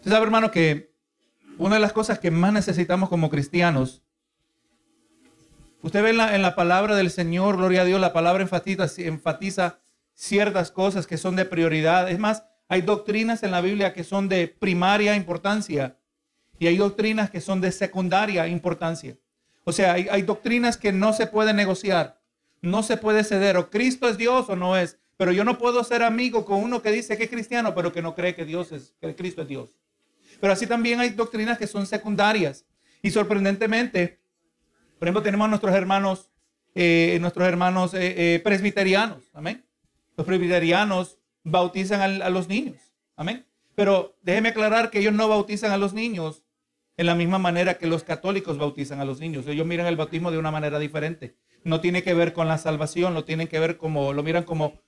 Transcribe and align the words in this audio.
Usted 0.00 0.12
sabe, 0.12 0.24
hermano, 0.24 0.50
que 0.50 0.94
una 1.58 1.74
de 1.74 1.80
las 1.82 1.92
cosas 1.92 2.18
que 2.18 2.30
más 2.30 2.54
necesitamos 2.54 3.10
como 3.10 3.28
cristianos, 3.28 4.02
usted 5.82 6.02
ve 6.02 6.08
en 6.08 6.40
la, 6.40 6.54
palabra 6.54 6.96
del 6.96 7.10
Señor, 7.10 7.58
gloria 7.58 7.82
a 7.82 7.84
Dios, 7.84 8.00
la 8.00 8.14
palabra 8.14 8.42
enfatiza, 8.42 9.78
ciertas 10.14 10.70
cosas 10.70 11.06
que 11.06 11.18
son 11.18 11.36
de 11.36 11.44
prioridad. 11.44 12.10
Es 12.10 12.18
más, 12.18 12.44
hay 12.66 12.80
doctrinas 12.80 13.42
en 13.42 13.50
la 13.50 13.60
Biblia 13.60 13.92
que 13.92 14.02
son 14.02 14.30
de 14.30 14.48
primaria 14.48 15.14
importancia 15.16 15.98
y 16.58 16.66
hay 16.66 16.78
doctrinas 16.78 17.28
que 17.28 17.42
son 17.42 17.60
de 17.60 17.70
secundaria 17.70 18.48
importancia. 18.48 19.18
O 19.64 19.72
sea, 19.72 19.92
hay, 19.92 20.08
hay 20.10 20.22
doctrinas 20.22 20.78
que 20.78 20.92
no 20.92 21.12
se 21.12 21.26
pueden 21.26 21.56
negociar, 21.56 22.18
no 22.62 22.82
se 22.82 22.96
puede 22.96 23.22
ceder, 23.22 23.58
o 23.58 23.68
Cristo 23.68 24.08
es 24.08 24.16
Dios 24.16 24.48
o 24.48 24.56
no 24.56 24.78
es. 24.78 24.96
Pero 25.18 25.32
yo 25.32 25.44
no 25.44 25.58
puedo 25.58 25.84
ser 25.84 26.02
amigo 26.02 26.46
con 26.46 26.62
uno 26.62 26.80
que 26.80 26.90
dice 26.90 27.18
que 27.18 27.24
es 27.24 27.30
cristiano, 27.30 27.74
pero 27.74 27.92
que 27.92 28.00
no 28.00 28.14
cree 28.14 28.34
que 28.34 28.46
Dios 28.46 28.72
es, 28.72 28.94
que 28.98 29.14
Cristo 29.14 29.42
es 29.42 29.48
Dios. 29.48 29.74
Pero 30.40 30.52
así 30.52 30.66
también 30.66 31.00
hay 31.00 31.10
doctrinas 31.10 31.58
que 31.58 31.66
son 31.66 31.86
secundarias. 31.86 32.64
Y 33.02 33.10
sorprendentemente, 33.10 34.20
por 34.98 35.08
ejemplo, 35.08 35.22
tenemos 35.22 35.46
a 35.46 35.48
nuestros 35.48 35.74
hermanos, 35.74 36.30
eh, 36.74 37.18
nuestros 37.20 37.46
hermanos 37.46 37.94
eh, 37.94 38.34
eh, 38.34 38.40
presbiterianos. 38.40 39.24
Amén. 39.32 39.64
Los 40.16 40.26
presbiterianos 40.26 41.18
bautizan 41.44 42.22
a, 42.22 42.30
los 42.30 42.48
niños. 42.48 42.76
Amén. 43.16 43.46
Pero 43.74 44.16
déjeme 44.22 44.50
aclarar 44.50 44.90
que 44.90 44.98
ellos 44.98 45.14
no 45.14 45.28
bautizan 45.28 45.72
a 45.72 45.78
los 45.78 45.94
niños 45.94 46.42
en 46.96 47.06
la 47.06 47.14
misma 47.14 47.38
manera 47.38 47.78
que 47.78 47.86
los 47.86 48.04
católicos 48.04 48.58
bautizan 48.58 49.00
a 49.00 49.04
los 49.04 49.20
niños. 49.20 49.46
Ellos 49.46 49.66
miran 49.66 49.86
el 49.86 49.96
bautismo 49.96 50.30
de 50.30 50.38
una 50.38 50.50
manera 50.50 50.78
diferente. 50.78 51.36
No 51.64 51.80
tiene 51.80 52.02
que 52.02 52.12
ver 52.12 52.32
con 52.32 52.48
la 52.48 52.58
salvación, 52.58 53.14
lo 53.14 53.24
tienen 53.24 53.48
que 53.48 53.58
ver 53.58 53.78
como, 53.78 54.12
lo 54.12 54.22
miran 54.22 54.44
como 54.44 54.80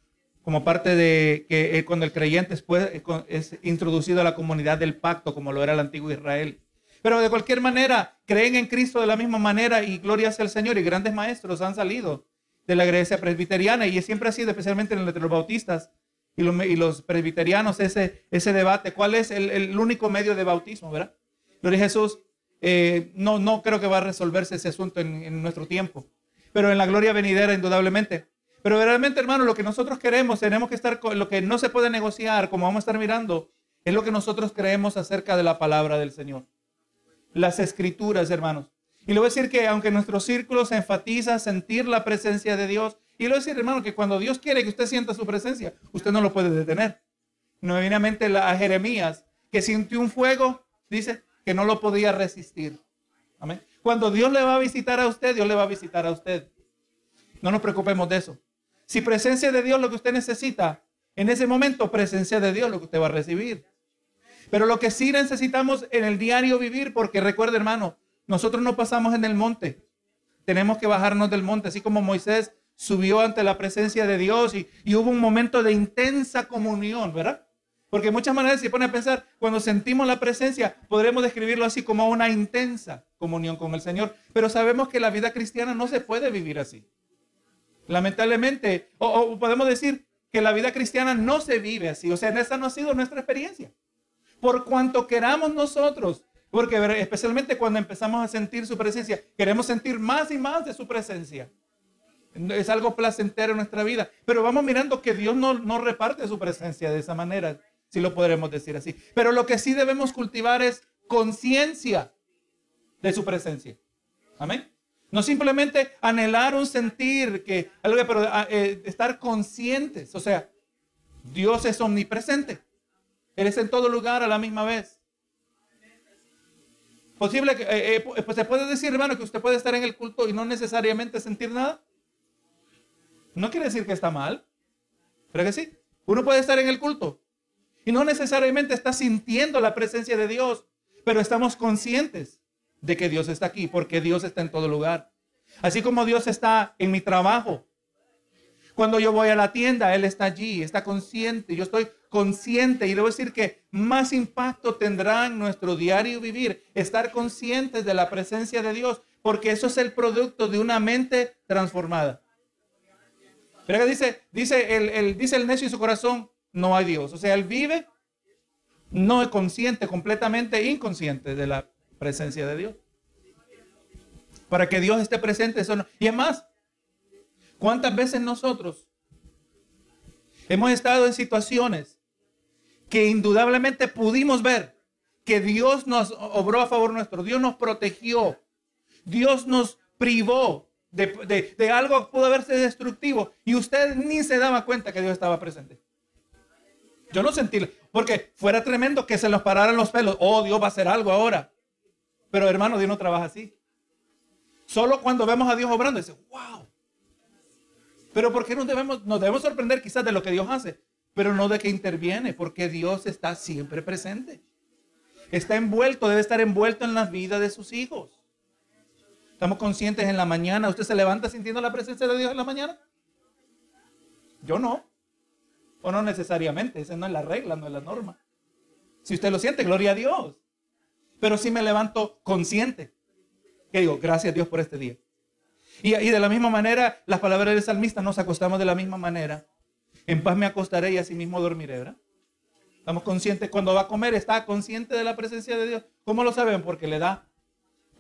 como 0.43 0.65
parte 0.65 0.97
de 0.97 1.47
que 1.49 1.79
eh, 1.79 1.85
cuando 1.85 2.05
el 2.05 2.13
creyente 2.13 2.51
después 2.51 2.91
es 3.29 3.59
introducido 3.63 4.21
a 4.21 4.25
la 4.25 4.35
comunidad 4.35 4.79
del 4.79 4.97
pacto, 4.97 5.35
como 5.35 5.53
lo 5.53 5.63
era 5.63 5.73
el 5.73 5.81
antiguo 5.81 6.11
Israel. 6.11 6.61
Pero 7.03 7.21
de 7.21 7.31
cualquier 7.31 7.61
manera, 7.61 8.19
creen 8.27 8.55
en 8.57 8.67
Cristo 8.67 9.01
de 9.01 9.07
la 9.07 9.17
misma 9.17 9.39
manera 9.39 9.83
y 9.83 9.99
gloria 9.99 10.31
sea 10.33 10.45
el 10.45 10.51
Señor. 10.51 10.79
Y 10.79 10.83
grandes 10.83 11.13
maestros 11.13 11.61
han 11.61 11.75
salido 11.75 12.27
de 12.67 12.77
la 12.77 12.85
iglesia 12.85 13.19
presbiteriana 13.19 13.87
y 13.87 14.01
siempre 14.03 14.29
ha 14.29 14.33
sido, 14.33 14.51
especialmente 14.51 14.95
entre 14.95 15.21
los 15.21 15.31
bautistas 15.31 15.91
y 16.37 16.43
los, 16.43 16.65
y 16.65 16.77
los 16.77 17.03
presbiterianos, 17.03 17.81
ese, 17.81 18.25
ese 18.31 18.53
debate. 18.53 18.93
¿Cuál 18.93 19.15
es 19.15 19.31
el, 19.31 19.77
único 19.79 20.11
medio 20.11 20.35
de 20.35 20.45
bautismo, 20.45 20.91
verdad? 20.91 21.15
Gloria 21.61 21.81
a 21.81 21.83
Jesús. 21.83 22.21
Eh, 22.61 23.11
no, 23.15 23.41
no 23.41 23.63
creo 23.63 23.81
que 23.81 23.89
va 23.89 23.99
a 23.99 24.03
resolverse 24.03 24.55
ese 24.55 24.69
asunto 24.69 25.01
en 25.01 25.43
nuestro 25.43 25.67
tiempo. 25.67 26.07
Pero 26.53 26.71
en 26.71 26.79
la 26.79 26.87
gloria 26.87 27.13
venidera, 27.13 27.55
indudablemente. 27.55 28.27
Pero 28.63 28.83
realmente, 28.83 29.21
hermano, 29.21 29.45
lo 29.45 29.55
que 29.55 29.63
nosotros 29.63 29.99
queremos, 29.99 30.41
tenemos 30.41 30.69
que 30.69 30.75
estar 30.75 31.01
con 31.01 31.19
lo 31.19 31.29
que 31.29 31.43
no 31.43 31.59
se 31.59 31.69
puede 31.69 31.91
negociar, 31.91 32.49
como 32.49 32.67
vamos 32.67 32.79
a 32.79 32.85
estar 32.85 32.99
mirando, 32.99 33.51
es 33.85 33.93
lo 33.93 34.05
que 34.05 34.13
nosotros 34.13 34.53
creemos 34.53 34.97
acerca 34.97 35.37
de 35.37 35.43
la 35.43 35.59
palabra 35.59 35.99
del 35.99 36.13
Señor. 36.13 36.47
Las 37.33 37.59
escrituras, 37.59 38.31
hermanos. 38.31 38.67
Y 39.07 39.15
le 39.15 39.19
voy 39.19 39.27
a 39.27 39.31
decir 39.31 39.51
que 39.51 39.67
aunque 39.67 39.91
nuestro 39.91 40.21
círculo 40.21 40.65
se 40.65 40.77
enfatiza 40.77 41.39
sentir 41.41 41.89
la 41.89 42.05
presencia 42.05 42.57
de 42.57 42.69
Dios, 42.69 42.97
y 43.19 43.25
le 43.25 43.31
voy 43.31 43.37
a 43.37 43.41
decir, 43.41 43.59
hermano, 43.59 43.83
que 43.83 43.95
cuando 43.95 44.19
Dios 44.19 44.39
quiere 44.39 44.63
que 44.63 44.69
usted 44.69 44.87
sienta 44.87 45.13
su 45.15 45.27
presencia, 45.27 45.75
usted 45.91 46.13
no 46.13 46.21
lo 46.21 46.33
puede 46.33 46.51
detener. 46.51 47.01
No 47.61 47.79
viene 47.81 47.97
a 47.97 47.99
mente 47.99 48.27
a 48.37 48.57
Jeremías, 48.57 49.25
que 49.51 49.61
sintió 49.61 50.01
un 50.01 50.11
fuego, 50.11 50.65
dice, 50.89 51.25
que 51.45 51.55
no 51.55 51.65
lo 51.65 51.81
podía 51.81 52.13
resistir. 52.13 52.79
Amén. 53.41 53.61
Cuando 53.83 54.11
Dios 54.13 54.31
le 54.33 54.43
va 54.43 54.57
a 54.57 54.59
visitar 54.61 55.01
a 55.01 55.09
usted, 55.09 55.35
Dios 55.35 55.47
le 55.49 55.55
va 55.55 55.65
a 55.65 55.67
visitar 55.67 56.07
a 56.07 56.13
usted. 56.13 56.49
No 57.41 57.51
nos 57.51 57.61
preocupemos 57.61 58.09
de 58.09 58.17
eso. 58.17 58.39
Si 58.93 59.01
presencia 59.01 59.51
de 59.53 59.63
Dios 59.63 59.81
lo 59.81 59.89
que 59.89 59.97
usted 59.97 60.13
necesita, 60.13 60.85
en 61.17 61.31
ese 61.31 61.47
momento 61.47 61.91
presencia 61.91 62.41
de 62.41 62.53
Dios 62.53 62.71
lo 62.71 62.79
que 62.79 62.85
usted 62.85 63.01
va 63.01 63.07
a 63.07 63.09
recibir. 63.09 63.65
Pero 64.51 64.67
lo 64.67 64.79
que 64.79 64.91
sí 64.91 65.13
necesitamos 65.13 65.87
en 65.93 66.05
el 66.05 66.19
diario 66.19 66.59
vivir, 66.59 66.93
porque 66.93 67.23
recuerde 67.23 67.57
hermano, 67.57 67.97
nosotros 68.27 68.63
no 68.63 68.77
pasamos 68.77 69.15
en 69.15 69.25
el 69.25 69.35
monte. 69.35 69.89
Tenemos 70.45 70.77
que 70.77 70.87
bajarnos 70.87 71.31
del 71.31 71.43
monte, 71.43 71.69
así 71.69 71.81
como 71.81 72.03
Moisés 72.03 72.53
subió 72.75 73.21
ante 73.21 73.43
la 73.43 73.57
presencia 73.57 74.07
de 74.07 74.19
Dios 74.19 74.55
y, 74.55 74.69
hubo 74.95 75.09
un 75.09 75.21
momento 75.21 75.63
de 75.63 75.73
intensa 75.73 76.47
comunión, 76.47 77.15
¿verdad? 77.15 77.47
Porque 77.89 78.11
muchas 78.11 78.35
maneras 78.35 78.61
se 78.61 78.69
pone 78.69 78.85
a 78.85 78.93
pensar, 78.93 79.25
cuando 79.39 79.59
sentimos 79.61 80.07
la 80.07 80.21
presencia, 80.21 80.77
podremos 80.91 81.23
describirlo 81.23 81.65
así 81.65 81.83
como 81.83 82.11
una 82.11 82.29
intensa 82.29 83.07
comunión 83.17 83.57
con 83.57 83.73
el 83.73 83.81
Señor. 83.81 84.15
Pero 84.35 84.51
sabemos 84.51 84.91
que 84.91 85.01
la 85.01 85.09
vida 85.09 85.33
cristiana 85.33 85.75
no 85.75 85.89
se 85.89 86.01
puede 86.01 86.31
vivir 86.31 86.59
así. 86.59 86.87
Lamentablemente, 87.93 88.89
o, 88.97 89.39
podemos 89.39 89.69
decir 89.69 90.07
que 90.33 90.41
la 90.41 90.53
vida 90.53 90.73
cristiana 90.73 91.13
no 91.13 91.43
se 91.43 91.59
vive 91.59 91.91
así. 91.91 92.11
O 92.11 92.17
sea, 92.17 92.31
esa 92.31 92.57
no 92.57 92.65
ha 92.65 92.71
sido 92.71 92.95
nuestra 92.95 93.21
experiencia. 93.21 93.71
Por 94.41 94.65
cuanto 94.65 95.07
queramos 95.07 95.53
nosotros, 95.53 96.25
porque 96.51 96.77
especialmente 97.01 97.59
cuando 97.59 97.79
empezamos 97.79 98.25
a 98.25 98.29
sentir 98.29 98.67
su 98.67 98.79
presencia, 98.79 99.23
queremos 99.37 99.67
sentir 99.67 99.99
más 99.99 100.31
y 100.31 100.39
más 100.39 100.65
de 100.65 100.73
su 100.73 100.89
presencia. 100.89 101.51
Es 102.35 102.71
algo 102.71 102.97
placentero 102.97 103.51
en 103.51 103.59
nuestra 103.59 103.85
vida. 103.85 104.11
Pero 104.25 104.43
vamos 104.43 104.65
mirando 104.65 105.03
que 105.03 105.13
Dios 105.13 105.37
no, 105.37 105.53
no 105.53 105.79
reparte 105.79 106.27
su 106.27 106.39
presencia 106.39 106.91
de 106.91 106.99
esa 106.99 107.15
manera, 107.15 107.61
si 107.89 108.01
lo 108.01 108.15
podremos 108.15 108.51
decir 108.51 108.75
así. 108.75 108.97
Pero 109.15 109.33
lo 109.33 109.45
que 109.45 109.59
sí 109.59 109.75
debemos 109.75 110.15
cultivar 110.15 110.63
es 110.63 110.83
conciencia 111.09 112.11
de 113.03 113.13
su 113.13 113.23
presencia. 113.23 113.77
Amén. 114.39 114.72
No 115.13 115.23
simplemente 115.23 115.93
anhelar 116.01 116.55
un 116.55 116.67
sentir, 116.67 117.45
que, 117.45 117.71
pero 117.83 118.27
ah, 118.33 118.47
eh, 118.49 118.83
estar 118.87 119.19
conscientes. 119.19 120.15
O 120.15 120.21
sea, 120.21 120.51
Dios 121.35 121.67
es 121.67 121.83
omnipresente. 121.83 122.63
Él 123.37 123.47
es 123.47 123.59
en 123.59 123.69
todo 123.69 123.91
lugar 123.91 124.23
a 124.23 124.27
la 124.27 124.39
misma 124.39 124.65
vez. 124.65 124.99
Posible 127.19 127.55
que, 127.55 127.65
eh, 127.65 127.97
eh, 127.97 128.01
pues 128.01 128.35
se 128.35 128.47
puede 128.47 128.67
decir, 128.67 128.91
hermano, 128.91 129.19
que 129.19 129.23
usted 129.23 129.43
puede 129.43 129.57
estar 129.57 129.75
en 129.75 129.85
el 129.85 129.97
culto 129.97 130.31
y 130.31 130.33
no 130.33 130.47
necesariamente 130.47 131.21
sentir 131.21 131.51
nada. 131.51 131.85
No 133.35 133.51
quiere 133.51 133.67
decir 133.67 133.85
que 133.85 133.93
está 133.93 134.11
mal. 134.11 134.47
Pero 135.31 135.45
que 135.45 135.53
sí. 135.53 135.79
Uno 136.07 136.25
puede 136.25 136.41
estar 136.41 136.59
en 136.59 136.69
el 136.69 136.81
culto 136.81 137.21
y 137.85 137.93
no 137.93 138.03
necesariamente 138.03 138.73
está 138.73 138.95
sintiendo 138.95 139.61
la 139.61 139.75
presencia 139.75 140.17
de 140.17 140.27
Dios, 140.27 140.65
pero 141.05 141.21
estamos 141.21 141.55
conscientes 141.55 142.42
de 142.83 142.97
que 142.97 143.09
Dios 143.09 143.29
está 143.29 143.47
aquí, 143.47 143.69
porque 143.69 144.03
Dios 144.03 144.25
está 144.25 144.43
en 144.43 144.51
todo 144.51 144.69
lugar. 144.69 145.11
Así 145.63 145.81
como 145.81 146.05
Dios 146.05 146.27
está 146.27 146.75
en 146.79 146.91
mi 146.91 147.01
trabajo. 147.01 147.65
Cuando 148.75 148.99
yo 148.99 149.13
voy 149.13 149.29
a 149.29 149.37
la 149.37 149.53
tienda, 149.53 149.95
Él 149.95 150.05
está 150.05 150.25
allí, 150.27 150.63
está 150.63 150.83
consciente. 150.83 151.55
Yo 151.57 151.63
estoy 151.63 151.89
consciente 152.09 152.87
y 152.87 152.95
debo 152.95 153.07
decir 153.07 153.33
que 153.33 153.65
más 153.71 154.13
impacto 154.13 154.75
tendrá 154.75 155.27
en 155.27 155.39
nuestro 155.39 155.77
diario 155.77 156.21
vivir 156.21 156.65
estar 156.75 157.13
conscientes 157.13 157.85
de 157.85 157.95
la 157.95 158.11
presencia 158.11 158.63
de 158.63 158.73
Dios, 158.73 159.03
porque 159.23 159.51
eso 159.51 159.69
es 159.69 159.79
el 159.79 159.93
producto 159.93 160.49
de 160.49 160.59
una 160.59 160.81
mente 160.81 161.37
transformada. 161.47 162.23
Pero 163.67 163.79
que 163.79 163.87
dice, 163.87 164.23
dice 164.33 164.77
el, 164.77 165.17
dice 165.17 165.37
el 165.37 165.47
necio 165.47 165.67
en 165.67 165.71
su 165.71 165.79
corazón, 165.79 166.31
no 166.53 166.77
hay 166.77 166.85
Dios. 166.85 167.13
O 167.13 167.17
sea, 167.17 167.35
él 167.35 167.45
vive 167.45 167.87
no 168.91 169.23
es 169.23 169.29
consciente, 169.29 169.87
completamente 169.87 170.63
inconsciente 170.65 171.35
de 171.35 171.47
la 171.47 171.72
presencia 172.03 172.49
de 172.49 172.57
Dios. 172.57 172.75
Para 174.49 174.69
que 174.69 174.81
Dios 174.81 175.01
esté 175.01 175.21
presente. 175.21 175.61
Eso 175.61 175.87
Y 176.01 176.09
es 176.09 176.15
más, 176.15 176.45
¿cuántas 177.59 177.95
veces 177.95 178.21
nosotros 178.21 178.89
hemos 180.49 180.73
estado 180.73 181.07
en 181.07 181.15
situaciones 181.15 182.01
que 182.91 183.07
indudablemente 183.07 183.87
pudimos 183.87 184.43
ver 184.43 184.83
que 185.25 185.41
Dios 185.41 185.87
nos 185.87 186.13
obró 186.19 186.61
a 186.61 186.67
favor 186.67 186.93
nuestro, 186.93 187.23
Dios 187.23 187.41
nos 187.41 187.55
protegió, 187.55 188.43
Dios 189.05 189.47
nos 189.47 189.79
privó 189.97 190.69
de, 190.91 191.55
de, 191.57 191.71
algo 191.71 192.05
que 192.05 192.11
pudo 192.11 192.27
haberse 192.27 192.57
destructivo 192.57 193.33
y 193.45 193.55
usted 193.55 193.95
ni 193.95 194.25
se 194.25 194.39
daba 194.39 194.65
cuenta 194.65 194.93
que 194.93 195.01
Dios 195.01 195.13
estaba 195.13 195.39
presente. 195.39 195.81
Yo 197.13 197.23
no 197.23 197.31
sentí, 197.31 197.61
porque 197.93 198.33
fuera 198.35 198.65
tremendo 198.65 199.07
que 199.07 199.19
se 199.19 199.29
nos 199.29 199.43
pararan 199.43 199.77
los 199.77 199.91
pelos. 199.91 200.17
Oh, 200.19 200.43
Dios 200.43 200.61
va 200.61 200.65
a 200.65 200.69
hacer 200.69 200.89
algo 200.89 201.13
ahora. 201.13 201.52
Pero 202.33 202.49
hermano, 202.49 202.79
Dios 202.79 202.89
no 202.89 202.97
trabaja 202.97 203.27
así. 203.27 203.55
Solo 204.65 205.03
cuando 205.03 205.27
vemos 205.27 205.53
a 205.53 205.55
Dios 205.55 205.71
obrando, 205.71 206.01
dice, 206.01 206.17
wow. 206.31 206.67
Pero 208.15 208.33
¿por 208.33 208.47
qué 208.47 208.57
nos 208.57 208.67
debemos, 208.67 209.05
nos 209.05 209.21
debemos 209.21 209.43
sorprender 209.43 209.83
quizás 209.83 210.03
de 210.03 210.13
lo 210.13 210.23
que 210.23 210.31
Dios 210.31 210.47
hace? 210.49 210.81
Pero 211.13 211.35
no 211.35 211.49
de 211.49 211.59
que 211.59 211.69
interviene, 211.69 212.33
porque 212.33 212.71
Dios 212.71 213.05
está 213.05 213.35
siempre 213.35 213.83
presente. 213.83 214.43
Está 215.31 215.57
envuelto, 215.57 216.09
debe 216.09 216.23
estar 216.23 216.41
envuelto 216.41 216.87
en 216.87 216.95
la 216.95 217.05
vida 217.05 217.39
de 217.39 217.51
sus 217.51 217.71
hijos. 217.75 218.19
Estamos 219.35 219.59
conscientes 219.59 220.09
en 220.09 220.17
la 220.17 220.25
mañana. 220.25 220.71
¿Usted 220.71 220.85
se 220.85 220.95
levanta 220.95 221.29
sintiendo 221.29 221.61
la 221.61 221.71
presencia 221.71 222.09
de 222.09 222.17
Dios 222.17 222.31
en 222.31 222.39
la 222.39 222.45
mañana? 222.45 222.81
Yo 224.41 224.59
no. 224.59 224.89
O 225.83 225.93
no 225.93 226.01
necesariamente. 226.01 226.81
Esa 226.81 226.97
no 226.97 227.05
es 227.05 227.13
la 227.13 227.21
regla, 227.21 227.57
no 227.57 227.67
es 227.67 227.73
la 227.73 227.83
norma. 227.83 228.19
Si 229.03 229.13
usted 229.13 229.31
lo 229.31 229.39
siente, 229.39 229.65
gloria 229.65 229.91
a 229.91 229.95
Dios 229.95 230.42
pero 231.23 231.39
sí 231.39 231.53
me 231.53 231.63
levanto 231.63 232.21
consciente. 232.25 232.93
Que 233.71 233.79
digo, 233.79 233.97
gracias 234.03 234.33
a 234.33 234.35
Dios 234.35 234.49
por 234.49 234.59
este 234.59 234.77
día. 234.77 234.97
Y, 235.81 235.95
y 235.95 236.11
de 236.11 236.19
la 236.19 236.29
misma 236.29 236.51
manera, 236.51 237.01
las 237.07 237.21
palabras 237.21 237.55
del 237.55 237.63
salmista, 237.63 238.03
nos 238.03 238.19
acostamos 238.19 238.59
de 238.59 238.65
la 238.65 238.75
misma 238.75 238.97
manera. 238.97 239.47
En 240.09 240.25
paz 240.25 240.37
me 240.37 240.47
acostaré 240.47 240.91
y 240.91 240.99
así 240.99 241.15
mismo 241.15 241.41
dormiré, 241.41 241.79
¿verdad? 241.79 241.97
Estamos 242.77 243.05
conscientes, 243.05 243.51
cuando 243.51 243.73
va 243.73 243.83
a 243.83 243.87
comer, 243.87 244.15
está 244.15 244.45
consciente 244.45 244.97
de 244.97 245.05
la 245.05 245.15
presencia 245.15 245.57
de 245.57 245.69
Dios. 245.69 245.85
¿Cómo 246.05 246.25
lo 246.25 246.33
saben? 246.33 246.61
Porque 246.63 246.89
le 246.89 246.99
da 246.99 247.29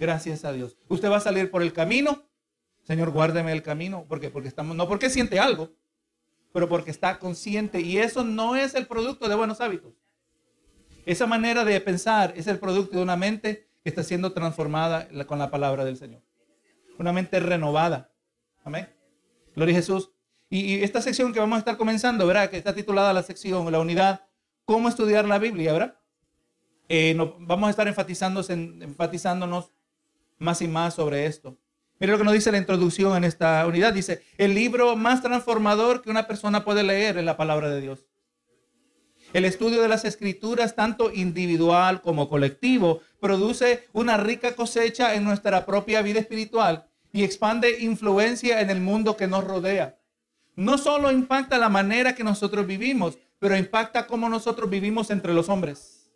gracias 0.00 0.44
a 0.44 0.52
Dios. 0.52 0.76
Usted 0.88 1.08
va 1.08 1.18
a 1.18 1.20
salir 1.20 1.48
por 1.48 1.62
el 1.62 1.72
camino. 1.72 2.24
Señor, 2.82 3.12
guárdeme 3.12 3.52
el 3.52 3.62
camino. 3.62 4.04
¿Por 4.08 4.18
qué? 4.18 4.30
Porque 4.30 4.48
estamos, 4.48 4.74
no 4.76 4.88
porque 4.88 5.10
siente 5.10 5.38
algo, 5.38 5.70
pero 6.52 6.68
porque 6.68 6.90
está 6.90 7.20
consciente. 7.20 7.82
Y 7.82 7.98
eso 7.98 8.24
no 8.24 8.56
es 8.56 8.74
el 8.74 8.88
producto 8.88 9.28
de 9.28 9.36
buenos 9.36 9.60
hábitos. 9.60 10.01
Esa 11.04 11.26
manera 11.26 11.64
de 11.64 11.80
pensar 11.80 12.32
es 12.36 12.46
el 12.46 12.58
producto 12.58 12.96
de 12.96 13.02
una 13.02 13.16
mente 13.16 13.68
que 13.82 13.88
está 13.88 14.02
siendo 14.02 14.32
transformada 14.32 15.08
con 15.26 15.38
la 15.38 15.50
palabra 15.50 15.84
del 15.84 15.96
Señor. 15.96 16.22
Una 16.98 17.12
mente 17.12 17.40
renovada. 17.40 18.10
Amén. 18.64 18.88
Gloria 19.54 19.74
a 19.74 19.78
Jesús. 19.78 20.10
Y, 20.48 20.82
esta 20.82 21.00
sección 21.00 21.32
que 21.32 21.40
vamos 21.40 21.56
a 21.56 21.60
estar 21.60 21.76
comenzando, 21.76 22.26
¿verdad? 22.26 22.50
Que 22.50 22.58
está 22.58 22.74
titulada 22.74 23.12
la 23.12 23.22
sección, 23.22 23.70
la 23.72 23.80
unidad, 23.80 24.26
cómo 24.64 24.88
estudiar 24.88 25.26
la 25.26 25.38
Biblia, 25.38 25.72
¿verdad? 25.72 25.96
Eh, 26.88 27.16
vamos 27.38 27.68
a 27.68 27.70
estar 27.70 27.88
enfatizándonos 27.88 29.72
más 30.38 30.62
y 30.62 30.68
más 30.68 30.94
sobre 30.94 31.26
esto. 31.26 31.56
Mire 31.98 32.12
lo 32.12 32.18
que 32.18 32.24
nos 32.24 32.34
dice 32.34 32.52
la 32.52 32.58
introducción 32.58 33.16
en 33.16 33.24
esta 33.24 33.66
unidad. 33.66 33.94
Dice, 33.94 34.22
el 34.36 34.54
libro 34.54 34.94
más 34.96 35.22
transformador 35.22 36.02
que 36.02 36.10
una 36.10 36.26
persona 36.26 36.64
puede 36.64 36.82
leer 36.82 37.16
es 37.16 37.24
la 37.24 37.36
palabra 37.36 37.70
de 37.70 37.80
Dios. 37.80 38.06
El 39.32 39.46
estudio 39.46 39.80
de 39.80 39.88
las 39.88 40.04
escrituras, 40.04 40.74
tanto 40.74 41.10
individual 41.10 42.02
como 42.02 42.28
colectivo, 42.28 43.00
produce 43.18 43.88
una 43.92 44.18
rica 44.18 44.54
cosecha 44.54 45.14
en 45.14 45.24
nuestra 45.24 45.64
propia 45.64 46.02
vida 46.02 46.20
espiritual 46.20 46.86
y 47.12 47.24
expande 47.24 47.80
influencia 47.80 48.60
en 48.60 48.68
el 48.68 48.80
mundo 48.80 49.16
que 49.16 49.26
nos 49.26 49.44
rodea. 49.44 49.98
No 50.54 50.76
solo 50.76 51.10
impacta 51.10 51.56
la 51.56 51.70
manera 51.70 52.14
que 52.14 52.24
nosotros 52.24 52.66
vivimos, 52.66 53.18
pero 53.38 53.56
impacta 53.56 54.06
cómo 54.06 54.28
nosotros 54.28 54.68
vivimos 54.68 55.10
entre 55.10 55.32
los 55.32 55.48
hombres. 55.48 56.10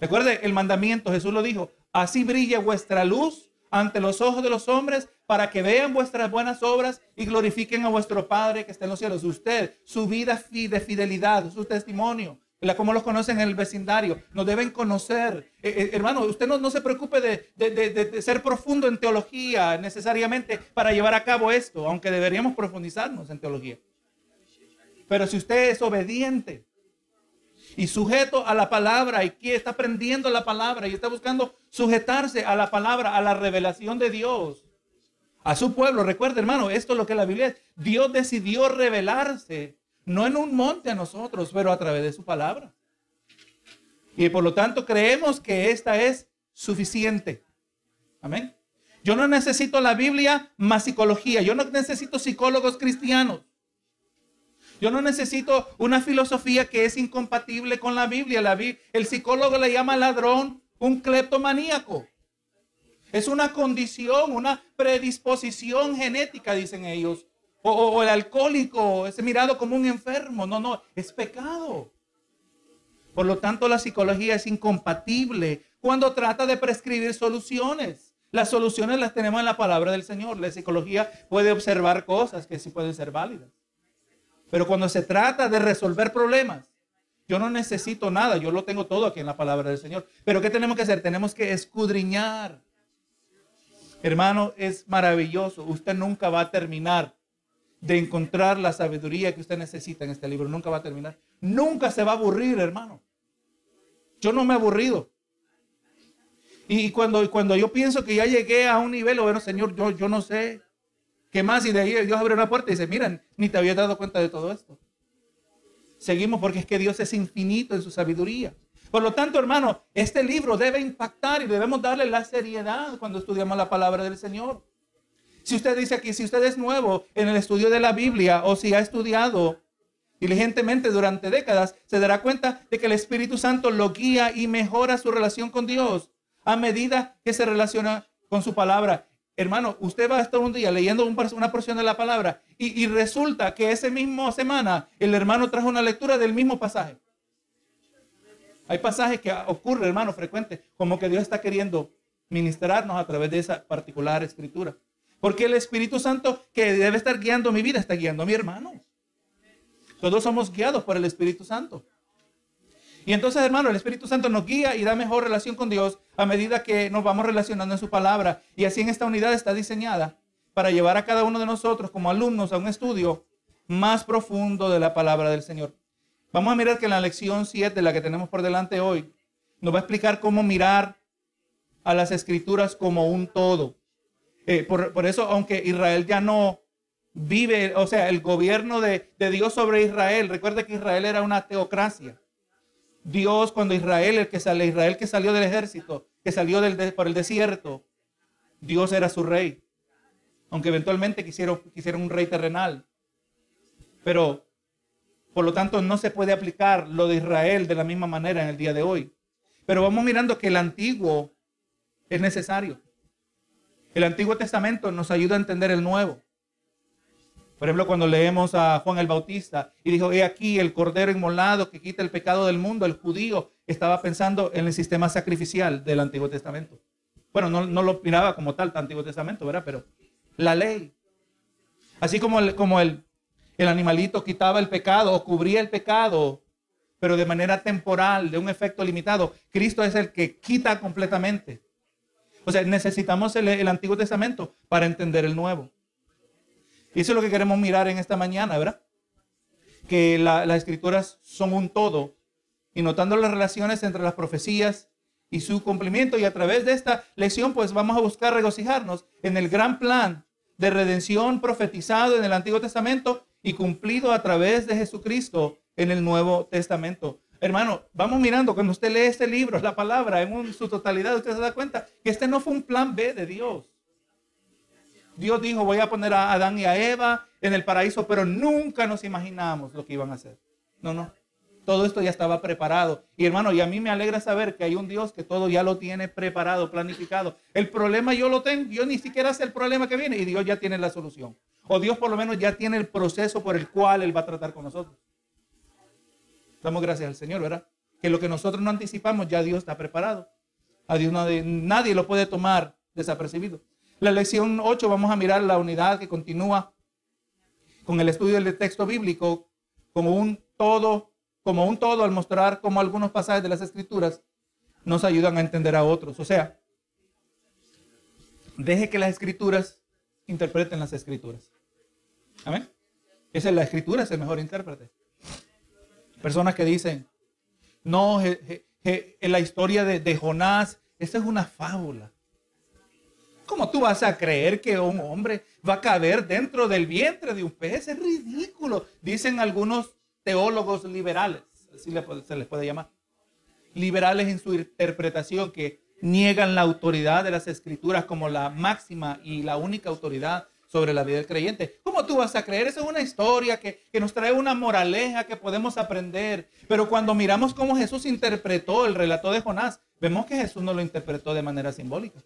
Recuerde 0.00 0.40
el 0.42 0.54
mandamiento, 0.54 1.12
Jesús 1.12 1.34
lo 1.34 1.42
dijo, 1.42 1.70
así 1.92 2.24
brilla 2.24 2.60
vuestra 2.60 3.04
luz 3.04 3.50
ante 3.70 4.00
los 4.00 4.22
ojos 4.22 4.42
de 4.42 4.50
los 4.50 4.68
hombres 4.68 5.08
para 5.26 5.50
que 5.50 5.62
vean 5.62 5.92
vuestras 5.92 6.30
buenas 6.30 6.62
obras 6.62 7.00
y 7.16 7.26
glorifiquen 7.26 7.84
a 7.84 7.88
vuestro 7.88 8.28
Padre 8.28 8.64
que 8.64 8.72
está 8.72 8.84
en 8.84 8.90
los 8.90 8.98
cielos. 8.98 9.24
Usted, 9.24 9.76
su 9.84 10.06
vida 10.06 10.42
de 10.50 10.80
fidelidad, 10.80 11.50
su 11.52 11.64
testimonio, 11.64 12.38
como 12.76 12.92
los 12.92 13.02
conocen 13.02 13.40
en 13.40 13.48
el 13.48 13.54
vecindario, 13.54 14.20
nos 14.32 14.46
deben 14.46 14.70
conocer. 14.70 15.52
Eh, 15.62 15.74
eh, 15.76 15.90
hermano, 15.92 16.22
usted 16.22 16.46
no, 16.46 16.70
se 16.70 16.80
preocupe 16.80 17.20
de, 17.20 17.46
de, 17.56 18.22
ser 18.22 18.42
profundo 18.42 18.88
en 18.88 18.98
teología 18.98 19.78
necesariamente 19.78 20.58
para 20.58 20.92
llevar 20.92 21.14
a 21.14 21.22
cabo 21.22 21.52
esto, 21.52 21.86
aunque 21.86 22.10
deberíamos 22.10 22.54
profundizarnos 22.54 23.30
en 23.30 23.38
teología. 23.38 23.78
Pero 25.08 25.26
si 25.26 25.36
usted 25.36 25.70
es 25.70 25.82
obediente 25.82 26.66
y 27.76 27.86
sujeto 27.86 28.46
a 28.46 28.54
la 28.54 28.68
palabra 28.68 29.22
y 29.22 29.30
que 29.30 29.54
está 29.54 29.70
aprendiendo 29.70 30.30
la 30.30 30.44
palabra 30.44 30.88
y 30.88 30.94
está 30.94 31.08
buscando 31.08 31.54
sujetarse 31.68 32.44
a 32.44 32.56
la 32.56 32.70
palabra, 32.70 33.16
a 33.16 33.20
la 33.20 33.34
revelación 33.34 33.98
de 33.98 34.10
Dios, 34.10 34.65
a 35.46 35.54
su 35.54 35.74
pueblo. 35.74 36.02
Recuerde, 36.02 36.40
hermano, 36.40 36.70
esto 36.70 36.92
es 36.92 36.96
lo 36.96 37.06
que 37.06 37.14
la 37.14 37.24
Biblia 37.24 37.46
es. 37.46 37.56
Dios 37.76 38.12
decidió 38.12 38.68
revelarse, 38.68 39.78
no 40.04 40.26
en 40.26 40.36
un 40.36 40.56
monte 40.56 40.90
a 40.90 40.96
nosotros, 40.96 41.50
pero 41.54 41.70
a 41.70 41.78
través 41.78 42.02
de 42.02 42.12
su 42.12 42.24
palabra. 42.24 42.74
Y 44.16 44.28
por 44.28 44.42
lo 44.42 44.54
tanto 44.54 44.84
creemos 44.84 45.38
que 45.38 45.70
esta 45.70 46.02
es 46.02 46.26
suficiente. 46.52 47.44
Amén. 48.20 48.56
Yo 49.04 49.14
no 49.14 49.28
necesito 49.28 49.80
la 49.80 49.94
Biblia 49.94 50.52
más 50.56 50.82
psicología. 50.82 51.42
Yo 51.42 51.54
no 51.54 51.62
necesito 51.66 52.18
psicólogos 52.18 52.76
cristianos. 52.76 53.42
Yo 54.80 54.90
no 54.90 55.00
necesito 55.00 55.68
una 55.78 56.00
filosofía 56.00 56.68
que 56.68 56.86
es 56.86 56.96
incompatible 56.96 57.78
con 57.78 57.94
la 57.94 58.08
Biblia. 58.08 58.42
La, 58.42 58.58
el 58.92 59.06
psicólogo 59.06 59.58
le 59.58 59.72
llama 59.72 59.96
ladrón 59.96 60.60
un 60.80 61.00
cleptomaníaco. 61.02 62.08
Es 63.12 63.28
una 63.28 63.52
condición, 63.52 64.32
una 64.32 64.62
predisposición 64.76 65.96
genética, 65.96 66.54
dicen 66.54 66.84
ellos. 66.84 67.26
O, 67.62 68.02
el 68.02 68.08
alcohólico 68.08 69.06
es 69.06 69.20
mirado 69.22 69.58
como 69.58 69.74
un 69.74 69.86
enfermo. 69.86 70.46
No, 70.46 70.60
no, 70.60 70.82
es 70.94 71.12
pecado. 71.12 71.90
Por 73.14 73.26
lo 73.26 73.38
tanto, 73.38 73.66
la 73.68 73.78
psicología 73.78 74.34
es 74.34 74.46
incompatible 74.46 75.64
cuando 75.80 76.12
trata 76.12 76.46
de 76.46 76.56
prescribir 76.56 77.14
soluciones. 77.14 78.14
Las 78.30 78.50
soluciones 78.50 79.00
las 79.00 79.14
tenemos 79.14 79.40
en 79.40 79.46
la 79.46 79.56
palabra 79.56 79.92
del 79.92 80.02
Señor. 80.04 80.38
La 80.38 80.50
psicología 80.50 81.10
puede 81.28 81.50
observar 81.50 82.04
cosas 82.04 82.46
que 82.46 82.58
sí 82.58 82.70
pueden 82.70 82.94
ser 82.94 83.10
válidas. 83.10 83.48
Pero 84.50 84.66
cuando 84.66 84.88
se 84.88 85.02
trata 85.02 85.48
de 85.48 85.58
resolver 85.58 86.12
problemas, 86.12 86.70
yo 87.28 87.38
no 87.38 87.50
necesito 87.50 88.10
nada, 88.10 88.36
yo 88.36 88.52
lo 88.52 88.64
tengo 88.64 88.86
todo 88.86 89.06
aquí 89.06 89.20
en 89.20 89.26
la 89.26 89.36
palabra 89.36 89.70
del 89.70 89.78
Señor. 89.78 90.06
Pero 90.24 90.40
¿qué 90.40 90.50
tenemos 90.50 90.76
que 90.76 90.82
hacer? 90.82 91.02
Tenemos 91.02 91.34
que 91.34 91.52
escudriñar. 91.52 92.60
Hermano, 94.02 94.52
es 94.56 94.86
maravilloso. 94.88 95.64
Usted 95.64 95.94
nunca 95.94 96.28
va 96.28 96.40
a 96.40 96.50
terminar 96.50 97.16
de 97.80 97.98
encontrar 97.98 98.58
la 98.58 98.72
sabiduría 98.72 99.34
que 99.34 99.40
usted 99.40 99.58
necesita 99.58 100.04
en 100.04 100.10
este 100.10 100.28
libro. 100.28 100.48
Nunca 100.48 100.70
va 100.70 100.78
a 100.78 100.82
terminar. 100.82 101.18
Nunca 101.40 101.90
se 101.90 102.04
va 102.04 102.12
a 102.12 102.16
aburrir, 102.16 102.58
hermano. 102.58 103.02
Yo 104.20 104.32
no 104.32 104.44
me 104.44 104.54
he 104.54 104.56
aburrido. 104.56 105.10
Y 106.68 106.90
cuando, 106.90 107.30
cuando 107.30 107.54
yo 107.56 107.72
pienso 107.72 108.04
que 108.04 108.14
ya 108.14 108.26
llegué 108.26 108.68
a 108.68 108.78
un 108.78 108.90
nivel, 108.90 109.20
bueno, 109.20 109.40
Señor, 109.40 109.74
yo, 109.76 109.90
yo 109.90 110.08
no 110.08 110.20
sé, 110.20 110.62
¿Qué 111.36 111.42
más? 111.42 111.66
Y 111.66 111.72
de 111.72 111.80
ahí 111.80 112.06
Dios 112.06 112.18
abre 112.18 112.32
una 112.32 112.48
puerta 112.48 112.70
y 112.70 112.72
dice, 112.72 112.86
miren, 112.86 113.20
ni 113.36 113.50
te 113.50 113.58
había 113.58 113.74
dado 113.74 113.98
cuenta 113.98 114.20
de 114.20 114.30
todo 114.30 114.50
esto. 114.50 114.78
Seguimos 115.98 116.40
porque 116.40 116.60
es 116.60 116.64
que 116.64 116.78
Dios 116.78 116.98
es 116.98 117.12
infinito 117.12 117.74
en 117.74 117.82
su 117.82 117.90
sabiduría. 117.90 118.54
Por 118.90 119.02
lo 119.02 119.12
tanto, 119.12 119.38
hermano, 119.38 119.84
este 119.94 120.22
libro 120.22 120.56
debe 120.56 120.80
impactar 120.80 121.42
y 121.42 121.46
debemos 121.46 121.82
darle 121.82 122.06
la 122.06 122.24
seriedad 122.24 122.98
cuando 122.98 123.18
estudiamos 123.18 123.56
la 123.56 123.68
palabra 123.68 124.04
del 124.04 124.16
Señor. 124.16 124.64
Si 125.42 125.54
usted 125.56 125.76
dice 125.76 125.94
aquí, 125.94 126.12
si 126.12 126.24
usted 126.24 126.42
es 126.44 126.58
nuevo 126.58 127.04
en 127.14 127.28
el 127.28 127.36
estudio 127.36 127.70
de 127.70 127.80
la 127.80 127.92
Biblia 127.92 128.42
o 128.44 128.56
si 128.56 128.74
ha 128.74 128.80
estudiado 128.80 129.60
diligentemente 130.20 130.90
durante 130.90 131.30
décadas, 131.30 131.74
se 131.86 132.00
dará 132.00 132.22
cuenta 132.22 132.66
de 132.70 132.78
que 132.78 132.86
el 132.86 132.92
Espíritu 132.92 133.38
Santo 133.38 133.70
lo 133.70 133.92
guía 133.92 134.32
y 134.34 134.46
mejora 134.46 134.98
su 134.98 135.10
relación 135.10 135.50
con 135.50 135.66
Dios 135.66 136.10
a 136.44 136.56
medida 136.56 137.16
que 137.24 137.32
se 137.32 137.44
relaciona 137.44 138.06
con 138.28 138.42
su 138.42 138.54
palabra. 138.54 139.08
Hermano, 139.36 139.76
usted 139.80 140.10
va 140.10 140.18
a 140.18 140.22
estar 140.22 140.40
un 140.40 140.52
día 140.52 140.70
leyendo 140.70 141.04
una 141.04 141.52
porción 141.52 141.76
de 141.76 141.82
la 141.82 141.96
palabra 141.96 142.42
y, 142.56 142.86
resulta 142.86 143.54
que 143.54 143.70
ese 143.70 143.90
mismo 143.90 144.32
semana 144.32 144.88
el 144.98 145.14
hermano 145.14 145.50
trajo 145.50 145.68
una 145.68 145.82
lectura 145.82 146.16
del 146.16 146.32
mismo 146.32 146.58
pasaje. 146.58 146.96
Hay 148.68 148.78
pasajes 148.78 149.20
que 149.20 149.32
ocurren, 149.32 149.84
hermano, 149.84 150.12
frecuente, 150.12 150.62
como 150.76 150.98
que 150.98 151.08
Dios 151.08 151.22
está 151.22 151.40
queriendo 151.40 151.90
ministrarnos 152.28 152.96
a 152.96 153.06
través 153.06 153.30
de 153.30 153.38
esa 153.38 153.62
particular 153.64 154.22
escritura. 154.22 154.76
Porque 155.20 155.44
el 155.44 155.54
Espíritu 155.54 155.98
Santo 155.98 156.44
que 156.52 156.72
debe 156.72 156.96
estar 156.96 157.18
guiando 157.18 157.52
mi 157.52 157.62
vida 157.62 157.78
está 157.78 157.94
guiando 157.94 158.22
a 158.22 158.26
mi 158.26 158.34
hermano. 158.34 158.72
Todos 160.00 160.22
somos 160.22 160.52
guiados 160.52 160.84
por 160.84 160.96
el 160.96 161.04
Espíritu 161.04 161.44
Santo. 161.44 161.84
Y 163.06 163.12
entonces, 163.12 163.40
hermano, 163.42 163.70
el 163.70 163.76
Espíritu 163.76 164.08
Santo 164.08 164.28
nos 164.28 164.44
guía 164.44 164.74
y 164.74 164.82
da 164.82 164.96
mejor 164.96 165.22
relación 165.22 165.54
con 165.54 165.70
Dios 165.70 165.98
a 166.16 166.26
medida 166.26 166.64
que 166.64 166.90
nos 166.90 167.04
vamos 167.04 167.24
relacionando 167.24 167.74
en 167.74 167.78
su 167.78 167.88
palabra. 167.88 168.42
Y 168.56 168.64
así 168.64 168.80
en 168.80 168.88
esta 168.88 169.06
unidad 169.06 169.32
está 169.32 169.54
diseñada 169.54 170.18
para 170.54 170.72
llevar 170.72 170.96
a 170.96 171.04
cada 171.04 171.22
uno 171.22 171.38
de 171.38 171.46
nosotros 171.46 171.92
como 171.92 172.10
alumnos 172.10 172.52
a 172.52 172.58
un 172.58 172.66
estudio 172.66 173.24
más 173.68 174.04
profundo 174.04 174.68
de 174.70 174.80
la 174.80 174.92
palabra 174.92 175.30
del 175.30 175.42
Señor. 175.42 175.72
Vamos 176.36 176.52
a 176.52 176.56
mirar 176.56 176.78
que 176.78 176.84
en 176.84 176.90
la 176.90 177.00
lección 177.00 177.46
7, 177.46 177.80
la 177.80 177.94
que 177.94 178.02
tenemos 178.02 178.28
por 178.28 178.42
delante 178.42 178.78
hoy, 178.78 179.10
nos 179.62 179.72
va 179.72 179.78
a 179.78 179.80
explicar 179.80 180.20
cómo 180.20 180.42
mirar 180.42 181.00
a 181.82 181.94
las 181.94 182.10
escrituras 182.10 182.76
como 182.76 183.10
un 183.10 183.26
todo. 183.26 183.78
Eh, 184.46 184.62
por, 184.64 185.06
eso, 185.06 185.22
aunque 185.30 185.62
Israel 185.64 186.04
ya 186.04 186.20
no 186.20 186.60
vive, 187.14 187.72
o 187.74 187.86
sea, 187.86 188.10
el 188.10 188.20
gobierno 188.20 188.82
de, 188.82 189.14
de 189.18 189.30
Dios 189.30 189.54
sobre 189.54 189.84
Israel, 189.84 190.28
recuerde 190.28 190.66
que 190.66 190.74
Israel 190.74 191.06
era 191.06 191.22
una 191.22 191.46
teocracia. 191.46 192.20
Dios 193.02 193.50
cuando 193.50 193.72
Israel, 193.72 194.18
el 194.18 194.28
que 194.28 194.38
sale, 194.38 194.66
Israel 194.66 194.98
que 194.98 195.06
salió 195.06 195.32
del 195.32 195.44
ejército, 195.44 196.06
que 196.22 196.32
salió 196.32 196.60
del, 196.60 196.92
por 196.92 197.06
el 197.06 197.14
desierto, 197.14 197.86
Dios 198.60 198.92
era 198.92 199.08
su 199.08 199.22
rey. 199.22 199.64
Aunque 200.50 200.68
eventualmente 200.68 201.24
quisieron, 201.24 201.62
quisieron 201.72 202.02
un 202.02 202.10
rey 202.10 202.26
terrenal. 202.26 202.84
Pero, 204.04 204.45
por 205.36 205.44
lo 205.44 205.52
tanto, 205.52 205.82
no 205.82 205.98
se 205.98 206.10
puede 206.10 206.32
aplicar 206.32 206.88
lo 206.88 207.08
de 207.08 207.16
Israel 207.16 207.66
de 207.66 207.74
la 207.74 207.84
misma 207.84 208.06
manera 208.06 208.42
en 208.42 208.48
el 208.48 208.56
día 208.56 208.72
de 208.72 208.82
hoy. 208.82 209.14
Pero 209.66 209.82
vamos 209.82 210.02
mirando 210.02 210.38
que 210.38 210.46
el 210.46 210.56
antiguo 210.56 211.36
es 212.08 212.22
necesario. 212.22 212.80
El 213.92 214.04
Antiguo 214.04 214.38
Testamento 214.38 214.90
nos 214.92 215.10
ayuda 215.10 215.34
a 215.34 215.38
entender 215.38 215.70
el 215.70 215.82
Nuevo. 215.82 216.22
Por 217.58 217.68
ejemplo, 217.68 217.86
cuando 217.86 218.06
leemos 218.06 218.54
a 218.54 218.80
Juan 218.80 218.96
el 218.96 219.08
Bautista 219.08 219.74
y 219.84 219.90
dijo, 219.90 220.10
he 220.10 220.24
aquí 220.24 220.58
el 220.58 220.72
cordero 220.72 221.12
inmolado 221.12 221.70
que 221.70 221.82
quita 221.82 222.02
el 222.02 222.10
pecado 222.10 222.46
del 222.46 222.56
mundo, 222.56 222.86
el 222.86 222.94
judío 222.94 223.52
estaba 223.66 224.00
pensando 224.00 224.50
en 224.54 224.66
el 224.66 224.72
sistema 224.72 225.10
sacrificial 225.10 225.84
del 225.84 226.00
Antiguo 226.00 226.30
Testamento. 226.30 226.80
Bueno, 227.34 227.50
no, 227.50 227.82
lo 227.82 228.00
miraba 228.02 228.34
como 228.34 228.54
tal, 228.54 228.70
el 228.70 228.78
Antiguo 228.78 229.04
Testamento, 229.04 229.44
¿verdad? 229.44 229.64
Pero 229.66 229.84
la 230.38 230.54
ley. 230.54 230.94
Así 232.00 232.18
como 232.20 232.38
el, 232.38 232.54
como 232.54 232.80
el, 232.80 233.05
el 233.58 233.68
animalito 233.68 234.24
quitaba 234.24 234.58
el 234.58 234.68
pecado 234.68 235.12
o 235.12 235.24
cubría 235.24 235.60
el 235.60 235.70
pecado 235.70 236.42
pero 236.98 237.16
de 237.16 237.26
manera 237.26 237.62
temporal, 237.62 238.30
de 238.30 238.38
un 238.38 238.48
efecto 238.48 238.84
limitado. 238.84 239.34
Cristo 239.50 239.84
es 239.84 239.94
el 239.94 240.12
que 240.12 240.38
quita 240.38 240.80
completamente. 240.80 241.62
O 242.44 242.52
sea, 242.52 242.62
necesitamos 242.62 243.36
el, 243.36 243.68
Antiguo 243.68 243.96
Testamento 243.96 244.56
para 244.68 244.86
entender 244.86 245.24
el 245.24 245.36
Nuevo. 245.36 245.70
Y 246.94 247.00
eso 247.00 247.12
es 247.12 247.16
lo 247.16 247.22
que 247.22 247.30
queremos 247.30 247.58
mirar 247.58 247.88
en 247.88 247.98
esta 247.98 248.16
mañana, 248.16 248.56
¿verdad? 248.56 248.80
Que 249.88 250.18
las 250.18 250.56
escrituras 250.56 251.18
son 251.22 251.52
un 251.52 251.68
todo 251.68 252.16
y 252.72 252.82
notando 252.82 253.16
las 253.16 253.30
relaciones 253.30 253.82
entre 253.82 254.02
las 254.02 254.14
profecías 254.14 254.88
y 255.28 255.40
su 255.40 255.62
cumplimiento. 255.62 256.18
Y 256.18 256.24
a 256.24 256.32
través 256.32 256.64
de 256.64 256.72
esta 256.72 257.04
lección, 257.14 257.52
pues 257.52 257.72
vamos 257.72 257.96
a 257.96 258.00
buscar 258.00 258.32
regocijarnos 258.32 259.06
en 259.22 259.36
el 259.36 259.48
gran 259.48 259.78
plan 259.78 260.24
de 260.56 260.70
redención 260.70 261.40
profetizado 261.40 262.16
en 262.16 262.24
el 262.24 262.32
Antiguo 262.32 262.60
Testamento 262.60 263.26
y 263.46 263.52
cumplido 263.52 264.10
a 264.10 264.20
través 264.24 264.66
de 264.66 264.74
Jesucristo 264.74 265.56
en 265.76 265.92
el 265.92 266.02
Nuevo 266.02 266.46
Testamento. 266.46 267.20
Hermano, 267.40 267.84
vamos 267.92 268.18
mirando, 268.18 268.54
cuando 268.54 268.72
usted 268.72 268.90
lee 268.90 269.02
este 269.02 269.28
libro, 269.28 269.60
la 269.60 269.76
palabra 269.76 270.20
en 270.20 270.52
su 270.52 270.66
totalidad, 270.66 271.14
usted 271.14 271.32
se 271.32 271.40
da 271.40 271.54
cuenta 271.54 271.86
que 272.02 272.10
este 272.10 272.26
no 272.26 272.40
fue 272.40 272.54
un 272.54 272.64
plan 272.64 272.96
B 272.96 273.14
de 273.14 273.24
Dios. 273.24 273.70
Dios 275.14 275.40
dijo, 275.40 275.64
voy 275.64 275.78
a 275.78 275.88
poner 275.88 276.12
a 276.12 276.32
Adán 276.32 276.58
y 276.58 276.64
a 276.64 276.76
Eva 276.76 277.28
en 277.40 277.54
el 277.54 277.64
paraíso, 277.64 278.08
pero 278.08 278.24
nunca 278.24 278.88
nos 278.88 279.04
imaginamos 279.04 279.72
lo 279.74 279.86
que 279.86 279.92
iban 279.92 280.10
a 280.10 280.14
hacer. 280.14 280.36
No, 280.80 280.92
no. 280.92 281.12
Todo 281.66 281.84
esto 281.84 282.00
ya 282.00 282.10
estaba 282.10 282.40
preparado. 282.40 283.04
Y 283.16 283.26
hermano, 283.26 283.50
y 283.52 283.60
a 283.60 283.66
mí 283.66 283.80
me 283.80 283.90
alegra 283.90 284.20
saber 284.20 284.56
que 284.56 284.62
hay 284.62 284.76
un 284.76 284.86
Dios 284.86 285.12
que 285.12 285.24
todo 285.24 285.48
ya 285.48 285.64
lo 285.64 285.78
tiene 285.78 286.06
preparado, 286.06 286.70
planificado. 286.70 287.36
El 287.54 287.70
problema 287.70 288.14
yo 288.14 288.28
lo 288.28 288.42
tengo, 288.42 288.70
yo 288.70 288.86
ni 288.86 288.98
siquiera 288.98 289.34
sé 289.34 289.42
el 289.42 289.52
problema 289.52 289.88
que 289.88 289.96
viene 289.96 290.16
y 290.16 290.24
Dios 290.24 290.44
ya 290.44 290.60
tiene 290.60 290.78
la 290.78 290.90
solución. 290.90 291.36
O 291.66 291.80
Dios 291.80 291.98
por 291.98 292.08
lo 292.08 292.16
menos 292.16 292.38
ya 292.38 292.56
tiene 292.56 292.76
el 292.76 292.86
proceso 292.86 293.42
por 293.42 293.56
el 293.56 293.68
cual 293.68 294.04
Él 294.04 294.16
va 294.16 294.20
a 294.20 294.26
tratar 294.26 294.54
con 294.54 294.62
nosotros. 294.62 294.96
Damos 296.62 296.80
gracias 296.82 297.08
al 297.08 297.16
Señor, 297.16 297.42
¿verdad? 297.42 297.66
Que 298.00 298.10
lo 298.10 298.20
que 298.20 298.28
nosotros 298.28 298.62
no 298.62 298.70
anticipamos, 298.70 299.26
ya 299.26 299.42
Dios 299.42 299.58
está 299.58 299.76
preparado. 299.76 300.28
A 300.86 300.96
Dios 300.96 301.12
nadie, 301.12 301.94
lo 301.96 302.06
puede 302.06 302.26
tomar 302.26 302.76
desapercibido. 302.94 303.60
La 303.98 304.12
lección 304.12 304.60
8 304.62 304.88
vamos 304.88 305.10
a 305.10 305.16
mirar 305.16 305.42
la 305.42 305.58
unidad 305.58 305.98
que 305.98 306.06
continúa 306.06 306.72
con 307.84 308.00
el 308.00 308.08
estudio 308.08 308.34
del 308.34 308.56
texto 308.56 308.86
bíblico 308.86 309.48
como 309.92 310.14
un 310.14 310.40
todo, 310.56 311.10
como 311.46 311.64
un 311.64 311.76
todo 311.76 312.02
al 312.02 312.10
mostrar 312.10 312.60
cómo 312.60 312.80
algunos 312.80 313.12
pasajes 313.12 313.40
de 313.40 313.48
las 313.48 313.60
escrituras 313.60 314.20
nos 314.84 315.04
ayudan 315.04 315.36
a 315.36 315.40
entender 315.40 315.76
a 315.76 315.84
otros. 315.84 316.18
O 316.18 316.24
sea, 316.24 316.58
deje 318.56 318.90
que 318.90 318.98
las 318.98 319.10
escrituras 319.10 319.78
interpreten 320.26 320.80
las 320.80 320.92
escrituras. 320.92 321.48
Amén. 322.44 322.68
Esa 323.32 323.50
es 323.50 323.54
la 323.54 323.62
escritura, 323.62 324.02
es 324.02 324.10
el 324.10 324.18
mejor 324.18 324.40
intérprete. 324.40 324.90
Personas 326.20 326.56
que 326.56 326.64
dicen, 326.64 327.06
no, 327.84 328.20
en 328.20 329.30
la 329.30 329.38
historia 329.38 329.84
de, 329.84 330.16
Jonás, 330.16 330.80
esa 330.98 331.18
es 331.18 331.24
una 331.24 331.44
fábula. 331.44 332.10
¿Cómo 333.46 333.70
tú 333.70 333.82
vas 333.82 334.02
a 334.02 334.18
creer 334.18 334.60
que 334.60 334.80
un 334.80 334.98
hombre 334.98 335.44
va 335.66 335.74
a 335.74 335.80
caber 335.80 336.26
dentro 336.26 336.66
del 336.66 336.88
vientre 336.88 337.34
de 337.34 337.44
un 337.44 337.52
pez? 337.52 337.86
Es 337.86 337.96
ridículo. 337.96 338.84
Dicen 339.00 339.38
algunos 339.38 339.95
teólogos 340.26 340.82
liberales, 340.82 341.42
así 341.72 341.92
se 342.26 342.36
les 342.36 342.48
puede 342.48 342.66
llamar. 342.66 342.90
Liberales 343.74 344.26
en 344.26 344.40
su 344.40 344.54
interpretación 344.54 345.52
que 345.52 345.80
niegan 346.00 346.56
la 346.56 346.62
autoridad 346.62 347.22
de 347.22 347.30
las 347.30 347.46
escrituras 347.46 348.06
como 348.06 348.28
la 348.28 348.50
máxima 348.50 349.20
y 349.22 349.44
la 349.44 349.56
única 349.56 349.88
autoridad 349.88 350.48
sobre 350.66 350.92
la 350.92 351.04
vida 351.04 351.18
del 351.18 351.28
creyente. 351.28 351.78
¿Cómo 351.84 352.04
tú 352.04 352.16
vas 352.16 352.34
a 352.34 352.44
creer? 352.44 352.66
Esa 352.66 352.80
es 352.80 352.86
una 352.86 353.00
historia 353.00 353.60
que, 353.60 353.84
nos 354.00 354.12
trae 354.12 354.32
una 354.32 354.52
moraleja 354.52 355.24
que 355.24 355.36
podemos 355.36 355.78
aprender. 355.78 356.50
Pero 356.66 356.88
cuando 356.88 357.14
miramos 357.14 357.54
cómo 357.54 357.76
Jesús 357.76 358.04
interpretó 358.04 358.84
el 358.84 358.96
relato 358.96 359.30
de 359.30 359.40
Jonás, 359.40 359.78
vemos 360.00 360.26
que 360.26 360.36
Jesús 360.36 360.60
no 360.60 360.74
lo 360.74 360.82
interpretó 360.82 361.34
de 361.34 361.42
manera 361.42 361.70
simbólica. 361.70 362.18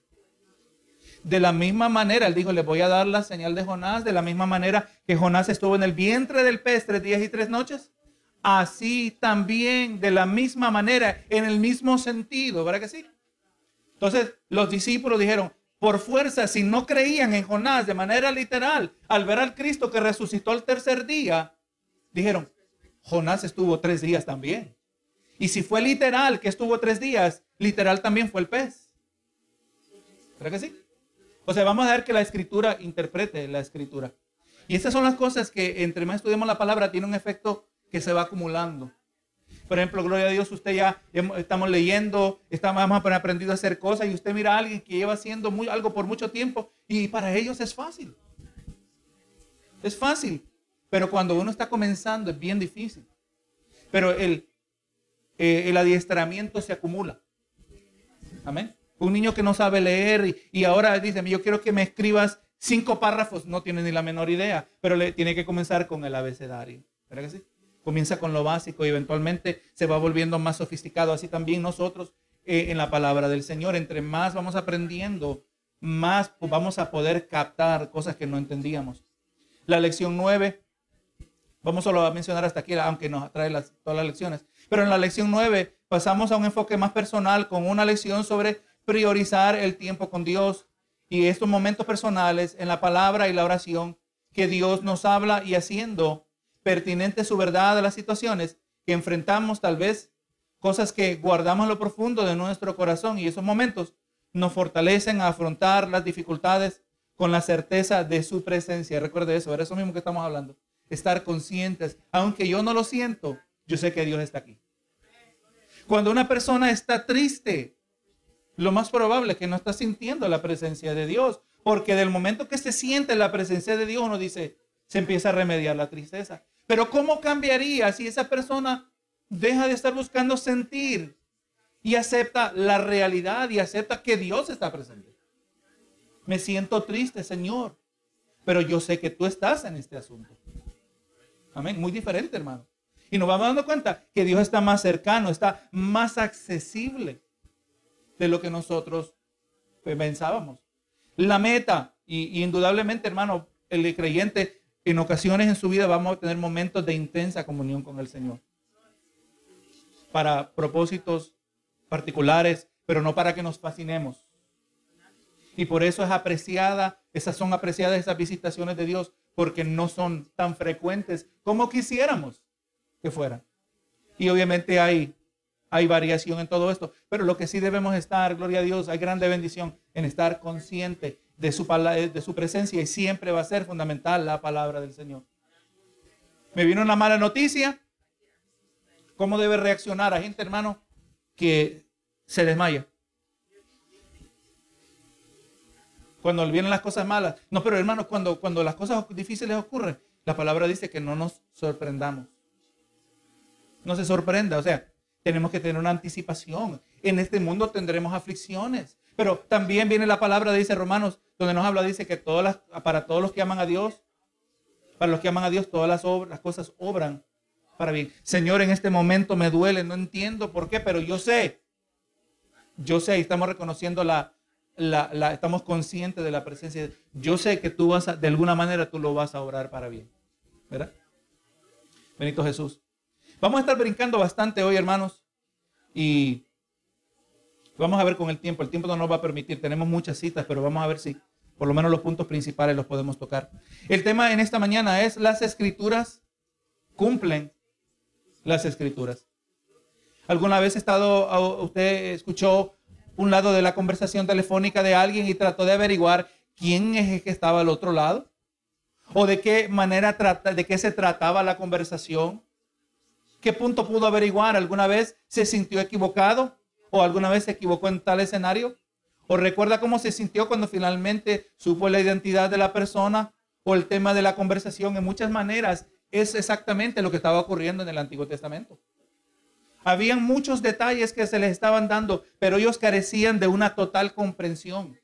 De 1.23 1.39
la 1.39 1.53
misma 1.53 1.89
manera, 1.89 2.27
él 2.27 2.35
dijo, 2.35 2.53
le 2.53 2.63
voy 2.63 2.81
a 2.81 2.89
dar 2.89 3.07
la 3.07 3.23
señal 3.23 3.55
de 3.55 3.65
Jonás, 3.65 4.05
de 4.05 4.13
la 4.13 4.23
misma 4.23 4.47
manera 4.47 4.89
que 5.07 5.17
Jonás 5.17 5.49
estuvo 5.49 5.77
en 5.77 5.83
el 5.83 5.93
vientre 5.93 6.43
del 6.43 6.61
pez 6.61 6.87
tres 6.87 7.03
días 7.03 7.21
y 7.23 7.29
tres 7.29 7.51
noches. 7.51 7.91
Así 8.43 9.17
también, 9.21 10.01
de 10.01 10.11
la 10.11 10.25
misma 10.25 10.71
manera, 10.71 11.23
en 11.29 11.45
el 11.45 11.61
mismo 11.61 11.99
sentido, 11.99 12.65
¿verdad 12.65 12.81
que 12.81 12.89
sí? 12.89 13.07
Entonces, 13.93 14.35
los 14.49 14.71
discípulos 14.71 15.19
dijeron, 15.19 15.53
por 15.79 15.99
fuerza, 15.99 16.47
si 16.47 16.63
no 16.63 16.87
creían 16.87 17.35
en 17.35 17.43
Jonás 17.43 17.87
de 17.87 17.95
manera 17.95 18.31
literal, 18.31 18.95
al 19.09 19.25
ver 19.25 19.39
al 19.39 19.55
Cristo 19.55 19.91
que 19.91 20.01
resucitó 20.01 20.53
el 20.53 20.63
tercer 20.63 21.07
día, 21.07 21.55
dijeron, 22.13 22.51
Jonás 23.03 23.45
estuvo 23.45 23.79
tres 23.81 24.01
días 24.01 24.25
también. 24.25 24.75
Y 25.39 25.49
si 25.49 25.63
fue 25.63 25.83
literal 25.83 26.41
que 26.41 26.49
estuvo 26.49 26.79
tres 26.81 27.01
días, 27.01 27.43
literal 27.59 28.01
también 28.01 28.31
fue 28.31 28.43
el 28.43 28.49
pez. 28.49 28.95
¿Verdad 30.39 30.59
que 30.59 30.67
sí? 30.67 30.81
O 31.51 31.53
sea, 31.53 31.65
vamos 31.65 31.85
a 31.85 31.91
ver 31.91 32.05
que 32.05 32.13
la 32.13 32.21
escritura 32.21 32.77
interprete 32.79 33.49
la 33.49 33.59
escritura. 33.59 34.15
Y 34.69 34.77
estas 34.77 34.93
son 34.93 35.03
las 35.03 35.17
cosas 35.17 35.51
que 35.51 35.83
entre 35.83 36.07
más 36.07 36.17
estudiamos 36.17 36.47
la 36.47 36.57
palabra, 36.57 36.93
tiene 36.93 37.09
un 37.09 37.15
efecto 37.17 37.67
que 37.91 38.01
se 38.01 38.13
va 38.13 38.21
acumulando. 38.21 38.93
Por 39.67 39.81
ejemplo, 39.81 40.05
gloria 40.05 40.27
a 40.27 40.31
Dios, 40.31 40.53
usted 40.53 40.77
ya 40.77 41.03
estamos 41.13 41.69
leyendo, 41.69 42.41
estamos 42.51 42.85
aprendiendo 43.05 43.51
a 43.51 43.55
hacer 43.55 43.81
cosas 43.81 44.07
y 44.07 44.15
usted 44.15 44.33
mira 44.33 44.55
a 44.55 44.59
alguien 44.59 44.81
que 44.81 44.95
lleva 44.95 45.15
haciendo 45.15 45.53
algo 45.69 45.93
por 45.93 46.07
mucho 46.07 46.31
tiempo 46.31 46.73
y 46.87 47.09
para 47.09 47.35
ellos 47.35 47.61
es 47.61 47.75
fácil. 47.75 48.15
Es 49.83 49.97
fácil, 49.97 50.49
pero 50.89 51.11
cuando 51.11 51.35
uno 51.35 51.51
está 51.51 51.69
comenzando 51.69 52.31
es 52.31 52.39
bien 52.39 52.61
difícil. 52.61 53.05
Pero 53.91 54.13
el, 54.13 54.49
eh, 55.37 55.65
el 55.67 55.77
adiestramiento 55.77 56.61
se 56.61 56.73
acumula. 56.73 57.21
Amén. 58.45 58.77
Un 59.01 59.15
niño 59.15 59.33
que 59.33 59.43
no 59.43 59.55
sabe 59.55 59.81
leer 59.81 60.37
y, 60.53 60.65
ahora 60.65 60.99
dice, 60.99 61.25
yo 61.25 61.43
quiero 61.43 61.63
que 61.63 61.73
me 61.73 61.83
escribas 61.83 62.43
cinco 62.59 63.01
párrafos, 63.01 63.47
no 63.47 63.63
tiene 63.63 63.83
ni 63.83 63.93
la 63.93 64.03
menor 64.03 64.29
idea, 64.29 64.69
pero 64.83 64.95
le 64.95 65.13
tiene 65.13 65.35
que 65.35 65.47
comenzar 65.47 65.87
con 65.87 66.05
el 66.05 66.15
abecedario. 66.15 66.85
¿Verdad 67.09 67.25
que 67.25 67.39
sí? 67.39 67.45
Comienza 67.83 68.19
con 68.21 68.35
lo 68.35 68.45
básico 68.45 68.85
y 68.85 68.91
eventualmente 68.91 69.63
se 69.73 69.87
va 69.87 69.97
volviendo 69.97 70.39
más 70.39 70.59
sofisticado. 70.59 71.15
Así 71.15 71.29
también 71.29 71.63
nosotros 71.63 72.13
eh, 72.45 72.67
en 72.69 72.77
la 72.77 72.91
palabra 72.91 73.31
del 73.31 73.43
Señor, 73.43 73.75
entre 73.75 74.03
más 74.03 74.35
vamos 74.35 74.55
aprendiendo, 74.55 75.45
más 75.81 76.33
vamos 76.39 76.79
a 76.79 76.91
poder 76.91 77.27
captar 77.27 77.91
cosas 77.91 78.17
que 78.17 78.27
no 78.27 78.37
entendíamos. 78.37 79.07
La 79.65 79.81
lección 79.81 80.19
9, 80.19 80.63
vamos 81.63 81.85
solo 81.85 82.05
a 82.05 82.13
mencionar 82.13 82.45
hasta 82.45 82.61
aquí, 82.61 82.75
aunque 82.75 83.09
nos 83.09 83.33
trae 83.33 83.49
las, 83.49 83.73
todas 83.83 83.97
las 83.97 84.05
lecciones. 84.05 84.45
Pero 84.69 84.83
en 84.83 84.91
la 84.91 84.99
lección 84.99 85.31
9 85.31 85.79
pasamos 85.89 86.33
a 86.33 86.37
un 86.37 86.45
enfoque 86.45 86.77
más 86.77 86.93
personal 86.93 87.49
con 87.49 87.67
una 87.67 87.87
lección 87.87 88.25
sobre 88.25 88.61
priorizar 88.85 89.57
el 89.57 89.77
tiempo 89.77 90.11
con 90.11 90.25
Dios 90.25 90.67
y 91.09 91.27
estos 91.27 91.49
momentos 91.49 91.87
personales 91.87 92.57
en 92.59 92.69
la 92.69 92.81
palabra 92.81 93.29
y 93.29 93.33
la 93.33 93.45
oración 93.45 93.99
que 94.33 94.47
Dios 94.47 94.83
nos 94.83 95.05
habla 95.05 95.43
y 95.45 95.55
haciendo 95.55 96.27
pertinente 96.63 97.25
su 97.25 97.37
verdad 97.37 97.79
a 97.79 97.83
las 97.83 97.95
situaciones 97.95 98.59
que 98.87 98.93
enfrentamos, 98.93 99.61
tal 99.61 99.77
vez 99.77 100.13
cosas 100.59 100.93
que 100.93 101.17
guardamos 101.17 101.65
en 101.65 101.71
lo 101.71 101.79
profundo 101.79 102.25
de 102.25 102.37
nuestro 102.37 102.77
corazón 102.77 103.19
y 103.19 103.27
esos 103.27 103.43
momentos 103.43 103.95
nos 104.33 104.53
fortalecen 104.53 105.21
a 105.21 105.29
afrontar 105.29 105.89
las 105.89 106.05
dificultades 106.05 106.83
con 107.17 107.33
la 107.33 107.41
certeza 107.41 108.05
de 108.05 108.23
su 108.23 108.45
presencia. 108.45 109.01
Recuerde 109.01 109.37
eso, 109.37 109.53
era 109.53 109.65
eso 109.65 109.77
mismo 109.77 109.93
que 109.93 109.99
estamos 109.99 110.25
hablando. 110.25 110.57
Estar 110.89 111.25
conscientes, 111.25 111.99
aunque 112.13 112.49
yo 112.49 112.63
no 112.63 112.73
lo 112.73 112.85
siento, 112.85 113.39
yo 113.67 113.77
sé 113.77 113.93
que 113.93 114.05
Dios 114.05 114.21
está 114.21 114.39
aquí. 114.39 114.59
Cuando 115.87 116.11
una 116.11 116.29
persona 116.29 116.71
está 116.71 117.05
triste, 117.07 117.77
lo 118.61 118.73
más 118.73 118.91
probable 118.91 119.33
es 119.33 119.39
que 119.39 119.47
no 119.47 119.57
está 119.57 119.73
sintiendo 119.73 120.29
la 120.29 120.43
presencia 120.43 120.93
de 120.93 121.07
Dios, 121.07 121.41
porque 121.63 121.95
del 121.95 122.11
momento 122.11 122.47
que 122.47 122.59
se 122.59 122.73
siente 122.73 123.17
la 123.17 123.33
presencia 123.33 123.75
de 123.75 123.87
Dios, 123.87 124.03
uno 124.03 124.19
dice, 124.19 124.59
se 124.87 124.99
empieza 124.99 125.31
a 125.31 125.33
remediar 125.33 125.77
la 125.77 125.89
tristeza. 125.89 126.45
Pero 126.67 126.91
¿cómo 126.91 127.23
cambiaría 127.23 127.91
si 127.95 128.07
esa 128.07 128.29
persona 128.29 128.93
deja 129.31 129.67
de 129.67 129.73
estar 129.73 129.95
buscando 129.95 130.37
sentir 130.37 131.17
y 131.83 131.95
acepta 131.95 132.53
la 132.53 132.77
realidad 132.77 133.49
y 133.49 133.61
acepta 133.61 134.03
que 134.03 134.19
Dios 134.19 134.51
está 134.51 134.71
presente? 134.71 135.17
Me 136.27 136.39
siento 136.39 136.83
triste, 136.83 137.25
Señor, 137.25 137.79
pero 138.45 138.61
yo 138.61 138.79
sé 138.79 139.01
que 139.01 139.09
tú 139.09 139.25
estás 139.25 139.65
en 139.65 139.77
este 139.77 139.97
asunto. 139.97 140.37
Amén. 141.55 141.81
Muy 141.81 141.93
diferente, 141.93 142.37
hermano. 142.37 142.67
Y 143.11 143.17
nos 143.17 143.27
vamos 143.27 143.47
dando 143.47 143.65
cuenta 143.65 144.05
que 144.15 144.27
Dios 144.27 144.43
está 144.43 144.61
más 144.61 144.83
cercano, 144.83 145.31
está 145.31 145.67
más 145.73 146.19
accesible 146.19 147.23
de 148.21 148.29
lo 148.29 148.43
que 148.43 148.51
nosotros 148.51 149.15
pensábamos. 149.83 150.59
La 151.17 151.39
meta, 151.39 151.97
y, 152.05 152.43
indudablemente, 152.43 153.09
hermano, 153.09 153.49
el 153.71 153.97
creyente 153.97 154.63
en 154.85 154.99
ocasiones 154.99 155.49
en 155.49 155.57
su 155.57 155.71
vida 155.71 155.87
vamos 155.87 156.13
a 156.13 156.21
tener 156.21 156.37
momentos 156.37 156.85
de 156.85 156.93
intensa 156.93 157.47
comunión 157.47 157.83
con 157.83 157.99
el 157.99 158.09
Señor. 158.09 158.39
Para 160.13 160.53
propósitos 160.53 161.35
particulares, 161.89 162.69
pero 162.85 163.01
no 163.01 163.15
para 163.15 163.35
que 163.35 163.43
nos 163.43 163.59
fascinemos. 163.59 164.27
Y 165.57 165.65
por 165.65 165.83
eso 165.83 166.05
es 166.05 166.11
apreciada, 166.11 167.03
esas 167.15 167.37
son 167.37 167.55
apreciadas 167.55 167.99
esas 167.99 168.19
visitaciones 168.19 168.77
de 168.77 168.85
Dios, 168.85 169.15
porque 169.35 169.65
no 169.65 169.89
son 169.89 170.31
tan 170.37 170.57
frecuentes 170.57 171.27
como 171.43 171.71
quisiéramos 171.71 172.43
que 173.01 173.11
fueran. 173.11 173.43
Y 174.19 174.29
obviamente 174.29 174.79
hay, 174.79 175.15
hay 175.71 175.87
variación 175.87 176.41
en 176.41 176.49
todo 176.49 176.71
esto. 176.71 176.93
Pero 177.09 177.25
lo 177.25 177.37
que 177.37 177.47
sí 177.47 177.61
debemos 177.61 177.95
estar, 177.95 178.35
gloria 178.35 178.59
a 178.59 178.63
Dios, 178.63 178.89
hay 178.89 178.99
grande 178.99 179.29
bendición 179.29 179.79
en 179.95 180.05
estar 180.05 180.41
consciente 180.41 181.21
de 181.37 181.53
su, 181.53 181.65
de 181.65 182.21
su 182.21 182.35
presencia 182.35 182.83
y 182.83 182.87
siempre 182.87 183.33
va 183.33 183.41
a 183.41 183.45
ser 183.45 183.65
fundamental 183.65 184.27
la 184.27 184.41
palabra 184.41 184.81
del 184.81 184.93
Señor. 184.93 185.25
Me 186.55 186.65
vino 186.65 186.83
una 186.83 186.97
mala 186.97 187.17
noticia. 187.17 187.81
¿Cómo 189.17 189.39
debe 189.39 189.57
reaccionar 189.57 190.13
a 190.13 190.21
gente, 190.21 190.43
hermano, 190.43 190.83
que 191.37 191.87
se 192.27 192.45
desmaya? 192.45 192.87
Cuando 196.21 196.51
vienen 196.51 196.71
las 196.71 196.81
cosas 196.81 197.07
malas. 197.07 197.37
No, 197.49 197.63
pero 197.63 197.79
hermano, 197.79 198.09
cuando, 198.09 198.41
cuando 198.41 198.65
las 198.65 198.75
cosas 198.75 199.07
difíciles 199.11 199.57
ocurren, 199.57 199.99
la 200.25 200.37
palabra 200.37 200.67
dice 200.67 200.91
que 200.91 201.01
no 201.01 201.17
nos 201.17 201.41
sorprendamos. 201.53 202.27
No 203.85 203.97
se 203.97 204.05
sorprenda, 204.05 204.59
o 204.59 204.63
sea, 204.63 204.90
tenemos 205.23 205.51
que 205.51 205.61
tener 205.61 205.79
una 205.79 205.91
anticipación. 205.91 206.81
En 207.03 207.19
este 207.19 207.41
mundo 207.41 207.71
tendremos 207.71 208.13
aflicciones, 208.13 208.97
pero 209.17 209.39
también 209.39 209.89
viene 209.89 210.07
la 210.07 210.19
palabra, 210.21 210.53
dice 210.53 210.75
Romanos, 210.75 211.21
donde 211.39 211.55
nos 211.55 211.65
habla, 211.65 211.83
dice 211.83 212.07
que 212.07 212.17
todas 212.17 212.45
las, 212.45 212.83
para 212.83 213.07
todos 213.07 213.23
los 213.23 213.33
que 213.33 213.43
aman 213.43 213.59
a 213.59 213.67
Dios, 213.67 214.03
para 214.99 215.13
los 215.13 215.21
que 215.21 215.29
aman 215.29 215.45
a 215.45 215.51
Dios, 215.51 215.71
todas 215.71 215.89
las, 215.89 216.41
cosas 216.41 216.73
obran 216.79 217.25
para 217.79 217.93
bien. 217.93 218.13
Señor, 218.23 218.61
en 218.61 218.71
este 218.71 218.91
momento 218.91 219.37
me 219.37 219.51
duele, 219.51 219.85
no 219.85 219.95
entiendo 219.95 220.53
por 220.53 220.69
qué, 220.69 220.81
pero 220.81 221.01
yo 221.01 221.19
sé, 221.19 221.63
yo 222.77 223.01
sé, 223.01 223.19
y 223.19 223.23
estamos 223.23 223.49
reconociendo 223.49 224.05
la, 224.05 224.35
la, 224.77 225.33
estamos 225.33 225.63
conscientes 225.63 226.23
de 226.23 226.31
la 226.31 226.45
presencia. 226.45 226.91
Yo 227.13 227.39
sé 227.39 227.61
que 227.61 227.71
tú 227.71 227.89
vas 227.89 228.09
a, 228.09 228.17
de 228.17 228.29
alguna 228.29 228.55
manera 228.55 228.91
tú 228.91 228.99
lo 228.99 229.15
vas 229.15 229.35
a 229.35 229.41
obrar 229.41 229.71
para 229.71 229.89
bien. 229.89 230.11
¿Verdad? 230.69 230.93
Benito 232.19 232.45
Jesús. 232.45 232.81
Vamos 233.41 233.57
a 233.57 233.61
estar 233.61 233.79
brincando 233.79 234.19
bastante 234.19 234.63
hoy, 234.63 234.77
hermanos. 234.77 235.25
Y 235.95 236.47
vamos 237.79 237.99
a 237.99 238.05
ver 238.05 238.17
con 238.17 238.29
el 238.29 238.39
tiempo. 238.39 238.63
El 238.63 238.69
tiempo 238.69 238.87
no 238.87 238.97
nos 238.97 239.11
va 239.11 239.17
a 239.17 239.23
permitir. 239.23 239.63
Tenemos 239.63 239.89
muchas 239.89 240.19
citas, 240.19 240.45
pero 240.47 240.63
vamos 240.63 240.83
a 240.83 240.87
ver 240.87 240.99
si 240.99 241.17
por 241.57 241.67
lo 241.67 241.73
menos 241.73 241.91
los 241.91 242.01
puntos 242.01 242.27
principales 242.27 242.77
los 242.77 242.85
podemos 242.85 243.19
tocar. 243.19 243.51
El 243.89 244.05
tema 244.05 244.33
en 244.33 244.41
esta 244.41 244.59
mañana 244.59 245.03
es 245.03 245.17
las 245.17 245.41
escrituras 245.41 246.23
cumplen 246.97 247.51
las 248.45 248.67
escrituras. 248.67 249.27
¿Alguna 250.27 250.61
vez 250.61 250.77
estado, 250.77 251.63
usted 251.63 252.13
escuchó 252.13 252.77
un 253.17 253.31
lado 253.31 253.55
de 253.55 253.63
la 253.63 253.75
conversación 253.75 254.27
telefónica 254.27 254.83
de 254.83 254.95
alguien 254.95 255.27
y 255.27 255.35
trató 255.35 255.65
de 255.65 255.73
averiguar 255.73 256.29
quién 256.57 256.95
es 256.95 257.09
el 257.09 257.23
que 257.23 257.31
estaba 257.31 257.63
al 257.63 257.71
otro 257.71 257.93
lado? 257.93 258.31
¿O 259.15 259.27
de 259.27 259.41
qué 259.41 259.69
manera 259.69 260.13
de 260.55 260.67
qué 260.67 260.77
se 260.77 260.93
trataba 260.93 261.43
la 261.43 261.57
conversación? 261.57 262.43
¿Qué 263.41 263.53
punto 263.53 263.87
pudo 263.87 264.07
averiguar? 264.07 264.57
¿Alguna 264.57 264.87
vez 264.87 265.17
se 265.27 265.47
sintió 265.47 265.81
equivocado? 265.81 266.59
¿O 266.91 267.03
alguna 267.03 267.31
vez 267.31 267.45
se 267.45 267.53
equivocó 267.53 267.89
en 267.89 268.01
tal 268.01 268.21
escenario? 268.21 268.79
¿O 269.27 269.37
recuerda 269.37 269.81
cómo 269.81 269.99
se 269.99 270.13
sintió 270.13 270.49
cuando 270.49 270.69
finalmente 270.69 271.51
supo 271.57 271.89
la 271.89 272.01
identidad 272.01 272.51
de 272.51 272.59
la 272.59 272.73
persona 272.73 273.33
o 273.63 273.75
el 273.75 273.87
tema 273.87 274.13
de 274.13 274.23
la 274.23 274.35
conversación? 274.35 274.97
En 274.97 275.05
muchas 275.05 275.31
maneras 275.31 275.87
es 276.11 276.35
exactamente 276.35 277.01
lo 277.01 277.11
que 277.11 277.17
estaba 277.17 277.39
ocurriendo 277.39 277.83
en 277.83 277.89
el 277.89 277.99
Antiguo 277.99 278.27
Testamento. 278.27 278.79
Habían 279.85 280.23
muchos 280.23 280.61
detalles 280.61 281.13
que 281.13 281.27
se 281.27 281.39
les 281.39 281.53
estaban 281.53 281.89
dando, 281.89 282.25
pero 282.39 282.57
ellos 282.57 282.77
carecían 282.77 283.39
de 283.39 283.47
una 283.47 283.75
total 283.75 284.13
comprensión. 284.13 285.01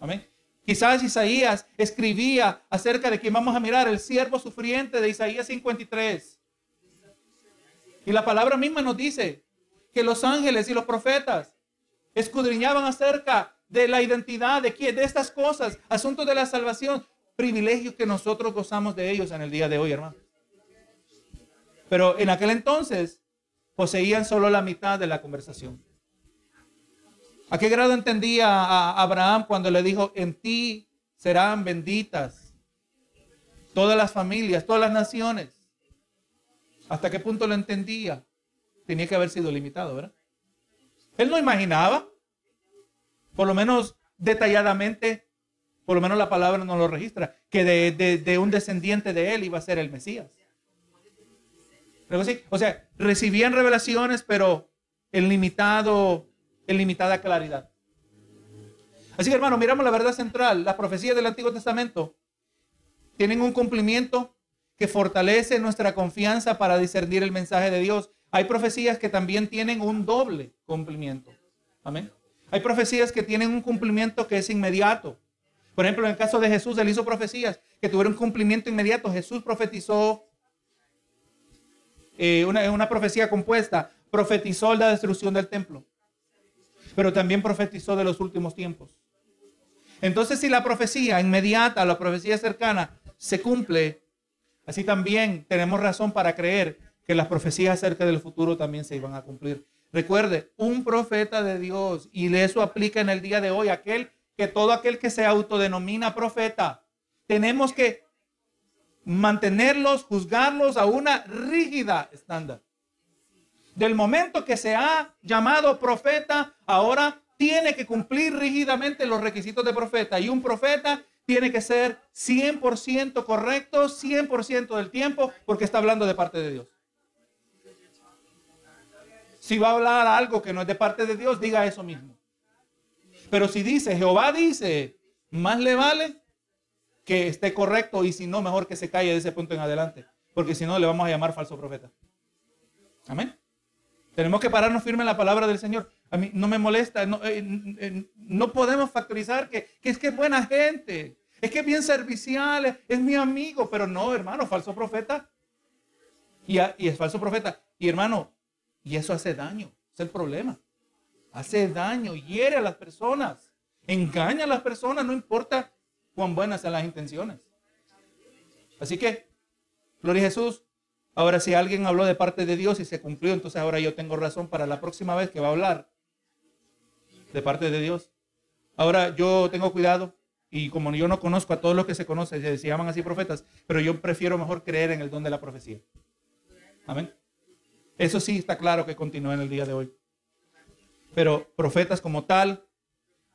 Amén. 0.00 0.26
Quizás 0.64 1.02
Isaías 1.02 1.66
escribía 1.76 2.62
acerca 2.70 3.10
de 3.10 3.20
quien 3.20 3.34
vamos 3.34 3.54
a 3.54 3.60
mirar, 3.60 3.88
el 3.88 3.98
siervo 3.98 4.38
sufriente 4.38 5.00
de 5.00 5.08
Isaías 5.08 5.48
53. 5.48 6.41
Y 8.04 8.12
la 8.12 8.24
palabra 8.24 8.56
misma 8.56 8.82
nos 8.82 8.96
dice 8.96 9.44
que 9.92 10.02
los 10.02 10.24
ángeles 10.24 10.68
y 10.68 10.74
los 10.74 10.84
profetas 10.84 11.54
escudriñaban 12.14 12.84
acerca 12.84 13.56
de 13.68 13.88
la 13.88 14.02
identidad 14.02 14.60
de 14.60 14.70
de 14.70 15.04
estas 15.04 15.30
cosas, 15.30 15.78
asuntos 15.88 16.26
de 16.26 16.34
la 16.34 16.46
salvación, 16.46 17.06
privilegios 17.36 17.94
que 17.94 18.06
nosotros 18.06 18.52
gozamos 18.52 18.94
de 18.96 19.10
ellos 19.10 19.30
en 19.30 19.42
el 19.42 19.50
día 19.50 19.68
de 19.68 19.78
hoy, 19.78 19.92
hermano. 19.92 20.16
Pero 21.88 22.18
en 22.18 22.30
aquel 22.30 22.50
entonces 22.50 23.20
poseían 23.74 24.24
solo 24.24 24.50
la 24.50 24.62
mitad 24.62 24.98
de 24.98 25.06
la 25.06 25.20
conversación. 25.20 25.82
¿A 27.50 27.58
qué 27.58 27.68
grado 27.68 27.92
entendía 27.92 28.48
a 28.48 29.02
Abraham 29.02 29.44
cuando 29.46 29.70
le 29.70 29.82
dijo, 29.82 30.12
en 30.14 30.34
ti 30.34 30.88
serán 31.16 31.64
benditas 31.64 32.54
todas 33.74 33.96
las 33.96 34.10
familias, 34.10 34.64
todas 34.64 34.80
las 34.80 34.92
naciones? 34.92 35.61
¿Hasta 36.92 37.08
qué 37.08 37.20
punto 37.20 37.46
lo 37.46 37.54
entendía? 37.54 38.22
Tenía 38.86 39.06
que 39.06 39.14
haber 39.14 39.30
sido 39.30 39.50
limitado, 39.50 39.94
¿verdad? 39.94 40.12
Él 41.16 41.30
no 41.30 41.38
imaginaba, 41.38 42.06
por 43.34 43.46
lo 43.46 43.54
menos 43.54 43.96
detalladamente, 44.18 45.26
por 45.86 45.94
lo 45.94 46.02
menos 46.02 46.18
la 46.18 46.28
palabra 46.28 46.62
no 46.66 46.76
lo 46.76 46.88
registra, 46.88 47.34
que 47.48 47.64
de, 47.64 48.38
un 48.38 48.50
descendiente 48.50 49.14
de 49.14 49.34
él 49.34 49.44
iba 49.44 49.56
a 49.56 49.62
ser 49.62 49.78
el 49.78 49.90
Mesías. 49.90 50.26
O 52.50 52.58
sea, 52.58 52.86
recibían 52.98 53.54
revelaciones, 53.54 54.22
pero 54.22 54.70
en 55.12 55.30
limitado, 55.30 56.28
en 56.66 56.76
limitada 56.76 57.22
claridad. 57.22 57.70
Así 59.16 59.30
que 59.30 59.36
hermano, 59.36 59.56
miramos 59.56 59.82
la 59.82 59.90
verdad 59.90 60.12
central. 60.12 60.62
Las 60.62 60.74
profecías 60.74 61.16
del 61.16 61.24
Antiguo 61.24 61.54
Testamento 61.54 62.14
tienen 63.16 63.40
un 63.40 63.52
cumplimiento 63.52 64.36
que 64.82 64.88
fortalece 64.88 65.60
nuestra 65.60 65.94
confianza 65.94 66.58
para 66.58 66.76
discernir 66.76 67.22
el 67.22 67.30
mensaje 67.30 67.70
de 67.70 67.78
Dios. 67.78 68.10
Hay 68.32 68.46
profecías 68.46 68.98
que 68.98 69.08
también 69.08 69.46
tienen 69.46 69.80
un 69.80 70.04
doble 70.04 70.54
cumplimiento. 70.66 71.30
Amén. 71.84 72.10
Hay 72.50 72.58
profecías 72.58 73.12
que 73.12 73.22
tienen 73.22 73.50
un 73.50 73.60
cumplimiento 73.60 74.26
que 74.26 74.38
es 74.38 74.50
inmediato. 74.50 75.20
Por 75.76 75.84
ejemplo, 75.84 76.04
en 76.04 76.10
el 76.10 76.16
caso 76.16 76.40
de 76.40 76.48
Jesús, 76.48 76.76
él 76.78 76.88
hizo 76.88 77.04
profecías 77.04 77.60
que 77.80 77.88
tuvieron 77.88 78.14
cumplimiento 78.14 78.70
inmediato. 78.70 79.12
Jesús 79.12 79.44
profetizó 79.44 80.24
eh, 82.18 82.44
una, 82.44 82.68
una 82.72 82.88
profecía 82.88 83.30
compuesta, 83.30 83.92
profetizó 84.10 84.74
la 84.74 84.88
destrucción 84.88 85.32
del 85.32 85.46
templo, 85.46 85.84
pero 86.96 87.12
también 87.12 87.40
profetizó 87.40 87.94
de 87.94 88.02
los 88.02 88.18
últimos 88.18 88.56
tiempos. 88.56 88.98
Entonces, 90.00 90.40
si 90.40 90.48
la 90.48 90.64
profecía 90.64 91.20
inmediata, 91.20 91.84
la 91.84 92.00
profecía 92.00 92.36
cercana, 92.36 92.98
se 93.16 93.40
cumple, 93.40 94.01
así 94.72 94.84
también 94.84 95.44
tenemos 95.48 95.80
razón 95.80 96.12
para 96.12 96.34
creer 96.34 96.78
que 97.06 97.14
las 97.14 97.26
profecías 97.26 97.74
acerca 97.74 98.06
del 98.06 98.20
futuro 98.20 98.56
también 98.56 98.84
se 98.84 98.96
iban 98.96 99.14
a 99.14 99.22
cumplir. 99.22 99.66
Recuerde, 99.92 100.50
un 100.56 100.82
profeta 100.82 101.42
de 101.42 101.58
Dios, 101.58 102.08
y 102.10 102.34
eso 102.34 102.62
aplica 102.62 103.00
en 103.00 103.10
el 103.10 103.20
día 103.20 103.42
de 103.42 103.50
hoy, 103.50 103.68
aquel 103.68 104.10
que 104.36 104.48
todo 104.48 104.72
aquel 104.72 104.98
que 104.98 105.10
se 105.10 105.26
autodenomina 105.26 106.14
profeta, 106.14 106.86
tenemos 107.26 107.74
que 107.74 108.02
mantenerlos, 109.04 110.04
juzgarlos 110.04 110.78
a 110.78 110.86
una 110.86 111.24
rígida 111.24 112.08
estándar. 112.12 112.62
Del 113.74 113.94
momento 113.94 114.46
que 114.46 114.56
se 114.56 114.74
ha 114.74 115.14
llamado 115.20 115.78
profeta, 115.78 116.54
ahora 116.66 117.22
tiene 117.36 117.74
que 117.74 117.84
cumplir 117.84 118.34
rígidamente 118.34 119.04
los 119.04 119.20
requisitos 119.20 119.64
de 119.64 119.74
profeta. 119.74 120.18
Y 120.18 120.28
un 120.28 120.40
profeta 120.40 121.02
tiene 121.24 121.52
que 121.52 121.60
ser 121.60 122.00
100% 122.14 123.24
correcto, 123.24 123.88
100% 123.88 124.76
del 124.76 124.90
tiempo, 124.90 125.32
porque 125.44 125.64
está 125.64 125.78
hablando 125.78 126.06
de 126.06 126.14
parte 126.14 126.38
de 126.38 126.52
Dios. 126.52 126.68
Si 129.38 129.58
va 129.58 129.70
a 129.70 129.72
hablar 129.72 130.06
algo 130.06 130.40
que 130.40 130.52
no 130.52 130.60
es 130.60 130.66
de 130.66 130.74
parte 130.74 131.04
de 131.04 131.16
Dios, 131.16 131.40
diga 131.40 131.66
eso 131.66 131.82
mismo. 131.82 132.16
Pero 133.30 133.48
si 133.48 133.62
dice, 133.62 133.96
Jehová 133.96 134.30
dice, 134.32 134.98
más 135.30 135.58
le 135.58 135.74
vale 135.74 136.22
que 137.04 137.28
esté 137.28 137.52
correcto 137.52 138.04
y 138.04 138.12
si 138.12 138.26
no, 138.26 138.42
mejor 138.42 138.66
que 138.66 138.76
se 138.76 138.90
calle 138.90 139.10
de 139.10 139.16
ese 139.16 139.32
punto 139.32 139.54
en 139.54 139.60
adelante. 139.60 140.06
Porque 140.34 140.54
si 140.54 140.64
no, 140.64 140.78
le 140.78 140.86
vamos 140.86 141.06
a 141.06 141.10
llamar 141.10 141.32
falso 141.32 141.58
profeta. 141.58 141.90
Amén. 143.08 143.38
Tenemos 144.14 144.40
que 144.40 144.50
pararnos 144.50 144.82
firme 144.82 145.02
en 145.02 145.06
la 145.06 145.16
palabra 145.16 145.46
del 145.46 145.58
Señor. 145.58 145.90
A 146.12 146.18
mí 146.18 146.30
no 146.34 146.46
me 146.46 146.58
molesta, 146.58 147.06
no, 147.06 147.20
eh, 147.24 148.06
podemos 148.52 148.90
factorizar 148.90 149.48
que, 149.48 149.78
es 149.82 149.96
que 149.96 150.08
es 150.08 150.16
buena 150.16 150.44
gente, 150.44 151.16
es 151.40 151.50
que 151.50 151.60
es 151.60 151.64
bien 151.64 151.82
servicial, 151.82 152.78
es, 152.86 153.00
mi 153.00 153.14
amigo, 153.14 153.70
pero 153.70 153.86
no, 153.86 154.14
hermano, 154.14 154.46
falso 154.46 154.74
profeta. 154.74 155.30
Y, 156.46 156.58
y 156.76 156.88
es 156.88 156.98
falso 156.98 157.18
profeta. 157.18 157.62
Y 157.78 157.88
hermano, 157.88 158.30
y 158.84 158.96
eso 158.96 159.14
hace 159.14 159.32
daño, 159.32 159.72
es 159.94 160.00
el 160.00 160.10
problema. 160.10 160.60
Hace 161.32 161.66
daño, 161.68 162.14
hiere 162.14 162.56
a 162.56 162.60
las 162.60 162.74
personas, 162.74 163.50
engaña 163.86 164.44
a 164.44 164.48
las 164.48 164.60
personas, 164.60 165.06
no 165.06 165.14
importa 165.14 165.72
cuán 166.14 166.34
buenas 166.34 166.60
sean 166.60 166.74
las 166.74 166.84
intenciones. 166.84 167.48
Así 168.78 168.98
que, 168.98 169.30
gloria 170.02 170.20
a 170.20 170.26
Jesús. 170.26 170.62
Ahora, 171.14 171.40
si 171.40 171.54
alguien 171.54 171.86
habló 171.86 172.04
de 172.04 172.14
parte 172.14 172.44
de 172.44 172.58
Dios 172.58 172.80
y 172.80 172.84
se 172.84 173.00
cumplió, 173.00 173.32
entonces 173.32 173.58
ahora 173.58 173.80
yo 173.80 173.94
tengo 173.94 174.16
razón 174.16 174.48
para 174.48 174.66
la 174.66 174.78
próxima 174.78 175.14
vez 175.14 175.30
que 175.30 175.40
va 175.40 175.48
a 175.48 175.52
hablar 175.52 175.91
de 177.32 177.42
parte 177.42 177.70
de 177.70 177.80
Dios. 177.80 178.10
Ahora 178.76 179.14
yo 179.14 179.48
tengo 179.50 179.72
cuidado 179.72 180.16
y 180.50 180.68
como 180.68 180.94
yo 180.94 181.08
no 181.08 181.20
conozco 181.20 181.52
a 181.52 181.60
todos 181.60 181.74
los 181.74 181.86
que 181.86 181.94
se 181.94 182.06
conocen, 182.06 182.42
se 182.42 182.68
llaman 182.68 182.88
así 182.88 183.02
profetas, 183.02 183.44
pero 183.66 183.80
yo 183.80 184.00
prefiero 184.00 184.38
mejor 184.38 184.64
creer 184.64 184.90
en 184.90 185.00
el 185.00 185.10
don 185.10 185.22
de 185.22 185.30
la 185.30 185.40
profecía. 185.40 185.80
Amén. 186.86 187.14
Eso 187.98 188.20
sí 188.20 188.38
está 188.38 188.58
claro 188.58 188.84
que 188.84 188.96
continúa 188.96 189.34
en 189.34 189.40
el 189.40 189.48
día 189.48 189.64
de 189.64 189.72
hoy. 189.72 189.92
Pero 191.14 191.52
profetas 191.56 192.00
como 192.00 192.24
tal, 192.24 192.66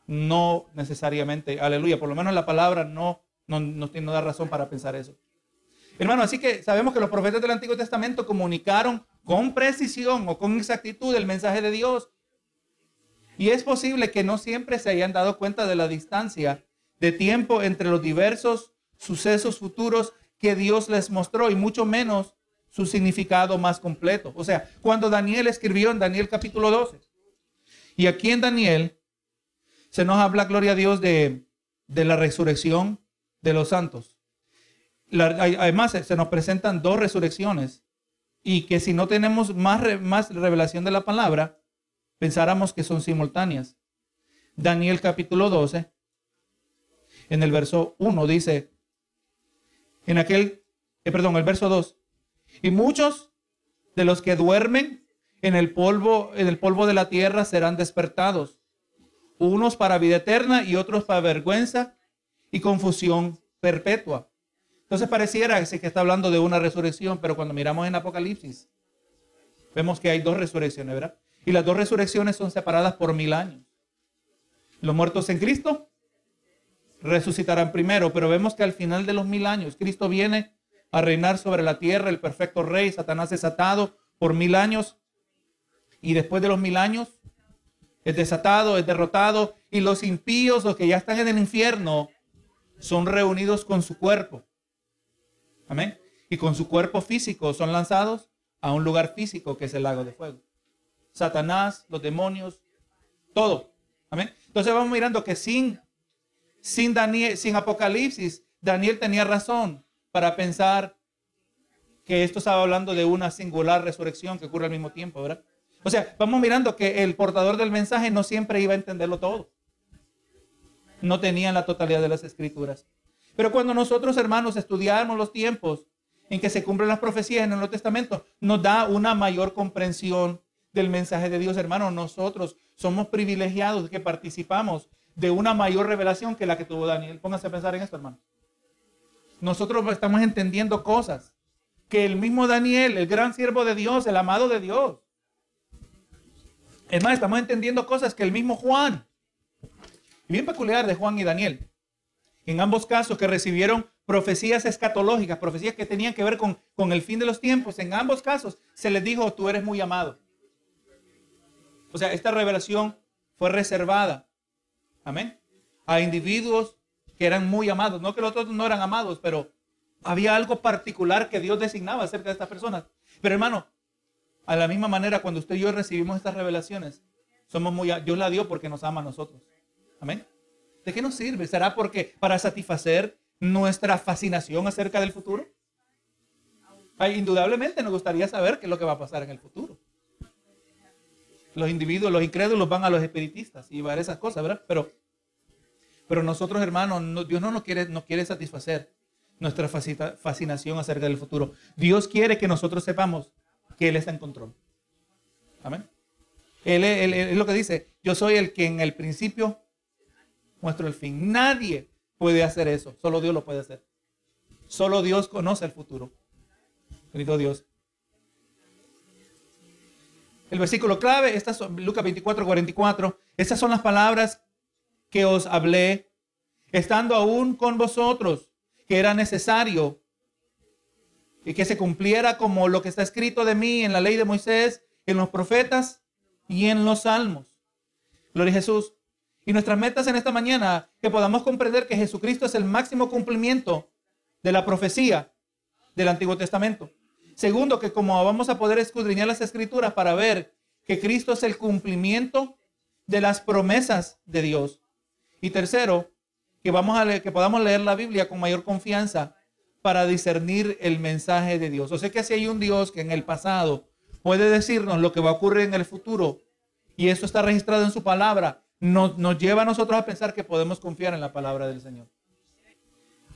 no 0.07 0.65
necesariamente. 0.73 1.59
Aleluya. 1.59 1.99
Por 1.99 2.09
lo 2.09 2.15
menos 2.15 2.33
la 2.33 2.45
palabra 2.45 2.83
no, 2.83 3.23
no, 3.45 3.59
no 3.59 3.89
tiene 3.89 4.11
da 4.11 4.21
razón 4.21 4.49
para 4.49 4.69
pensar 4.69 4.95
eso. 4.95 5.15
Hermano, 5.99 6.21
así 6.21 6.39
que 6.39 6.61
sabemos 6.63 6.93
que 6.93 6.99
los 6.99 7.09
profetas 7.09 7.41
del 7.41 7.51
Antiguo 7.51 7.75
Testamento 7.75 8.25
comunicaron 8.25 9.05
con 9.23 9.53
precisión 9.53 10.27
o 10.27 10.37
con 10.37 10.57
exactitud 10.57 11.15
el 11.15 11.25
mensaje 11.25 11.61
de 11.61 11.71
Dios. 11.71 12.09
Y 13.37 13.49
es 13.49 13.63
posible 13.63 14.11
que 14.11 14.23
no 14.23 14.37
siempre 14.37 14.79
se 14.79 14.89
hayan 14.89 15.13
dado 15.13 15.37
cuenta 15.37 15.67
de 15.67 15.75
la 15.75 15.87
distancia 15.87 16.63
de 16.99 17.11
tiempo 17.11 17.61
entre 17.61 17.89
los 17.89 18.01
diversos 18.01 18.71
sucesos 18.97 19.59
futuros 19.59 20.13
que 20.39 20.55
Dios 20.55 20.89
les 20.89 21.09
mostró 21.09 21.49
y 21.51 21.55
mucho 21.55 21.85
menos 21.85 22.35
su 22.69 22.85
significado 22.85 23.57
más 23.57 23.79
completo. 23.79 24.33
O 24.35 24.43
sea, 24.43 24.69
cuando 24.81 25.09
Daniel 25.09 25.47
escribió 25.47 25.91
en 25.91 25.99
Daniel 25.99 26.29
capítulo 26.29 26.71
12, 26.71 26.99
y 27.95 28.07
aquí 28.07 28.31
en 28.31 28.41
Daniel 28.41 28.99
se 29.89 30.05
nos 30.05 30.17
habla, 30.17 30.45
gloria 30.45 30.73
a 30.73 30.75
Dios, 30.75 31.01
de, 31.01 31.45
la 31.87 32.15
resurrección 32.15 32.99
de 33.41 33.53
los 33.53 33.69
santos. 33.69 34.17
además, 35.11 35.91
se 35.91 36.15
nos 36.15 36.27
presentan 36.27 36.81
dos 36.81 36.99
resurrecciones 36.99 37.83
y 38.43 38.63
que 38.63 38.79
si 38.79 38.93
no 38.93 39.07
tenemos 39.07 39.55
más, 39.55 40.01
más 40.01 40.33
revelación 40.33 40.83
de 40.83 40.91
la 40.91 41.05
palabra, 41.05 41.59
pensáramos 42.17 42.73
que 42.73 42.83
son 42.83 43.01
simultáneas. 43.01 43.77
Daniel 44.55 45.01
capítulo 45.01 45.49
12, 45.49 45.91
en 47.29 47.43
el 47.43 47.51
verso 47.51 47.95
1 47.99 48.27
dice, 48.27 48.71
en 50.05 50.17
aquel, 50.17 50.63
eh, 51.03 51.11
perdón, 51.11 51.35
el 51.37 51.43
verso 51.43 51.69
2, 51.69 51.95
y 52.61 52.71
muchos 52.71 53.31
de 53.95 54.05
los 54.05 54.21
que 54.21 54.35
duermen 54.35 55.07
en 55.41 55.55
el 55.55 55.73
polvo, 55.73 56.31
en 56.35 56.47
el 56.47 56.57
polvo 56.57 56.87
de 56.87 56.93
la 56.93 57.09
tierra 57.09 57.45
serán 57.45 57.77
despertados, 57.77 58.59
unos 59.37 59.75
para 59.75 59.99
vida 59.99 60.15
eterna 60.15 60.63
y 60.63 60.75
otros 60.75 61.03
para 61.03 61.21
vergüenza 61.21 61.95
y 62.49 62.59
confusión 62.59 63.39
perpetua. 63.59 64.31
Entonces 64.83 65.07
pareciera 65.07 65.63
que 65.63 65.87
está 65.87 65.99
hablando 65.99 66.31
de 66.31 66.39
una 66.39 66.59
resurrección, 66.59 67.19
pero 67.19 67.35
cuando 67.35 67.53
miramos 67.53 67.85
en 67.87 67.93
Apocalipsis, 67.95 68.69
vemos 69.75 69.99
que 69.99 70.09
hay 70.09 70.21
dos 70.21 70.37
resurrecciones, 70.37 70.95
¿verdad? 70.95 71.19
Y 71.47 71.53
las 71.53 71.63
dos 71.63 71.77
resurrecciones 71.77 72.35
son 72.35 72.51
separadas 72.51 72.95
por 72.95 73.13
mil 73.13 73.31
años. 73.31 73.63
Los 74.81 74.93
muertos 74.93 75.29
en 75.29 75.39
Cristo 75.39 75.89
resucitarán 77.01 77.71
primero, 77.71 78.11
pero 78.11 78.27
vemos 78.27 78.53
que 78.53 78.63
al 78.63 78.73
final 78.73 79.05
de 79.05 79.13
los 79.13 79.25
mil 79.25 79.45
años 79.45 79.77
Cristo 79.77 80.09
viene 80.09 80.53
a 80.91 80.99
reinar 80.99 81.37
sobre 81.37 81.63
la 81.63 81.79
tierra, 81.79 82.09
el 82.09 82.19
perfecto 82.19 82.63
rey, 82.63 82.91
Satanás 82.91 83.31
es 83.31 83.45
atado 83.45 83.97
por 84.19 84.33
mil 84.33 84.55
años 84.55 84.97
y 86.01 86.15
después 86.15 86.41
de 86.41 86.49
los 86.49 86.59
mil 86.59 86.75
años 86.75 87.21
es 88.03 88.17
desatado, 88.17 88.77
es 88.77 88.85
derrotado 88.85 89.55
y 89.71 89.79
los 89.79 90.03
impíos, 90.03 90.65
los 90.65 90.75
que 90.75 90.89
ya 90.89 90.97
están 90.97 91.17
en 91.17 91.29
el 91.29 91.37
infierno, 91.37 92.09
son 92.77 93.05
reunidos 93.05 93.63
con 93.63 93.81
su 93.83 93.97
cuerpo. 93.97 94.43
Amén. 95.69 95.97
Y 96.29 96.35
con 96.35 96.55
su 96.55 96.67
cuerpo 96.67 96.99
físico 96.99 97.53
son 97.53 97.71
lanzados 97.71 98.29
a 98.59 98.73
un 98.73 98.83
lugar 98.83 99.13
físico 99.15 99.55
que 99.55 99.63
es 99.63 99.73
el 99.73 99.83
lago 99.83 100.03
de 100.03 100.11
fuego. 100.11 100.41
Satanás, 101.17 101.85
los 101.89 102.01
demonios, 102.01 102.61
todo. 103.33 103.73
Amén. 104.09 104.33
Entonces 104.47 104.73
vamos 104.73 104.91
mirando 104.91 105.23
que 105.23 105.35
sin, 105.35 105.79
sin, 106.61 106.93
Daniel, 106.93 107.37
sin 107.37 107.55
Apocalipsis, 107.55 108.43
Daniel 108.61 108.99
tenía 108.99 109.23
razón 109.23 109.85
para 110.11 110.35
pensar 110.35 110.97
que 112.05 112.23
esto 112.23 112.39
estaba 112.39 112.61
hablando 112.61 112.93
de 112.93 113.03
una 113.03 113.31
singular 113.31 113.83
resurrección 113.83 114.39
que 114.39 114.45
ocurre 114.45 114.65
al 114.65 114.71
mismo 114.71 114.91
tiempo, 114.91 115.21
¿verdad? 115.21 115.43
O 115.83 115.89
sea, 115.89 116.15
vamos 116.17 116.39
mirando 116.39 116.75
que 116.75 117.03
el 117.03 117.15
portador 117.15 117.57
del 117.57 117.71
mensaje 117.71 118.11
no 118.11 118.23
siempre 118.23 118.61
iba 118.61 118.73
a 118.73 118.77
entenderlo 118.77 119.19
todo. 119.19 119.51
No 121.01 121.19
tenían 121.19 121.53
la 121.53 121.65
totalidad 121.65 122.01
de 122.01 122.09
las 122.09 122.23
escrituras. 122.23 122.87
Pero 123.35 123.51
cuando 123.51 123.73
nosotros, 123.73 124.17
hermanos, 124.17 124.55
estudiamos 124.55 125.17
los 125.17 125.31
tiempos 125.31 125.85
en 126.29 126.39
que 126.39 126.49
se 126.49 126.63
cumplen 126.63 126.89
las 126.89 126.99
profecías 126.99 127.43
en 127.43 127.51
el 127.51 127.59
Nuevo 127.59 127.71
Testamento, 127.71 128.25
nos 128.39 128.61
da 128.61 128.87
una 128.87 129.13
mayor 129.13 129.53
comprensión 129.53 130.41
del 130.77 130.89
mensaje 130.89 131.29
de 131.29 131.39
Dios, 131.39 131.57
hermano. 131.57 131.91
Nosotros 131.91 132.55
somos 132.75 133.07
privilegiados 133.07 133.89
que 133.89 133.99
participamos 133.99 134.89
de 135.15 135.31
una 135.31 135.53
mayor 135.53 135.87
revelación 135.87 136.35
que 136.35 136.45
la 136.45 136.57
que 136.57 136.65
tuvo 136.65 136.85
Daniel. 136.85 137.19
Póngase 137.19 137.47
a 137.47 137.51
pensar 137.51 137.75
en 137.75 137.81
esto, 137.81 137.97
hermano. 137.97 138.19
Nosotros 139.41 139.85
estamos 139.91 140.21
entendiendo 140.21 140.83
cosas 140.83 141.33
que 141.89 142.05
el 142.05 142.15
mismo 142.15 142.47
Daniel, 142.47 142.97
el 142.97 143.07
gran 143.07 143.33
siervo 143.33 143.65
de 143.65 143.75
Dios, 143.75 144.07
el 144.07 144.15
amado 144.15 144.47
de 144.47 144.59
Dios. 144.59 144.99
Es 146.89 147.03
más, 147.03 147.13
estamos 147.13 147.39
entendiendo 147.39 147.85
cosas 147.85 148.13
que 148.13 148.23
el 148.23 148.31
mismo 148.31 148.55
Juan. 148.55 149.05
Bien 150.27 150.45
peculiar 150.45 150.85
de 150.87 150.95
Juan 150.95 151.17
y 151.19 151.23
Daniel. 151.23 151.69
En 152.45 152.61
ambos 152.61 152.85
casos 152.85 153.17
que 153.17 153.27
recibieron 153.27 153.89
profecías 154.05 154.65
escatológicas, 154.65 155.37
profecías 155.39 155.75
que 155.75 155.85
tenían 155.85 156.13
que 156.13 156.23
ver 156.23 156.37
con, 156.37 156.59
con 156.75 156.93
el 156.93 157.01
fin 157.01 157.19
de 157.19 157.25
los 157.25 157.41
tiempos, 157.41 157.79
en 157.79 157.93
ambos 157.93 158.21
casos 158.21 158.57
se 158.73 158.89
les 158.89 159.03
dijo, 159.03 159.33
tú 159.33 159.49
eres 159.49 159.63
muy 159.63 159.81
amado. 159.81 160.19
O 161.97 161.99
sea, 161.99 162.13
esta 162.13 162.29
revelación 162.29 162.95
fue 163.39 163.49
reservada. 163.49 164.27
Amén. 165.03 165.41
A 165.87 165.99
individuos 165.99 166.77
que 167.17 167.25
eran 167.25 167.47
muy 167.49 167.69
amados. 167.69 168.03
No 168.03 168.13
que 168.13 168.21
los 168.21 168.29
otros 168.29 168.53
no 168.53 168.67
eran 168.67 168.81
amados, 168.81 169.17
pero 169.19 169.51
había 170.03 170.35
algo 170.35 170.61
particular 170.61 171.27
que 171.27 171.39
Dios 171.39 171.59
designaba 171.59 172.03
acerca 172.03 172.25
de 172.25 172.33
estas 172.33 172.49
personas. 172.49 172.83
Pero 173.19 173.33
hermano, 173.33 173.65
a 174.45 174.55
la 174.55 174.67
misma 174.67 174.87
manera, 174.87 175.23
cuando 175.23 175.39
usted 175.39 175.55
y 175.55 175.61
yo 175.61 175.71
recibimos 175.71 176.17
estas 176.17 176.35
revelaciones, 176.35 177.01
somos 177.47 177.73
muy, 177.73 177.91
Dios 178.01 178.15
la 178.15 178.29
dio 178.29 178.47
porque 178.47 178.69
nos 178.69 178.83
ama 178.83 179.01
a 179.01 179.05
nosotros. 179.05 179.41
Amén. 179.99 180.23
¿De 180.85 180.93
qué 180.93 181.01
nos 181.01 181.15
sirve? 181.15 181.47
¿Será 181.47 181.73
porque 181.73 182.13
para 182.19 182.37
satisfacer 182.37 183.17
nuestra 183.39 183.97
fascinación 183.97 184.67
acerca 184.67 184.99
del 184.99 185.13
futuro? 185.13 185.47
indudablemente 187.11 187.81
nos 187.81 187.91
gustaría 187.91 188.27
saber 188.27 188.59
qué 188.59 188.67
es 188.67 188.69
lo 188.69 188.77
que 188.77 188.85
va 188.85 188.91
a 188.91 188.99
pasar 188.99 189.23
en 189.23 189.31
el 189.31 189.39
futuro 189.39 189.79
los 191.57 191.71
individuos, 191.71 192.11
los 192.11 192.23
incrédulos 192.23 192.69
van 192.69 192.83
a 192.83 192.89
los 192.89 193.01
espiritistas 193.01 193.71
y 193.71 193.85
a 193.85 193.93
esas 193.95 194.17
cosas, 194.17 194.43
¿verdad? 194.43 194.63
Pero, 194.67 194.91
pero 196.07 196.21
nosotros, 196.21 196.61
hermanos, 196.61 197.27
Dios 197.27 197.41
no 197.41 197.51
nos 197.51 197.63
quiere, 197.63 197.87
no 197.89 198.05
quiere 198.05 198.23
satisfacer 198.25 198.93
nuestra 199.39 199.67
fascinación 199.67 200.77
acerca 200.77 201.07
del 201.07 201.17
futuro. 201.17 201.53
Dios 201.75 202.07
quiere 202.07 202.37
que 202.37 202.47
nosotros 202.47 202.83
sepamos 202.83 203.31
que 203.75 203.89
Él 203.89 203.95
está 203.95 204.11
en 204.11 204.19
control. 204.19 204.53
Amén. 205.63 205.89
Él, 206.63 206.83
es 206.83 207.35
lo 207.35 207.45
que 207.47 207.53
dice, 207.53 207.89
yo 208.03 208.13
soy 208.13 208.35
el 208.35 208.53
que 208.53 208.65
en 208.65 208.79
el 208.79 208.93
principio 208.93 209.59
muestro 210.61 210.85
el 210.85 210.93
fin. 210.93 211.31
Nadie 211.31 211.89
puede 212.19 212.43
hacer 212.43 212.67
eso, 212.67 212.95
solo 213.01 213.19
Dios 213.19 213.33
lo 213.33 213.43
puede 213.43 213.61
hacer. 213.61 213.83
Solo 214.67 215.01
Dios 215.01 215.27
conoce 215.27 215.65
el 215.65 215.71
futuro. 215.71 216.13
Querido 217.11 217.37
Dios. 217.39 217.65
El 220.49 220.59
versículo 220.59 220.97
clave, 220.99 221.35
estas 221.35 221.57
son, 221.57 221.83
Lucas 221.83 222.03
24, 222.03 222.45
44, 222.45 223.19
estas 223.35 223.59
son 223.59 223.71
las 223.71 223.81
palabras 223.81 224.41
que 225.09 225.25
os 225.25 225.45
hablé, 225.45 226.09
estando 226.71 227.15
aún 227.15 227.55
con 227.55 227.77
vosotros, 227.77 228.49
que 228.87 228.97
era 228.99 229.13
necesario 229.13 230.01
y 231.43 231.53
que 231.53 231.65
se 231.65 231.77
cumpliera 231.77 232.37
como 232.37 232.67
lo 232.67 232.81
que 232.81 232.89
está 232.89 233.01
escrito 233.01 233.45
de 233.45 233.55
mí 233.55 233.83
en 233.83 233.93
la 233.93 234.01
ley 234.01 234.15
de 234.15 234.25
Moisés, 234.25 234.83
en 235.05 235.17
los 235.17 235.29
profetas 235.29 236.01
y 236.47 236.67
en 236.67 236.85
los 236.85 237.03
salmos. 237.03 237.47
Gloria 238.33 238.51
a 238.51 238.55
Jesús. 238.55 238.93
Y 239.45 239.53
nuestras 239.53 239.77
metas 239.77 240.07
en 240.07 240.17
esta 240.17 240.31
mañana, 240.31 240.89
que 241.01 241.09
podamos 241.09 241.43
comprender 241.43 241.87
que 241.87 241.95
Jesucristo 241.95 242.45
es 242.45 242.55
el 242.55 242.65
máximo 242.65 243.09
cumplimiento 243.09 243.89
de 244.43 244.51
la 244.51 244.65
profecía 244.65 245.31
del 245.95 246.09
Antiguo 246.09 246.37
Testamento. 246.37 246.91
Segundo, 247.37 247.77
que 247.77 247.93
como 247.93 248.25
vamos 248.25 248.49
a 248.49 248.57
poder 248.57 248.79
escudriñar 248.79 249.27
las 249.27 249.41
escrituras 249.41 249.93
para 249.93 250.15
ver 250.15 250.55
que 250.83 250.99
Cristo 250.99 251.33
es 251.33 251.43
el 251.43 251.59
cumplimiento 251.59 252.57
de 253.05 253.21
las 253.21 253.41
promesas 253.41 254.19
de 254.25 254.41
Dios. 254.41 254.81
Y 255.39 255.51
tercero, 255.51 256.09
que, 256.63 256.71
vamos 256.71 256.97
a 256.97 257.05
leer, 257.05 257.21
que 257.21 257.31
podamos 257.31 257.61
leer 257.61 257.81
la 257.81 257.93
Biblia 257.93 258.27
con 258.27 258.39
mayor 258.39 258.63
confianza 258.63 259.35
para 259.83 260.07
discernir 260.07 260.79
el 260.81 260.97
mensaje 260.97 261.59
de 261.59 261.69
Dios. 261.69 261.91
O 261.91 261.99
sea 261.99 262.09
que 262.09 262.23
si 262.23 262.33
hay 262.33 262.47
un 262.47 262.59
Dios 262.59 262.91
que 262.91 263.01
en 263.01 263.11
el 263.11 263.23
pasado 263.23 263.87
puede 264.23 264.49
decirnos 264.49 264.97
lo 264.97 265.11
que 265.11 265.19
va 265.19 265.29
a 265.29 265.33
ocurrir 265.33 265.67
en 265.67 265.75
el 265.75 265.85
futuro, 265.85 266.39
y 266.95 267.09
eso 267.09 267.27
está 267.27 267.43
registrado 267.43 267.83
en 267.83 267.91
su 267.91 268.01
palabra, 268.01 268.63
nos, 268.79 269.15
nos 269.19 269.37
lleva 269.37 269.61
a 269.61 269.65
nosotros 269.65 269.99
a 269.99 270.07
pensar 270.07 270.33
que 270.33 270.43
podemos 270.43 270.79
confiar 270.79 271.13
en 271.13 271.21
la 271.21 271.31
palabra 271.31 271.67
del 271.67 271.81
Señor. 271.81 272.07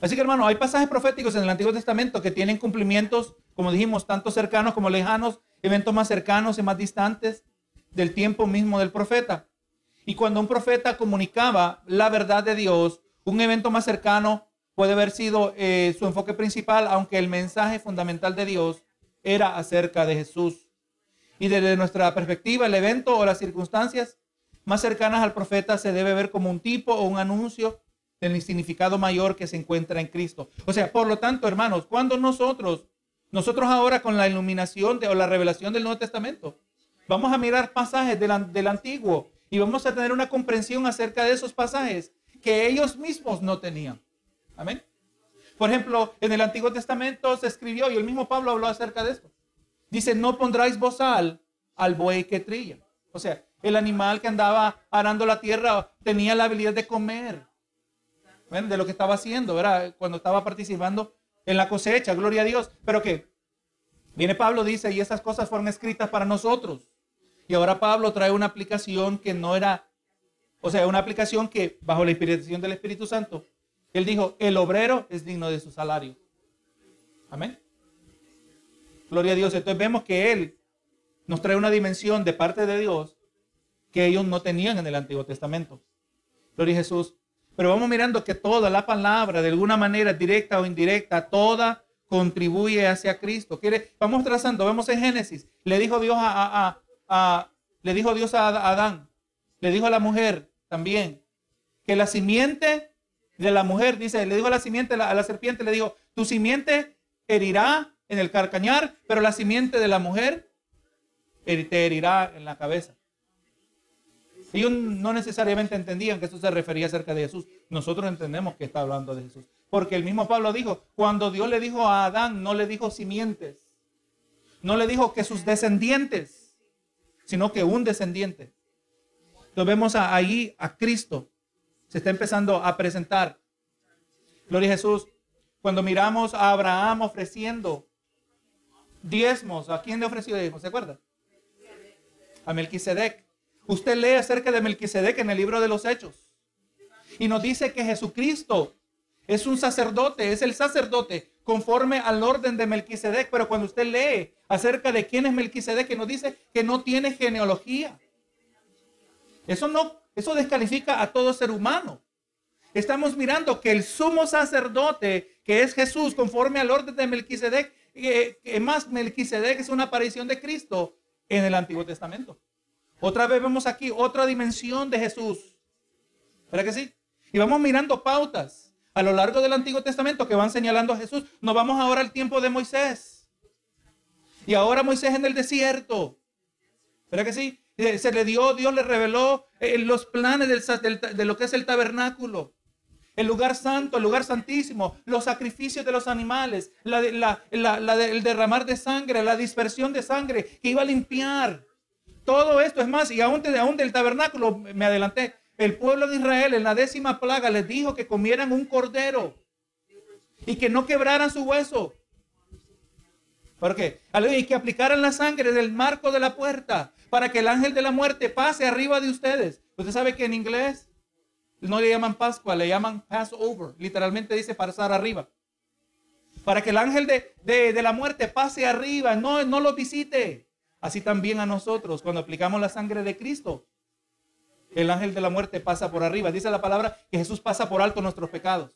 Así 0.00 0.16
que 0.16 0.22
hermano, 0.22 0.44
hay 0.44 0.56
pasajes 0.56 0.88
proféticos 0.88 1.36
en 1.36 1.44
el 1.44 1.50
Antiguo 1.50 1.72
Testamento 1.72 2.20
que 2.20 2.32
tienen 2.32 2.58
cumplimientos, 2.58 3.36
como 3.54 3.72
dijimos, 3.72 4.06
tanto 4.06 4.30
cercanos 4.30 4.74
como 4.74 4.90
lejanos, 4.90 5.40
eventos 5.62 5.94
más 5.94 6.08
cercanos 6.08 6.58
y 6.58 6.62
más 6.62 6.76
distantes 6.76 7.44
del 7.90 8.14
tiempo 8.14 8.46
mismo 8.46 8.78
del 8.78 8.90
profeta. 8.90 9.46
Y 10.04 10.14
cuando 10.14 10.40
un 10.40 10.48
profeta 10.48 10.96
comunicaba 10.96 11.82
la 11.86 12.08
verdad 12.08 12.42
de 12.42 12.54
Dios, 12.54 13.00
un 13.24 13.40
evento 13.40 13.70
más 13.70 13.84
cercano 13.84 14.48
puede 14.74 14.92
haber 14.92 15.10
sido 15.10 15.54
eh, 15.56 15.94
su 15.98 16.06
enfoque 16.06 16.34
principal, 16.34 16.86
aunque 16.88 17.18
el 17.18 17.28
mensaje 17.28 17.78
fundamental 17.78 18.34
de 18.34 18.46
Dios 18.46 18.84
era 19.22 19.56
acerca 19.56 20.06
de 20.06 20.16
Jesús. 20.16 20.68
Y 21.38 21.48
desde 21.48 21.76
nuestra 21.76 22.14
perspectiva, 22.14 22.66
el 22.66 22.74
evento 22.74 23.16
o 23.16 23.24
las 23.24 23.38
circunstancias 23.38 24.18
más 24.64 24.80
cercanas 24.80 25.22
al 25.22 25.34
profeta 25.34 25.78
se 25.78 25.92
debe 25.92 26.14
ver 26.14 26.30
como 26.30 26.50
un 26.50 26.60
tipo 26.60 26.94
o 26.94 27.02
un 27.02 27.18
anuncio 27.18 27.80
del 28.20 28.40
significado 28.42 28.98
mayor 28.98 29.34
que 29.34 29.48
se 29.48 29.56
encuentra 29.56 30.00
en 30.00 30.06
Cristo. 30.06 30.50
O 30.66 30.72
sea, 30.72 30.92
por 30.92 31.06
lo 31.06 31.18
tanto, 31.18 31.48
hermanos, 31.48 31.86
cuando 31.86 32.16
nosotros, 32.16 32.86
nosotros 33.32 33.66
ahora 33.68 34.02
con 34.02 34.16
la 34.16 34.28
iluminación 34.28 35.00
de, 35.00 35.08
o 35.08 35.14
la 35.14 35.26
revelación 35.26 35.72
del 35.72 35.82
Nuevo 35.82 35.98
Testamento, 35.98 36.58
vamos 37.08 37.32
a 37.32 37.38
mirar 37.38 37.72
pasajes 37.72 38.20
del, 38.20 38.52
del 38.52 38.66
Antiguo 38.68 39.30
y 39.50 39.58
vamos 39.58 39.84
a 39.86 39.94
tener 39.94 40.12
una 40.12 40.28
comprensión 40.28 40.86
acerca 40.86 41.24
de 41.24 41.32
esos 41.32 41.52
pasajes 41.52 42.12
que 42.42 42.66
ellos 42.66 42.96
mismos 42.96 43.40
no 43.42 43.58
tenían. 43.58 44.00
Amén. 44.56 44.82
Por 45.56 45.70
ejemplo, 45.70 46.14
en 46.20 46.32
el 46.32 46.40
Antiguo 46.42 46.72
Testamento 46.72 47.36
se 47.36 47.46
escribió 47.46 47.90
y 47.90 47.96
el 47.96 48.04
mismo 48.04 48.28
Pablo 48.28 48.50
habló 48.50 48.66
acerca 48.66 49.02
de 49.02 49.12
esto. 49.12 49.30
Dice, 49.90 50.14
no 50.14 50.36
pondráis 50.36 50.78
bozal 50.78 51.40
al 51.74 51.94
buey 51.94 52.24
que 52.24 52.40
trilla. 52.40 52.78
O 53.12 53.18
sea, 53.18 53.44
el 53.62 53.76
animal 53.76 54.20
que 54.20 54.28
andaba 54.28 54.80
arando 54.90 55.24
la 55.24 55.40
tierra 55.40 55.90
tenía 56.02 56.34
la 56.34 56.44
habilidad 56.44 56.74
de 56.74 56.86
comer 56.86 57.46
de 58.50 58.76
lo 58.76 58.84
que 58.84 58.90
estaba 58.90 59.14
haciendo, 59.14 59.54
¿verdad? 59.54 59.94
Cuando 59.96 60.18
estaba 60.18 60.44
participando 60.44 61.14
en 61.46 61.56
la 61.56 61.68
cosecha, 61.68 62.14
gloria 62.14 62.42
a 62.42 62.44
Dios. 62.44 62.70
Pero 62.84 63.02
que 63.02 63.28
viene 64.14 64.34
Pablo, 64.34 64.64
dice, 64.64 64.92
y 64.92 65.00
esas 65.00 65.20
cosas 65.20 65.48
fueron 65.48 65.68
escritas 65.68 66.08
para 66.08 66.24
nosotros. 66.24 66.90
Y 67.48 67.54
ahora 67.54 67.80
Pablo 67.80 68.12
trae 68.12 68.30
una 68.30 68.46
aplicación 68.46 69.18
que 69.18 69.34
no 69.34 69.56
era, 69.56 69.90
o 70.60 70.70
sea, 70.70 70.86
una 70.86 70.98
aplicación 70.98 71.48
que 71.48 71.78
bajo 71.82 72.04
la 72.04 72.10
inspiración 72.10 72.60
del 72.60 72.72
Espíritu 72.72 73.06
Santo, 73.06 73.44
él 73.92 74.04
dijo, 74.04 74.36
el 74.38 74.56
obrero 74.56 75.06
es 75.10 75.24
digno 75.24 75.50
de 75.50 75.60
su 75.60 75.70
salario. 75.70 76.16
Amén. 77.30 77.58
Gloria 79.10 79.32
a 79.32 79.34
Dios. 79.34 79.54
Entonces 79.54 79.78
vemos 79.78 80.04
que 80.04 80.32
Él 80.32 80.58
nos 81.26 81.42
trae 81.42 81.56
una 81.56 81.70
dimensión 81.70 82.24
de 82.24 82.32
parte 82.32 82.66
de 82.66 82.78
Dios 82.78 83.18
que 83.90 84.06
ellos 84.06 84.24
no 84.24 84.40
tenían 84.40 84.78
en 84.78 84.86
el 84.86 84.94
Antiguo 84.94 85.26
Testamento. 85.26 85.82
Gloria 86.56 86.74
a 86.74 86.78
Jesús. 86.78 87.14
Pero 87.56 87.68
vamos 87.70 87.88
mirando 87.88 88.24
que 88.24 88.34
toda 88.34 88.70
la 88.70 88.86
palabra, 88.86 89.42
de 89.42 89.48
alguna 89.48 89.76
manera 89.76 90.12
directa 90.12 90.60
o 90.60 90.66
indirecta, 90.66 91.28
toda 91.28 91.84
contribuye 92.08 92.86
hacia 92.86 93.18
Cristo. 93.18 93.58
¿Quiere? 93.58 93.94
Vamos 93.98 94.24
trazando, 94.24 94.66
vemos 94.66 94.88
en 94.88 95.00
Génesis. 95.00 95.46
Le 95.64 95.78
dijo 95.78 95.98
Dios 95.98 96.16
a, 96.18 96.78
le 97.82 97.94
dijo 97.94 98.14
Dios 98.14 98.34
a 98.34 98.48
Adán, 98.70 99.08
le 99.60 99.70
dijo 99.70 99.86
a 99.86 99.90
la 99.90 99.98
mujer 99.98 100.50
también, 100.68 101.22
que 101.84 101.96
la 101.96 102.06
simiente 102.06 102.92
de 103.38 103.50
la 103.50 103.64
mujer, 103.64 103.98
dice, 103.98 104.24
le 104.26 104.36
dijo 104.36 104.46
a 104.46 104.50
la 104.50 104.60
simiente, 104.60 104.94
a 104.94 105.14
la 105.14 105.22
serpiente, 105.22 105.64
le 105.64 105.72
dijo, 105.72 105.96
tu 106.14 106.24
simiente 106.24 106.96
herirá 107.28 107.94
en 108.08 108.18
el 108.18 108.30
carcañar, 108.30 108.96
pero 109.06 109.20
la 109.20 109.32
simiente 109.32 109.78
de 109.78 109.88
la 109.88 109.98
mujer 109.98 110.50
te 111.44 111.86
herirá 111.86 112.32
en 112.34 112.44
la 112.44 112.56
cabeza. 112.56 112.94
Ellos 114.52 114.70
no 114.70 115.12
necesariamente 115.12 115.74
entendían 115.74 116.20
que 116.20 116.26
eso 116.26 116.38
se 116.38 116.50
refería 116.50 116.86
acerca 116.86 117.14
de 117.14 117.22
Jesús. 117.22 117.46
Nosotros 117.70 118.06
entendemos 118.06 118.54
que 118.56 118.64
está 118.64 118.80
hablando 118.80 119.14
de 119.14 119.22
Jesús. 119.22 119.44
Porque 119.70 119.96
el 119.96 120.04
mismo 120.04 120.28
Pablo 120.28 120.52
dijo, 120.52 120.84
cuando 120.94 121.30
Dios 121.30 121.48
le 121.48 121.58
dijo 121.58 121.88
a 121.88 122.04
Adán, 122.04 122.42
no 122.42 122.52
le 122.52 122.66
dijo 122.66 122.90
simientes, 122.90 123.70
no 124.60 124.76
le 124.76 124.86
dijo 124.86 125.14
que 125.14 125.24
sus 125.24 125.46
descendientes, 125.46 126.54
sino 127.24 127.52
que 127.52 127.64
un 127.64 127.82
descendiente. 127.82 128.52
Entonces 129.34 129.66
vemos 129.66 129.94
ahí 129.94 130.54
a 130.58 130.76
Cristo. 130.76 131.30
Se 131.88 131.98
está 131.98 132.10
empezando 132.10 132.56
a 132.56 132.76
presentar. 132.76 133.38
Gloria 134.48 134.68
a 134.68 134.72
Jesús. 134.72 135.06
Cuando 135.62 135.82
miramos 135.82 136.34
a 136.34 136.50
Abraham 136.50 137.02
ofreciendo 137.02 137.86
diezmos, 139.02 139.70
¿a 139.70 139.80
quién 139.80 140.00
le 140.00 140.06
ofreció 140.06 140.36
diezmos? 140.36 140.60
¿Se 140.60 140.68
acuerda? 140.68 140.98
A 142.44 142.52
Melquisedec. 142.52 143.21
Usted 143.66 143.96
lee 143.96 144.14
acerca 144.14 144.50
de 144.50 144.60
Melquisedec 144.60 145.18
en 145.18 145.30
el 145.30 145.38
libro 145.38 145.60
de 145.60 145.68
los 145.68 145.84
Hechos. 145.84 146.14
Y 147.18 147.28
nos 147.28 147.42
dice 147.42 147.72
que 147.72 147.84
Jesucristo 147.84 148.74
es 149.26 149.46
un 149.46 149.56
sacerdote, 149.56 150.32
es 150.32 150.42
el 150.42 150.54
sacerdote 150.54 151.30
conforme 151.44 151.98
al 151.98 152.22
orden 152.22 152.56
de 152.56 152.66
Melquisedec. 152.66 153.30
Pero 153.30 153.48
cuando 153.48 153.66
usted 153.66 153.86
lee 153.86 154.34
acerca 154.48 154.92
de 154.92 155.06
quién 155.06 155.26
es 155.26 155.32
Melquisedec, 155.32 155.86
que 155.86 155.96
nos 155.96 156.08
dice 156.08 156.36
que 156.52 156.64
no 156.64 156.82
tiene 156.82 157.12
genealogía. 157.12 157.98
Eso 159.46 159.68
no, 159.68 159.96
eso 160.14 160.34
descalifica 160.34 161.00
a 161.00 161.12
todo 161.12 161.32
ser 161.32 161.50
humano. 161.50 162.00
Estamos 162.74 163.16
mirando 163.16 163.60
que 163.60 163.70
el 163.70 163.84
sumo 163.84 164.26
sacerdote, 164.26 165.36
que 165.44 165.62
es 165.62 165.74
Jesús, 165.74 166.14
conforme 166.14 166.58
al 166.58 166.70
orden 166.70 166.96
de 166.96 167.06
Melquisedec, 167.06 167.72
que, 167.92 168.38
que 168.42 168.60
más 168.60 168.88
Melquisedec 168.88 169.60
es 169.60 169.68
una 169.68 169.84
aparición 169.84 170.26
de 170.26 170.40
Cristo 170.40 170.96
en 171.28 171.44
el 171.44 171.54
Antiguo 171.54 171.84
Testamento. 171.84 172.38
Otra 173.04 173.26
vez 173.26 173.42
vemos 173.42 173.66
aquí 173.66 173.90
otra 173.90 174.26
dimensión 174.26 174.88
de 174.88 174.96
Jesús. 174.96 175.56
¿Verdad 176.52 176.66
que 176.66 176.72
sí? 176.72 176.94
Y 177.32 177.38
vamos 177.38 177.58
mirando 177.58 178.04
pautas 178.04 178.76
a 178.94 179.02
lo 179.02 179.12
largo 179.12 179.40
del 179.40 179.52
Antiguo 179.52 179.82
Testamento 179.82 180.28
que 180.28 180.36
van 180.36 180.52
señalando 180.52 180.92
a 180.92 180.96
Jesús. 180.96 181.24
Nos 181.40 181.52
vamos 181.52 181.80
ahora 181.80 182.00
al 182.00 182.12
tiempo 182.12 182.40
de 182.40 182.48
Moisés. 182.48 183.28
Y 184.46 184.54
ahora 184.54 184.84
Moisés 184.84 185.16
en 185.16 185.26
el 185.26 185.34
desierto. 185.34 186.20
¿Verdad 187.10 187.26
que 187.26 187.32
sí? 187.32 187.60
Eh, 187.76 187.98
se 187.98 188.12
le 188.12 188.24
dio, 188.24 188.54
Dios 188.54 188.72
le 188.72 188.84
reveló 188.84 189.48
eh, 189.58 189.78
los 189.78 190.06
planes 190.06 190.48
de 190.48 191.24
lo 191.24 191.36
que 191.36 191.44
es 191.44 191.52
el 191.54 191.66
tabernáculo. 191.66 192.54
El 193.16 193.26
lugar 193.26 193.56
santo, 193.56 193.96
el 193.96 194.04
lugar 194.04 194.22
santísimo, 194.22 194.96
los 195.06 195.24
sacrificios 195.24 195.84
de 195.84 195.90
los 195.90 196.06
animales, 196.06 196.70
el 196.84 198.22
derramar 198.22 198.64
de 198.64 198.76
sangre, 198.76 199.24
la 199.24 199.36
dispersión 199.36 199.92
de 199.92 200.02
sangre 200.02 200.60
que 200.62 200.68
iba 200.68 200.82
a 200.82 200.84
limpiar 200.84 201.66
todo 202.24 202.60
esto 202.60 202.80
es 202.80 202.88
más, 202.88 203.10
y 203.10 203.20
aún, 203.20 203.42
aún 203.58 203.76
del 203.76 203.92
tabernáculo, 203.92 204.56
me 204.58 204.84
adelanté, 204.84 205.34
el 205.58 205.76
pueblo 205.76 206.06
de 206.06 206.16
Israel 206.16 206.54
en 206.54 206.64
la 206.64 206.74
décima 206.74 207.20
plaga 207.20 207.50
les 207.50 207.66
dijo 207.66 207.94
que 207.94 208.06
comieran 208.06 208.52
un 208.52 208.64
cordero 208.64 209.34
y 210.46 210.56
que 210.56 210.68
no 210.68 210.86
quebraran 210.86 211.30
su 211.30 211.42
hueso. 211.42 211.94
¿Por 213.58 213.76
qué? 213.76 214.00
Y 214.30 214.44
que 214.44 214.54
aplicaran 214.54 215.02
la 215.02 215.12
sangre 215.12 215.52
del 215.52 215.70
marco 215.72 216.10
de 216.10 216.18
la 216.18 216.34
puerta 216.34 216.92
para 217.10 217.30
que 217.30 217.38
el 217.40 217.48
ángel 217.48 217.74
de 217.74 217.82
la 217.82 217.92
muerte 217.92 218.28
pase 218.28 218.66
arriba 218.66 219.00
de 219.00 219.08
ustedes. 219.08 219.62
Usted 219.76 219.92
sabe 219.92 220.16
que 220.16 220.24
en 220.24 220.34
inglés 220.34 220.88
no 221.60 221.80
le 221.80 221.88
llaman 221.88 222.14
Pascua, 222.14 222.56
le 222.56 222.66
llaman 222.66 223.02
Passover. 223.02 223.74
Literalmente 223.78 224.34
dice 224.34 224.54
pasar 224.54 224.90
arriba. 224.92 225.28
Para 226.44 226.62
que 226.62 226.70
el 226.70 226.78
ángel 226.78 227.06
de, 227.06 227.34
de 227.44 227.82
la 227.82 227.92
muerte 227.92 228.26
pase 228.26 228.66
arriba, 228.66 229.14
no, 229.14 229.44
no 229.44 229.60
lo 229.60 229.74
visite. 229.74 230.48
Así 230.82 231.00
también 231.00 231.40
a 231.40 231.46
nosotros, 231.46 232.02
cuando 232.02 232.20
aplicamos 232.20 232.60
la 232.60 232.68
sangre 232.68 233.02
de 233.02 233.16
Cristo, 233.16 233.64
el 234.74 234.90
ángel 234.90 235.14
de 235.14 235.22
la 235.22 235.30
muerte 235.30 235.60
pasa 235.60 235.90
por 235.90 236.02
arriba. 236.02 236.30
Dice 236.30 236.50
la 236.50 236.60
palabra 236.60 236.98
que 237.10 237.16
Jesús 237.16 237.40
pasa 237.40 237.70
por 237.70 237.80
alto 237.80 238.02
nuestros 238.02 238.28
pecados. 238.28 238.72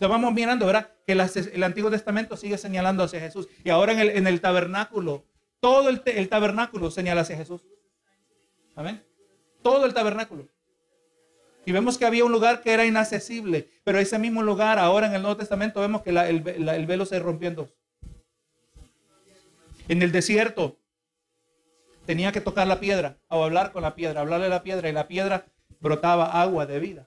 Vamos 0.00 0.34
mirando, 0.34 0.66
¿verdad? 0.66 0.90
Que 1.06 1.12
el 1.12 1.62
Antiguo 1.62 1.90
Testamento 1.90 2.36
sigue 2.36 2.58
señalando 2.58 3.04
hacia 3.04 3.20
Jesús. 3.20 3.48
Y 3.64 3.70
ahora 3.70 3.92
en 3.92 4.00
el, 4.00 4.10
en 4.10 4.26
el 4.26 4.42
tabernáculo, 4.42 5.24
todo 5.60 5.88
el, 5.88 6.02
el 6.04 6.28
tabernáculo 6.28 6.90
señala 6.90 7.22
hacia 7.22 7.36
Jesús. 7.36 7.62
Amén. 8.76 9.02
Todo 9.62 9.86
el 9.86 9.94
tabernáculo. 9.94 10.46
Y 11.64 11.72
vemos 11.72 11.98
que 11.98 12.06
había 12.06 12.24
un 12.24 12.32
lugar 12.32 12.62
que 12.62 12.72
era 12.72 12.86
inaccesible, 12.86 13.68
pero 13.84 13.98
ese 13.98 14.18
mismo 14.18 14.42
lugar, 14.42 14.78
ahora 14.78 15.06
en 15.06 15.14
el 15.14 15.22
Nuevo 15.22 15.36
Testamento, 15.36 15.80
vemos 15.80 16.02
que 16.02 16.10
el, 16.10 16.18
el, 16.18 16.86
velo 16.86 17.04
se 17.04 17.18
rompió 17.18 17.48
en 17.48 17.54
dos. 17.56 17.74
En 19.86 20.02
el 20.02 20.12
desierto, 20.12 20.78
tenía 22.08 22.32
que 22.32 22.40
tocar 22.40 22.66
la 22.66 22.80
piedra 22.80 23.18
o 23.28 23.44
hablar 23.44 23.70
con 23.70 23.82
la 23.82 23.94
piedra, 23.94 24.22
hablarle 24.22 24.46
a 24.46 24.48
la 24.48 24.62
piedra 24.62 24.88
y 24.88 24.92
la 24.92 25.08
piedra 25.08 25.44
brotaba 25.78 26.40
agua 26.40 26.64
de 26.64 26.80
vida. 26.80 27.06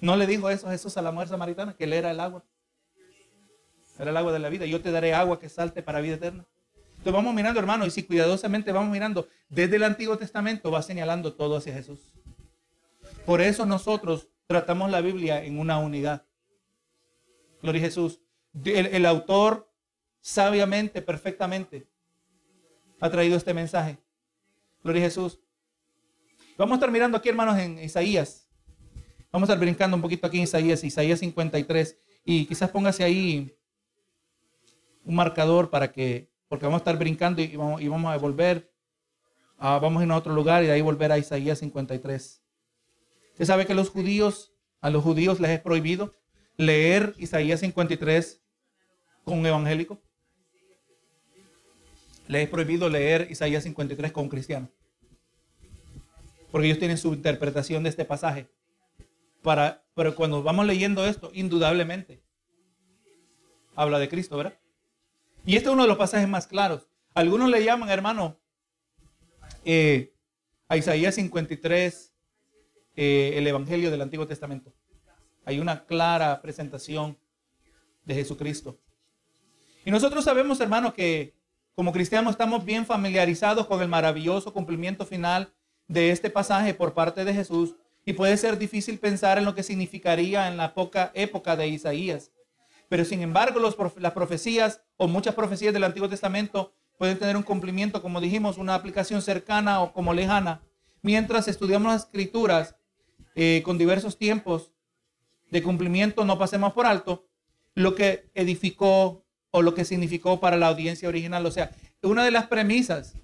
No 0.00 0.16
le 0.16 0.26
dijo 0.26 0.50
eso 0.50 0.68
Jesús 0.68 0.96
a 0.96 1.02
la 1.02 1.12
mujer 1.12 1.28
samaritana, 1.28 1.76
que 1.76 1.84
él 1.84 1.92
era 1.92 2.10
el 2.10 2.18
agua. 2.18 2.42
Era 3.96 4.10
el 4.10 4.16
agua 4.16 4.32
de 4.32 4.40
la 4.40 4.48
vida. 4.48 4.66
Yo 4.66 4.80
te 4.80 4.90
daré 4.90 5.14
agua 5.14 5.38
que 5.38 5.48
salte 5.48 5.80
para 5.80 6.00
vida 6.00 6.16
eterna. 6.16 6.44
Entonces 6.88 7.12
vamos 7.12 7.32
mirando, 7.32 7.60
hermano, 7.60 7.86
y 7.86 7.92
si 7.92 8.02
cuidadosamente 8.02 8.72
vamos 8.72 8.90
mirando, 8.90 9.28
desde 9.48 9.76
el 9.76 9.84
Antiguo 9.84 10.18
Testamento 10.18 10.72
va 10.72 10.82
señalando 10.82 11.34
todo 11.34 11.58
hacia 11.58 11.72
Jesús. 11.72 12.00
Por 13.24 13.40
eso 13.40 13.64
nosotros 13.64 14.26
tratamos 14.48 14.90
la 14.90 15.00
Biblia 15.00 15.44
en 15.44 15.56
una 15.56 15.78
unidad. 15.78 16.24
Gloria 17.62 17.80
a 17.80 17.84
Jesús. 17.84 18.18
El, 18.64 18.86
el 18.86 19.06
autor 19.06 19.70
sabiamente, 20.20 21.00
perfectamente, 21.00 21.86
ha 23.00 23.10
traído 23.10 23.36
este 23.36 23.54
mensaje. 23.54 23.98
Gloria 24.82 25.02
a 25.02 25.04
Jesús. 25.06 25.40
Vamos 26.56 26.72
a 26.72 26.76
estar 26.76 26.90
mirando 26.90 27.16
aquí, 27.16 27.28
hermanos, 27.28 27.58
en 27.58 27.78
Isaías. 27.78 28.48
Vamos 29.30 29.48
a 29.48 29.52
estar 29.52 29.60
brincando 29.60 29.96
un 29.96 30.02
poquito 30.02 30.26
aquí 30.26 30.38
en 30.38 30.44
Isaías, 30.44 30.82
Isaías 30.82 31.20
53. 31.20 31.98
Y 32.24 32.46
quizás 32.46 32.70
póngase 32.70 33.04
ahí 33.04 33.56
un 35.04 35.14
marcador 35.14 35.70
para 35.70 35.92
que, 35.92 36.30
porque 36.48 36.66
vamos 36.66 36.80
a 36.80 36.82
estar 36.82 36.98
brincando 36.98 37.42
y 37.42 37.56
vamos, 37.56 37.80
y 37.80 37.88
vamos 37.88 38.12
a 38.12 38.16
volver. 38.18 38.72
vamos 39.58 40.00
a 40.00 40.04
ir 40.04 40.10
a 40.10 40.16
otro 40.16 40.34
lugar 40.34 40.64
y 40.64 40.66
de 40.66 40.72
ahí 40.72 40.80
volver 40.80 41.12
a 41.12 41.18
Isaías 41.18 41.58
53. 41.58 42.42
Usted 43.32 43.44
sabe 43.44 43.66
que 43.66 43.74
los 43.74 43.90
judíos, 43.90 44.52
a 44.80 44.90
los 44.90 45.04
judíos 45.04 45.40
les 45.40 45.50
es 45.50 45.60
prohibido 45.60 46.16
leer 46.56 47.14
Isaías 47.18 47.60
53 47.60 48.42
con 49.24 49.46
evangélico. 49.46 50.02
Le 52.28 52.42
he 52.42 52.46
prohibido 52.46 52.88
leer 52.88 53.26
Isaías 53.30 53.64
53 53.64 54.12
con 54.12 54.28
cristiano. 54.28 54.70
Porque 56.52 56.66
ellos 56.66 56.78
tienen 56.78 56.98
su 56.98 57.12
interpretación 57.12 57.82
de 57.82 57.88
este 57.88 58.04
pasaje. 58.04 58.48
Para, 59.42 59.84
pero 59.94 60.14
cuando 60.14 60.42
vamos 60.42 60.66
leyendo 60.66 61.06
esto, 61.06 61.30
indudablemente, 61.32 62.22
habla 63.74 63.98
de 63.98 64.08
Cristo, 64.08 64.36
¿verdad? 64.36 64.58
Y 65.46 65.56
este 65.56 65.68
es 65.68 65.72
uno 65.72 65.82
de 65.82 65.88
los 65.88 65.96
pasajes 65.96 66.28
más 66.28 66.46
claros. 66.46 66.88
Algunos 67.14 67.48
le 67.48 67.64
llaman, 67.64 67.88
hermano, 67.88 68.38
eh, 69.64 70.14
a 70.68 70.76
Isaías 70.76 71.14
53, 71.14 72.12
eh, 72.96 73.32
el 73.36 73.46
Evangelio 73.46 73.90
del 73.90 74.02
Antiguo 74.02 74.26
Testamento. 74.26 74.74
Hay 75.44 75.60
una 75.60 75.86
clara 75.86 76.42
presentación 76.42 77.18
de 78.04 78.14
Jesucristo. 78.14 78.78
Y 79.84 79.90
nosotros 79.90 80.24
sabemos, 80.24 80.60
hermano, 80.60 80.92
que 80.92 81.37
como 81.78 81.92
cristianos 81.92 82.32
estamos 82.32 82.64
bien 82.64 82.84
familiarizados 82.84 83.68
con 83.68 83.80
el 83.80 83.86
maravilloso 83.86 84.52
cumplimiento 84.52 85.06
final 85.06 85.52
de 85.86 86.10
este 86.10 86.28
pasaje 86.28 86.74
por 86.74 86.92
parte 86.92 87.24
de 87.24 87.32
Jesús 87.32 87.76
y 88.04 88.14
puede 88.14 88.36
ser 88.36 88.58
difícil 88.58 88.98
pensar 88.98 89.38
en 89.38 89.44
lo 89.44 89.54
que 89.54 89.62
significaría 89.62 90.48
en 90.48 90.56
la 90.56 90.74
poca 90.74 91.12
época 91.14 91.54
de 91.54 91.68
Isaías. 91.68 92.32
Pero 92.88 93.04
sin 93.04 93.22
embargo, 93.22 93.60
las 93.60 94.12
profecías 94.12 94.82
o 94.96 95.06
muchas 95.06 95.36
profecías 95.36 95.72
del 95.72 95.84
Antiguo 95.84 96.08
Testamento 96.08 96.72
pueden 96.98 97.16
tener 97.16 97.36
un 97.36 97.44
cumplimiento, 97.44 98.02
como 98.02 98.20
dijimos, 98.20 98.58
una 98.58 98.74
aplicación 98.74 99.22
cercana 99.22 99.80
o 99.80 99.92
como 99.92 100.12
lejana. 100.12 100.62
Mientras 101.00 101.46
estudiamos 101.46 101.92
las 101.92 102.02
escrituras 102.06 102.74
eh, 103.36 103.62
con 103.64 103.78
diversos 103.78 104.18
tiempos 104.18 104.72
de 105.52 105.62
cumplimiento, 105.62 106.24
no 106.24 106.40
pasemos 106.40 106.72
por 106.72 106.86
alto 106.86 107.28
lo 107.76 107.94
que 107.94 108.32
edificó 108.34 109.27
o 109.50 109.62
lo 109.62 109.74
que 109.74 109.84
significó 109.84 110.40
para 110.40 110.56
la 110.56 110.68
audiencia 110.68 111.08
original. 111.08 111.44
O 111.46 111.50
sea, 111.50 111.70
una 112.02 112.24
de 112.24 112.30
las 112.30 112.46
premisas 112.46 113.14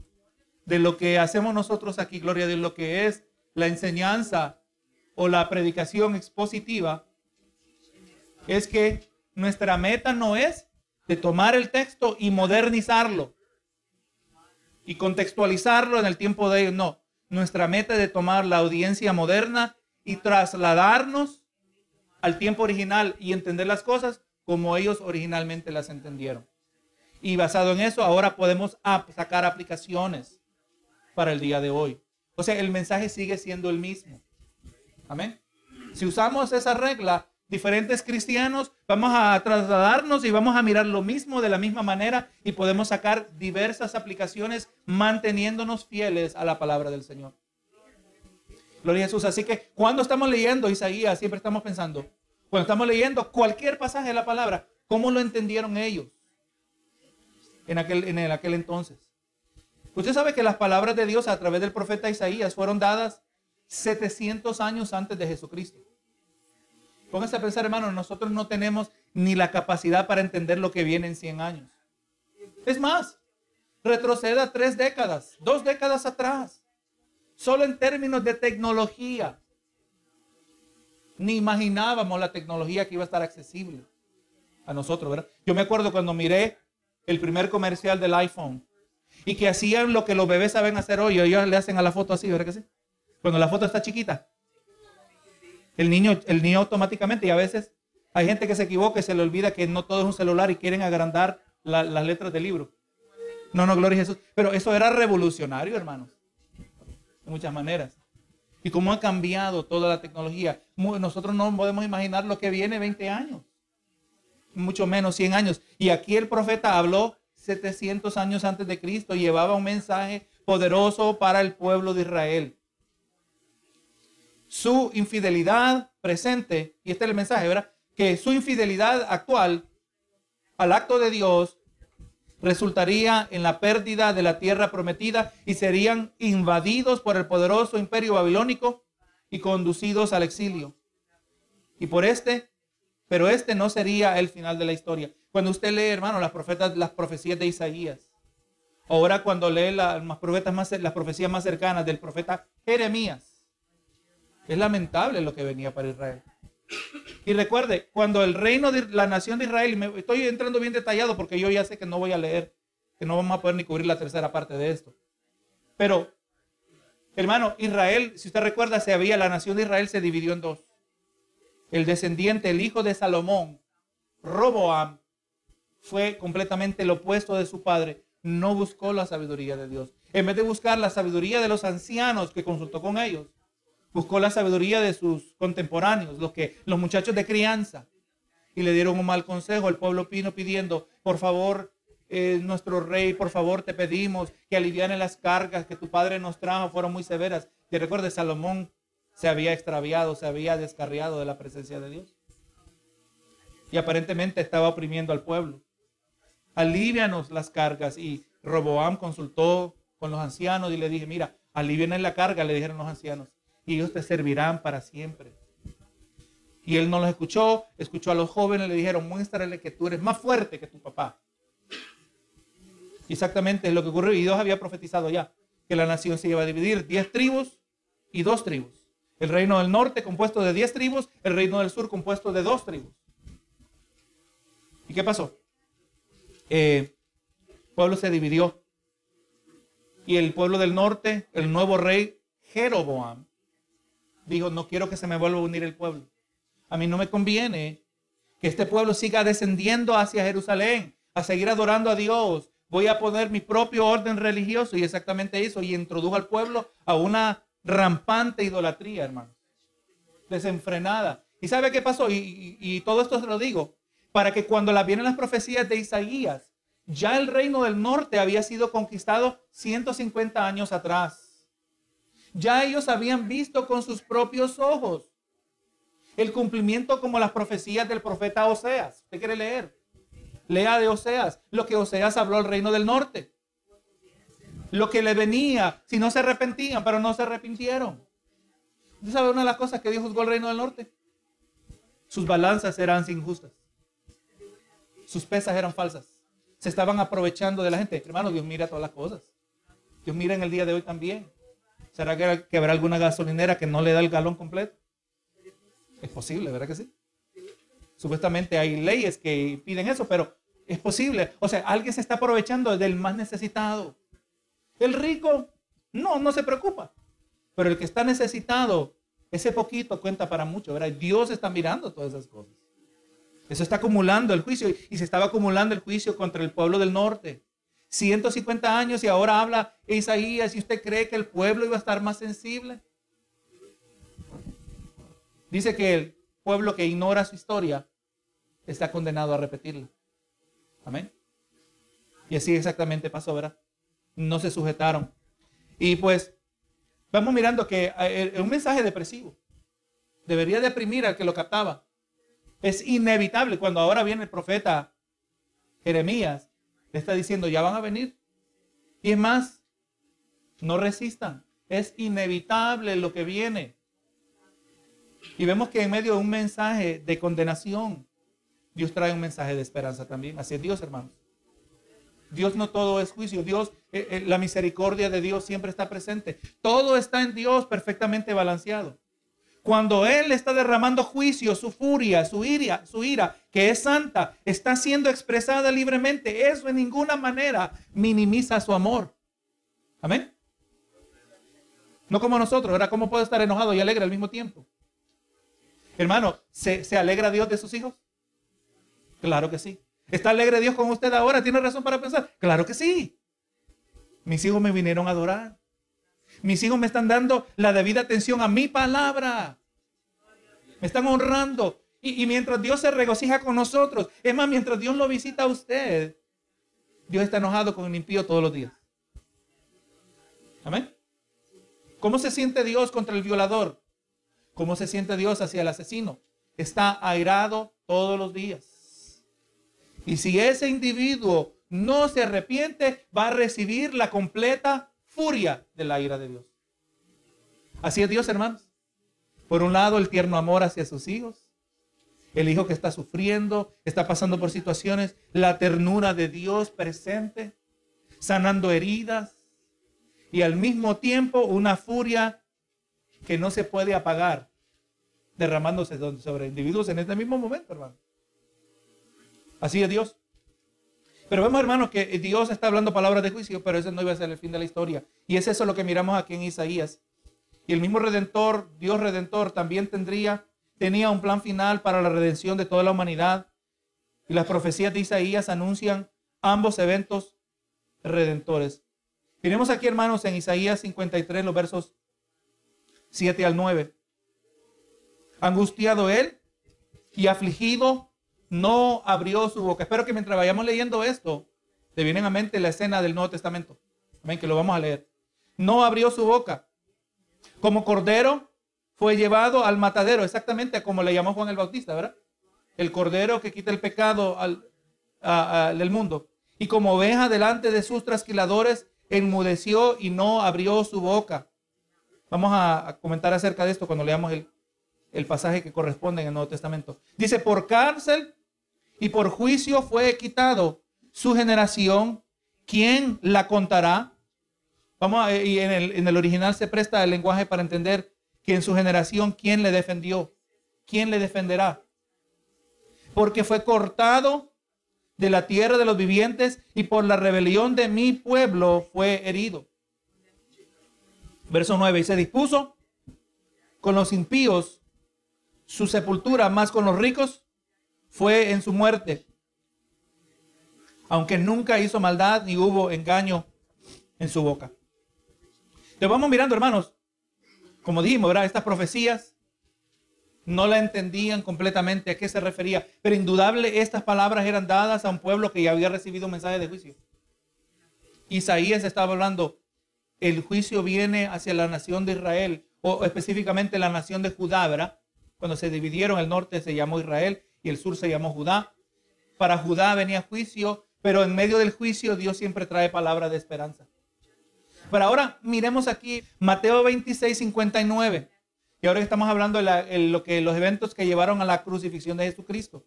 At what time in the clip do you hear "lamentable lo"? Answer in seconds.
154.58-155.34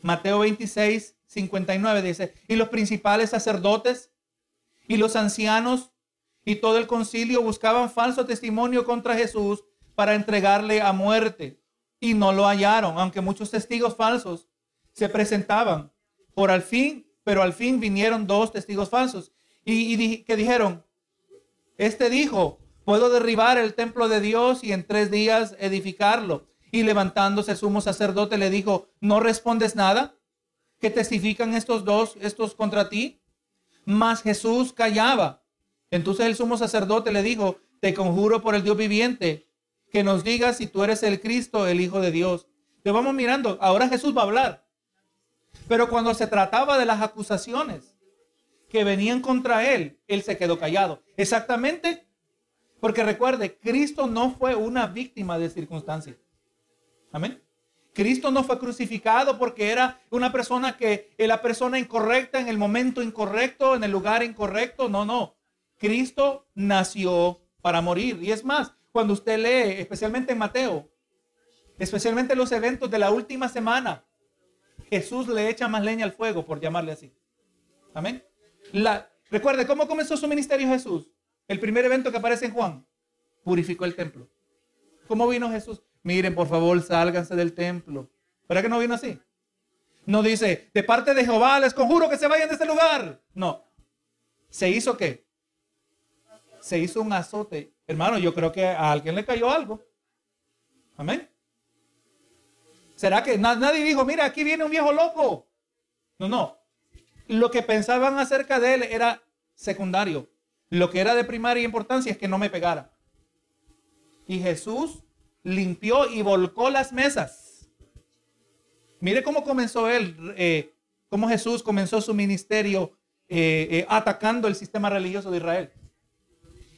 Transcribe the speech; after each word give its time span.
Mateo 0.00 0.40
26, 0.40 1.14
59 1.26 2.02
dice, 2.02 2.34
y 2.48 2.56
los 2.56 2.68
principales 2.70 3.30
sacerdotes 3.30 4.10
y 4.88 4.96
los 4.96 5.14
ancianos 5.14 5.92
y 6.44 6.56
todo 6.56 6.78
el 6.78 6.86
concilio 6.86 7.42
buscaban 7.42 7.90
falso 7.90 8.26
testimonio 8.26 8.84
contra 8.84 9.14
Jesús 9.14 9.64
para 9.94 10.14
entregarle 10.14 10.80
a 10.80 10.92
muerte 10.92 11.60
y 12.00 12.14
no 12.14 12.32
lo 12.32 12.46
hallaron, 12.46 12.98
aunque 12.98 13.20
muchos 13.20 13.50
testigos 13.50 13.94
falsos 13.96 14.48
se 14.92 15.08
presentaban. 15.08 15.92
Por 16.34 16.50
al 16.50 16.62
fin, 16.62 17.06
pero 17.24 17.42
al 17.42 17.52
fin 17.52 17.78
vinieron 17.80 18.26
dos 18.26 18.52
testigos 18.52 18.88
falsos 18.88 19.32
y, 19.64 20.24
que 20.24 20.36
dijeron, 20.36 20.84
este 21.76 22.10
dijo, 22.10 22.62
Puedo 22.84 23.10
derribar 23.10 23.58
el 23.58 23.74
templo 23.74 24.08
de 24.08 24.20
Dios 24.20 24.64
y 24.64 24.72
en 24.72 24.86
tres 24.86 25.10
días 25.10 25.54
edificarlo. 25.60 26.48
Y 26.72 26.82
levantándose 26.82 27.52
el 27.52 27.56
sumo 27.56 27.80
sacerdote 27.80 28.38
le 28.38 28.50
dijo, 28.50 28.88
¿no 29.00 29.20
respondes 29.20 29.76
nada? 29.76 30.16
¿Qué 30.80 30.90
testifican 30.90 31.54
estos 31.54 31.84
dos, 31.84 32.16
estos 32.20 32.54
contra 32.54 32.88
ti? 32.88 33.22
Mas 33.84 34.22
Jesús 34.22 34.72
callaba. 34.72 35.44
Entonces 35.90 36.26
el 36.26 36.34
sumo 36.34 36.56
sacerdote 36.56 37.12
le 37.12 37.22
dijo, 37.22 37.60
te 37.80 37.94
conjuro 37.94 38.42
por 38.42 38.54
el 38.54 38.64
Dios 38.64 38.76
viviente, 38.76 39.48
que 39.92 40.02
nos 40.02 40.24
digas 40.24 40.56
si 40.56 40.66
tú 40.66 40.82
eres 40.82 41.02
el 41.02 41.20
Cristo, 41.20 41.66
el 41.68 41.80
Hijo 41.80 42.00
de 42.00 42.10
Dios. 42.10 42.48
Te 42.82 42.90
vamos 42.90 43.14
mirando, 43.14 43.58
ahora 43.60 43.88
Jesús 43.88 44.16
va 44.16 44.22
a 44.22 44.24
hablar. 44.24 44.66
Pero 45.68 45.88
cuando 45.88 46.14
se 46.14 46.26
trataba 46.26 46.78
de 46.78 46.86
las 46.86 47.02
acusaciones 47.02 47.94
que 48.68 48.84
venían 48.84 49.20
contra 49.20 49.70
él, 49.72 50.00
él 50.08 50.22
se 50.22 50.38
quedó 50.38 50.58
callado. 50.58 51.02
Exactamente 51.16 52.08
porque 52.82 53.04
recuerde, 53.04 53.58
Cristo 53.58 54.08
no 54.08 54.32
fue 54.32 54.56
una 54.56 54.88
víctima 54.88 55.38
de 55.38 55.50
circunstancias. 55.50 56.16
Amén. 57.12 57.40
Cristo 57.94 58.32
no 58.32 58.42
fue 58.42 58.58
crucificado 58.58 59.38
porque 59.38 59.70
era 59.70 60.00
una 60.10 60.32
persona 60.32 60.76
que 60.76 61.14
la 61.18 61.42
persona 61.42 61.78
incorrecta 61.78 62.40
en 62.40 62.48
el 62.48 62.58
momento 62.58 63.00
incorrecto, 63.00 63.76
en 63.76 63.84
el 63.84 63.92
lugar 63.92 64.24
incorrecto. 64.24 64.88
No, 64.88 65.04
no. 65.04 65.36
Cristo 65.78 66.48
nació 66.54 67.40
para 67.60 67.82
morir. 67.82 68.20
Y 68.20 68.32
es 68.32 68.44
más, 68.44 68.74
cuando 68.92 69.14
usted 69.14 69.38
lee, 69.38 69.80
especialmente 69.80 70.32
en 70.32 70.38
Mateo, 70.38 70.90
especialmente 71.78 72.36
los 72.36 72.52
eventos 72.52 72.90
de 72.90 72.98
la 72.98 73.10
última 73.10 73.48
semana, 73.48 74.04
Jesús 74.88 75.26
le 75.28 75.48
echa 75.48 75.68
más 75.68 75.82
leña 75.82 76.04
al 76.04 76.12
fuego, 76.12 76.44
por 76.44 76.60
llamarle 76.60 76.92
así. 76.92 77.14
Amén. 77.94 78.22
Recuerde, 79.30 79.66
¿cómo 79.66 79.88
comenzó 79.88 80.16
su 80.16 80.28
ministerio 80.28 80.68
Jesús? 80.68 81.10
El 81.48 81.58
primer 81.58 81.84
evento 81.84 82.10
que 82.10 82.18
aparece 82.18 82.46
en 82.46 82.52
Juan, 82.52 82.86
purificó 83.42 83.86
el 83.86 83.96
templo. 83.96 84.28
¿Cómo 85.08 85.26
vino 85.26 85.50
Jesús? 85.50 85.82
Miren, 86.02 86.34
por 86.34 86.46
favor, 86.46 86.80
sálganse 86.82 87.34
del 87.34 87.54
templo. 87.54 88.10
¿Verdad 88.48 88.62
que 88.62 88.68
no 88.68 88.78
vino 88.78 88.94
así? 88.94 89.18
No 90.04 90.22
dice, 90.22 90.70
de 90.74 90.82
parte 90.82 91.14
de 91.14 91.24
Jehová 91.24 91.58
les 91.60 91.72
conjuro 91.72 92.10
que 92.10 92.18
se 92.18 92.26
vayan 92.26 92.48
de 92.48 92.54
este 92.54 92.66
lugar. 92.66 93.22
No. 93.34 93.64
¿Se 94.50 94.68
hizo 94.68 94.96
qué? 94.96 95.26
Se 96.60 96.78
hizo 96.78 97.00
un 97.00 97.12
azote. 97.12 97.74
Hermano, 97.92 98.16
yo 98.16 98.32
creo 98.32 98.50
que 98.50 98.66
a 98.66 98.90
alguien 98.90 99.14
le 99.14 99.22
cayó 99.22 99.50
algo. 99.50 99.84
Amén. 100.96 101.28
¿Será 102.96 103.22
que 103.22 103.36
nadie 103.36 103.84
dijo, 103.84 104.04
mira, 104.06 104.24
aquí 104.24 104.44
viene 104.44 104.64
un 104.64 104.70
viejo 104.70 104.92
loco? 104.92 105.46
No, 106.18 106.26
no. 106.26 106.58
Lo 107.28 107.50
que 107.50 107.60
pensaban 107.60 108.18
acerca 108.18 108.58
de 108.58 108.74
él 108.74 108.82
era 108.84 109.22
secundario. 109.54 110.30
Lo 110.70 110.88
que 110.88 111.00
era 111.00 111.14
de 111.14 111.24
primaria 111.24 111.62
importancia 111.62 112.10
es 112.10 112.16
que 112.16 112.28
no 112.28 112.38
me 112.38 112.48
pegara. 112.48 112.90
Y 114.26 114.38
Jesús 114.38 115.04
limpió 115.42 116.08
y 116.08 116.22
volcó 116.22 116.70
las 116.70 116.94
mesas. 116.94 117.68
Mire 119.00 119.22
cómo 119.22 119.44
comenzó 119.44 119.90
él, 119.90 120.34
eh, 120.38 120.74
cómo 121.10 121.28
Jesús 121.28 121.62
comenzó 121.62 122.00
su 122.00 122.14
ministerio 122.14 122.96
eh, 123.28 123.68
eh, 123.70 123.86
atacando 123.86 124.48
el 124.48 124.54
sistema 124.54 124.88
religioso 124.88 125.30
de 125.30 125.36
Israel. 125.36 125.72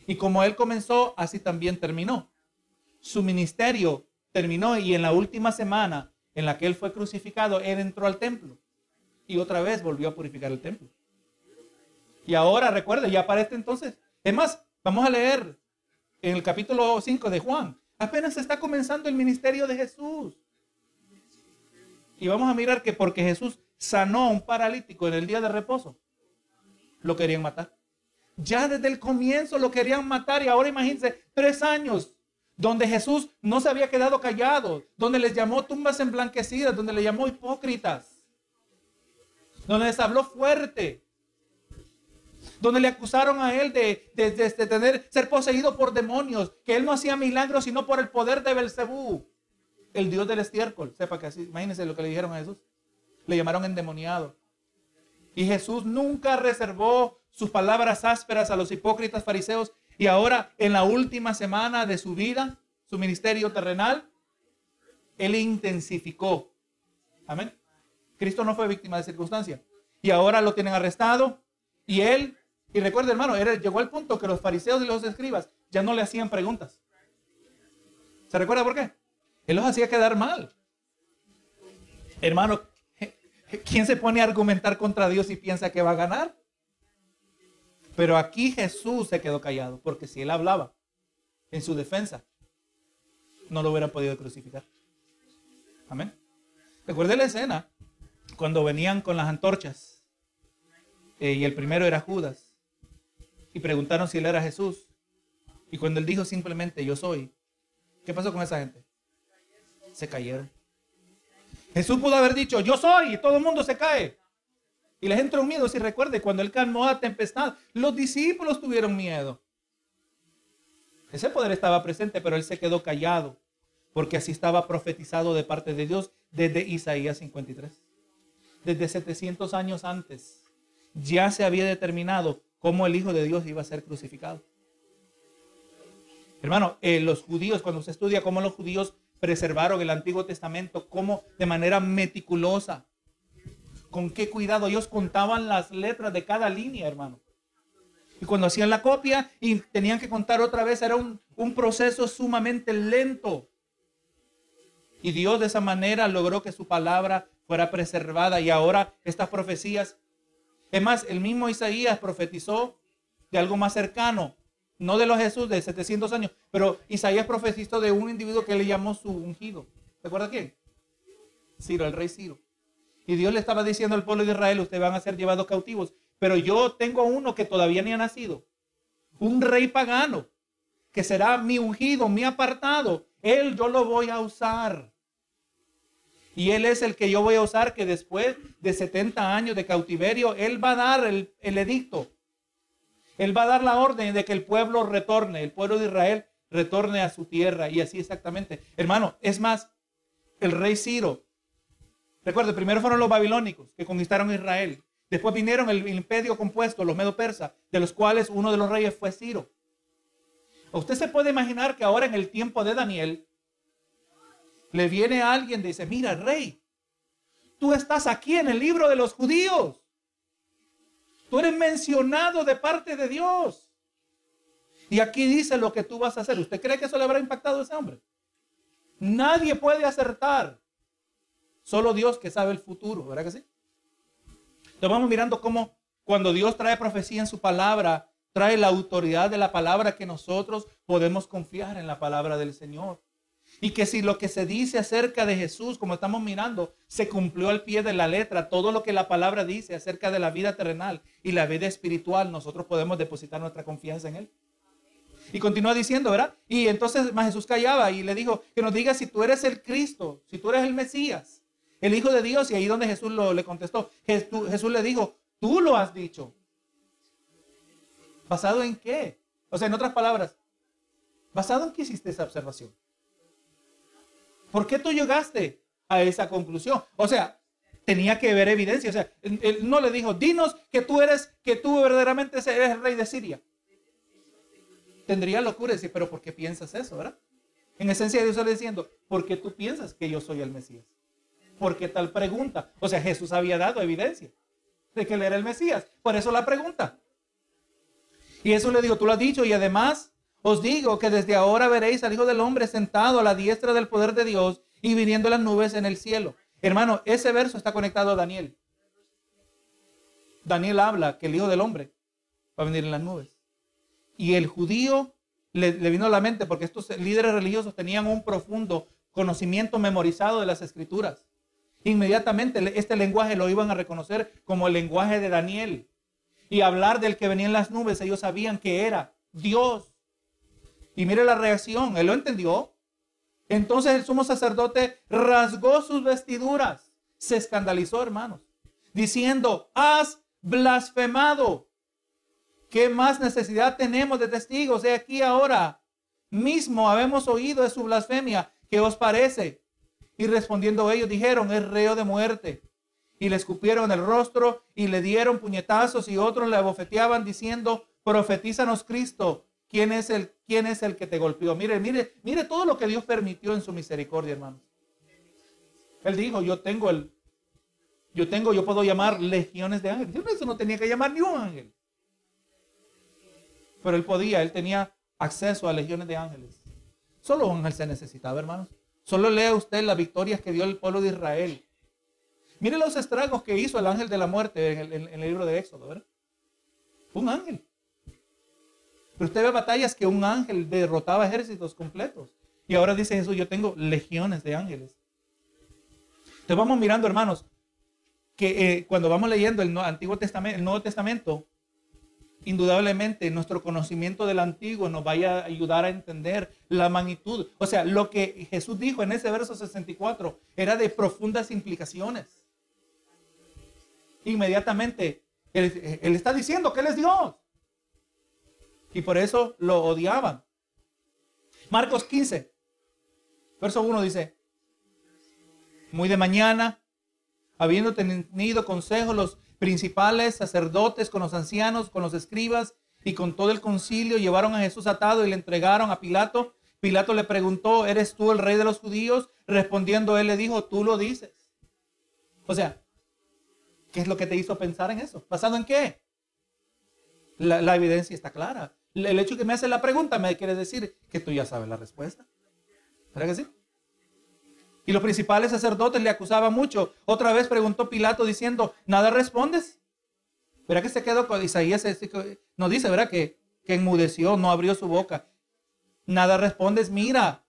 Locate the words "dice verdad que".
462.70-463.38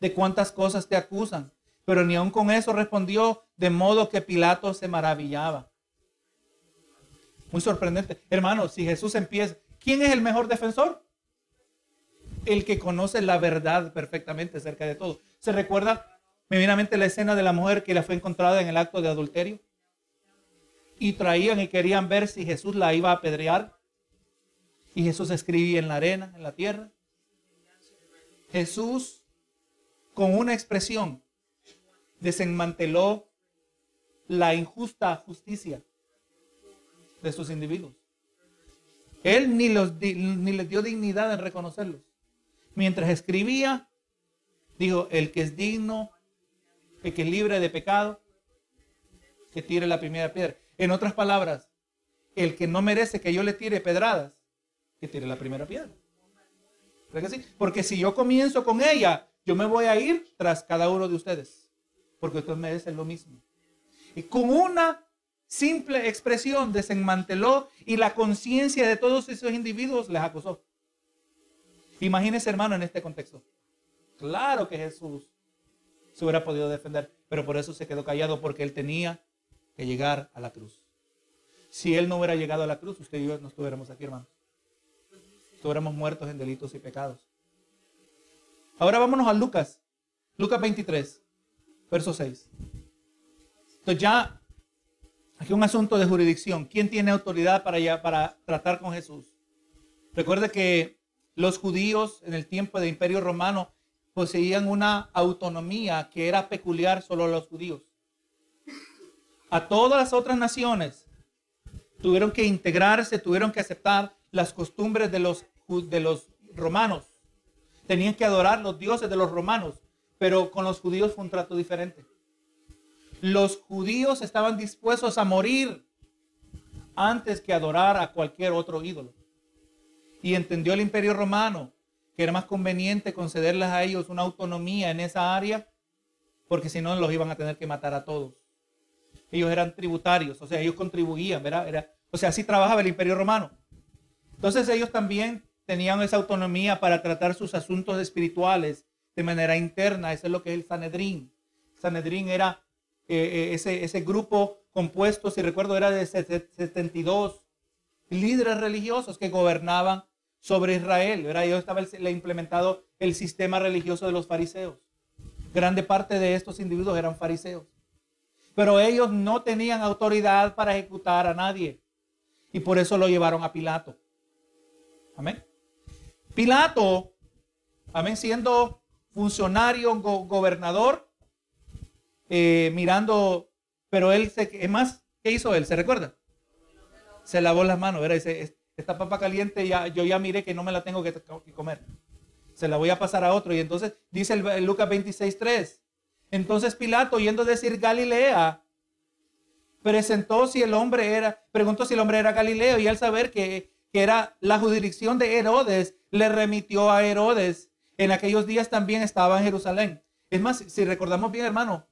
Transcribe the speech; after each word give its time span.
de 0.00 0.12
cuántas 0.12 0.50
cosas 0.50 0.88
te 0.88 0.96
acusan. 0.96 1.52
Pero 1.84 2.04
ni 2.04 2.16
aun 2.16 2.30
con 2.30 2.50
eso 2.50 2.72
respondió, 2.72 3.44
de 3.56 3.70
modo 3.70 4.08
que 4.08 4.20
Pilato 4.20 4.74
se 4.74 4.88
maravillaba. 4.88 5.70
Muy 7.50 7.60
sorprendente. 7.60 8.20
Hermano, 8.30 8.68
si 8.68 8.84
Jesús 8.84 9.14
empieza, 9.14 9.56
¿quién 9.78 10.02
es 10.02 10.10
el 10.10 10.20
mejor 10.20 10.48
defensor? 10.48 11.04
El 12.44 12.64
que 12.64 12.78
conoce 12.78 13.22
la 13.22 13.38
verdad 13.38 13.92
perfectamente 13.92 14.58
acerca 14.58 14.84
de 14.86 14.94
todo. 14.94 15.20
¿Se 15.38 15.52
recuerda 15.52 16.11
me 16.52 16.58
viene 16.58 16.74
a 16.74 16.76
mente 16.76 16.98
la 16.98 17.06
escena 17.06 17.34
de 17.34 17.42
la 17.42 17.54
mujer 17.54 17.82
que 17.82 17.94
la 17.94 18.02
fue 18.02 18.14
encontrada 18.14 18.60
en 18.60 18.68
el 18.68 18.76
acto 18.76 19.00
de 19.00 19.08
adulterio. 19.08 19.58
Y 20.98 21.14
traían 21.14 21.58
y 21.60 21.68
querían 21.68 22.10
ver 22.10 22.28
si 22.28 22.44
Jesús 22.44 22.76
la 22.76 22.92
iba 22.92 23.10
a 23.10 23.14
apedrear. 23.14 23.74
Y 24.94 25.02
Jesús 25.02 25.30
escribía 25.30 25.78
en 25.78 25.88
la 25.88 25.94
arena, 25.94 26.30
en 26.36 26.42
la 26.42 26.54
tierra. 26.54 26.92
Jesús, 28.50 29.24
con 30.12 30.34
una 30.34 30.52
expresión, 30.52 31.22
desenmanteló 32.20 33.30
la 34.28 34.54
injusta 34.54 35.16
justicia 35.24 35.82
de 37.22 37.32
sus 37.32 37.48
individuos. 37.48 37.94
Él 39.22 39.56
ni, 39.56 39.70
los, 39.70 39.94
ni 39.94 40.52
les 40.52 40.68
dio 40.68 40.82
dignidad 40.82 41.32
en 41.32 41.38
reconocerlos. 41.38 42.02
Mientras 42.74 43.08
escribía, 43.08 43.88
dijo, 44.78 45.08
el 45.10 45.32
que 45.32 45.40
es 45.40 45.56
digno 45.56 46.10
el 47.02 47.14
que 47.14 47.22
es 47.22 47.28
libre 47.28 47.60
de 47.60 47.70
pecado, 47.70 48.20
que 49.52 49.62
tire 49.62 49.86
la 49.86 50.00
primera 50.00 50.32
piedra. 50.32 50.56
En 50.78 50.90
otras 50.90 51.12
palabras, 51.12 51.68
el 52.34 52.56
que 52.56 52.66
no 52.66 52.82
merece 52.82 53.20
que 53.20 53.32
yo 53.32 53.42
le 53.42 53.52
tire 53.52 53.80
pedradas, 53.80 54.32
que 55.00 55.08
tire 55.08 55.26
la 55.26 55.36
primera 55.36 55.66
piedra. 55.66 55.90
que 57.12 57.28
sí? 57.28 57.44
Porque 57.58 57.82
si 57.82 57.98
yo 57.98 58.14
comienzo 58.14 58.64
con 58.64 58.80
ella, 58.80 59.28
yo 59.44 59.54
me 59.54 59.66
voy 59.66 59.86
a 59.86 59.98
ir 59.98 60.34
tras 60.36 60.62
cada 60.62 60.88
uno 60.88 61.08
de 61.08 61.14
ustedes, 61.14 61.68
porque 62.20 62.38
ustedes 62.38 62.58
merecen 62.58 62.96
lo 62.96 63.04
mismo. 63.04 63.40
Y 64.14 64.22
con 64.22 64.48
una 64.48 65.04
simple 65.46 66.08
expresión 66.08 66.72
desenmanteló 66.72 67.68
y 67.84 67.96
la 67.96 68.14
conciencia 68.14 68.86
de 68.88 68.96
todos 68.96 69.28
esos 69.28 69.52
individuos 69.52 70.08
les 70.08 70.22
acusó. 70.22 70.64
Imagínense, 72.00 72.48
hermano, 72.48 72.74
en 72.74 72.82
este 72.82 73.02
contexto. 73.02 73.42
Claro 74.18 74.68
que 74.68 74.76
Jesús 74.76 75.31
se 76.12 76.24
hubiera 76.24 76.44
podido 76.44 76.68
defender, 76.68 77.14
pero 77.28 77.44
por 77.44 77.56
eso 77.56 77.72
se 77.72 77.86
quedó 77.86 78.04
callado, 78.04 78.40
porque 78.40 78.62
él 78.62 78.72
tenía 78.72 79.24
que 79.74 79.86
llegar 79.86 80.30
a 80.34 80.40
la 80.40 80.52
cruz. 80.52 80.82
Si 81.70 81.94
él 81.96 82.08
no 82.08 82.18
hubiera 82.18 82.34
llegado 82.34 82.62
a 82.62 82.66
la 82.66 82.78
cruz, 82.78 83.00
usted 83.00 83.18
y 83.18 83.26
yo 83.26 83.38
no 83.38 83.48
estuviéramos 83.48 83.90
aquí, 83.90 84.04
hermanos. 84.04 84.28
Estuviéramos 85.54 85.94
muertos 85.94 86.28
en 86.28 86.38
delitos 86.38 86.74
y 86.74 86.78
pecados. 86.78 87.26
Ahora 88.78 88.98
vámonos 88.98 89.26
a 89.28 89.32
Lucas, 89.32 89.80
Lucas 90.36 90.60
23, 90.60 91.22
verso 91.90 92.12
6. 92.12 92.50
Entonces 93.78 94.02
ya, 94.02 94.42
aquí 95.38 95.52
un 95.52 95.62
asunto 95.62 95.98
de 95.98 96.06
jurisdicción. 96.06 96.66
¿Quién 96.66 96.90
tiene 96.90 97.10
autoridad 97.10 97.62
para, 97.62 98.02
para 98.02 98.38
tratar 98.44 98.80
con 98.80 98.92
Jesús? 98.92 99.36
Recuerde 100.12 100.50
que 100.50 101.00
los 101.34 101.58
judíos 101.58 102.22
en 102.24 102.34
el 102.34 102.46
tiempo 102.46 102.78
del 102.78 102.90
imperio 102.90 103.20
romano 103.20 103.72
poseían 104.14 104.68
una 104.68 105.10
autonomía 105.12 106.10
que 106.12 106.28
era 106.28 106.48
peculiar 106.48 107.02
solo 107.02 107.24
a 107.24 107.28
los 107.28 107.46
judíos. 107.46 107.82
A 109.50 109.68
todas 109.68 109.98
las 109.98 110.12
otras 110.12 110.38
naciones 110.38 111.06
tuvieron 112.00 112.32
que 112.32 112.44
integrarse, 112.44 113.18
tuvieron 113.18 113.52
que 113.52 113.60
aceptar 113.60 114.16
las 114.30 114.52
costumbres 114.52 115.10
de 115.12 115.18
los, 115.18 115.44
de 115.68 116.00
los 116.00 116.28
romanos. 116.54 117.04
Tenían 117.86 118.14
que 118.14 118.24
adorar 118.24 118.60
los 118.60 118.78
dioses 118.78 119.10
de 119.10 119.16
los 119.16 119.30
romanos, 119.30 119.82
pero 120.18 120.50
con 120.50 120.64
los 120.64 120.80
judíos 120.80 121.14
fue 121.14 121.24
un 121.24 121.30
trato 121.30 121.56
diferente. 121.56 122.04
Los 123.20 123.58
judíos 123.58 124.22
estaban 124.22 124.56
dispuestos 124.56 125.18
a 125.18 125.24
morir 125.24 125.86
antes 126.94 127.40
que 127.40 127.52
adorar 127.52 127.96
a 127.96 128.12
cualquier 128.12 128.52
otro 128.52 128.82
ídolo. 128.82 129.14
Y 130.22 130.34
entendió 130.34 130.72
el 130.72 130.80
imperio 130.80 131.14
romano 131.14 131.72
que 132.16 132.22
era 132.22 132.32
más 132.32 132.44
conveniente 132.44 133.12
concederles 133.12 133.68
a 133.68 133.82
ellos 133.82 134.08
una 134.08 134.22
autonomía 134.22 134.90
en 134.90 135.00
esa 135.00 135.34
área, 135.34 135.68
porque 136.48 136.68
si 136.68 136.80
no 136.80 136.94
los 136.96 137.12
iban 137.12 137.30
a 137.30 137.36
tener 137.36 137.56
que 137.56 137.66
matar 137.66 137.94
a 137.94 138.04
todos. 138.04 138.34
Ellos 139.30 139.50
eran 139.50 139.74
tributarios, 139.74 140.42
o 140.42 140.46
sea, 140.46 140.60
ellos 140.60 140.74
contribuían, 140.74 141.42
¿verdad? 141.42 141.66
Era, 141.68 141.94
o 142.10 142.18
sea, 142.18 142.28
así 142.28 142.44
trabajaba 142.44 142.82
el 142.82 142.88
imperio 142.88 143.14
romano. 143.14 143.50
Entonces 144.34 144.68
ellos 144.68 144.90
también 144.90 145.48
tenían 145.64 146.02
esa 146.02 146.16
autonomía 146.16 146.80
para 146.80 147.00
tratar 147.00 147.34
sus 147.34 147.54
asuntos 147.54 148.00
espirituales 148.00 148.86
de 149.16 149.22
manera 149.22 149.56
interna. 149.56 150.12
Eso 150.12 150.26
es 150.26 150.32
lo 150.32 150.42
que 150.42 150.50
es 150.50 150.56
el 150.56 150.66
Sanedrín. 150.66 151.32
Sanedrín 151.80 152.28
era 152.28 152.62
eh, 153.08 153.16
eh, 153.16 153.54
ese, 153.54 153.84
ese 153.84 154.02
grupo 154.02 154.64
compuesto, 154.72 155.30
si 155.30 155.42
recuerdo, 155.42 155.76
era 155.76 155.90
de 155.90 156.04
72 156.04 157.46
líderes 158.08 158.58
religiosos 158.58 159.18
que 159.18 159.30
gobernaban 159.30 160.04
sobre 160.42 160.74
Israel. 160.74 161.22
¿verdad? 161.22 161.46
Yo 161.46 161.56
estaba 161.56 161.80
le 161.80 162.10
implementado 162.10 162.84
el 162.98 163.14
sistema 163.14 163.58
religioso 163.58 164.04
de 164.04 164.12
los 164.12 164.26
fariseos. 164.26 164.76
Grande 165.54 165.82
parte 165.82 166.18
de 166.18 166.34
estos 166.34 166.60
individuos 166.60 166.98
eran 166.98 167.16
fariseos. 167.16 167.64
Pero 168.54 168.78
ellos 168.80 169.10
no 169.10 169.42
tenían 169.42 169.80
autoridad 169.80 170.54
para 170.54 170.76
ejecutar 170.76 171.26
a 171.26 171.32
nadie. 171.32 171.80
Y 172.52 172.60
por 172.60 172.76
eso 172.78 172.98
lo 172.98 173.08
llevaron 173.08 173.42
a 173.42 173.52
Pilato. 173.52 173.96
Amén. 175.16 175.42
Pilato, 176.34 177.14
amén, 177.92 178.16
siendo 178.16 178.82
funcionario, 179.10 179.94
gobernador, 180.00 181.10
eh, 182.28 182.70
mirando, 182.74 183.50
pero 183.90 184.12
él 184.12 184.30
se, 184.30 184.50
es 184.64 184.70
más, 184.70 185.04
¿qué 185.22 185.30
hizo 185.30 185.54
él? 185.54 185.66
¿Se 185.66 185.76
recuerda? 185.76 186.16
Se 187.24 187.40
lavó 187.40 187.64
las 187.64 187.78
manos, 187.78 188.00
¿verdad? 188.00 188.16
Dice, 188.16 188.56
esta 188.82 188.98
papa 188.98 189.18
caliente 189.18 189.66
ya, 189.66 189.86
yo 189.86 190.04
ya 190.04 190.18
miré 190.18 190.44
que 190.44 190.54
no 190.54 190.62
me 190.62 190.72
la 190.72 190.84
tengo 190.84 191.02
que, 191.02 191.14
comer. 191.54 191.80
Se 192.54 192.68
la 192.68 192.76
voy 192.76 192.90
a 192.90 192.98
pasar 192.98 193.24
a 193.24 193.32
otro. 193.32 193.54
Y 193.54 193.60
entonces 193.60 193.94
dice 194.10 194.34
el, 194.34 194.64
Lucas 194.64 194.88
26, 194.88 195.38
3. 195.38 195.82
Entonces 196.30 196.74
Pilato, 196.74 197.18
yendo 197.18 197.42
a 197.42 197.46
decir 197.46 197.78
Galilea, 197.78 198.62
presentó 199.82 200.46
si 200.46 200.62
el 200.62 200.74
hombre 200.74 201.14
era, 201.14 201.44
preguntó 201.52 201.84
si 201.84 201.94
el 201.94 202.00
hombre 202.00 202.18
era 202.18 202.32
Galileo 202.32 202.78
y 202.78 202.86
al 202.86 202.98
saber 202.98 203.30
que, 203.30 203.72
que 203.92 204.02
era 204.02 204.36
la 204.40 204.58
jurisdicción 204.58 205.18
de 205.18 205.38
Herodes, 205.38 205.94
le 206.10 206.28
remitió 206.28 206.90
a 206.90 207.04
Herodes. 207.04 207.70
En 207.98 208.10
aquellos 208.10 208.46
días 208.46 208.70
también 208.70 209.02
estaba 209.02 209.38
en 209.38 209.44
Jerusalén. 209.44 210.02
Es 210.30 210.40
más, 210.40 210.58
si 210.58 210.84
recordamos 210.84 211.30
bien, 211.30 211.44
hermano, 211.44 211.86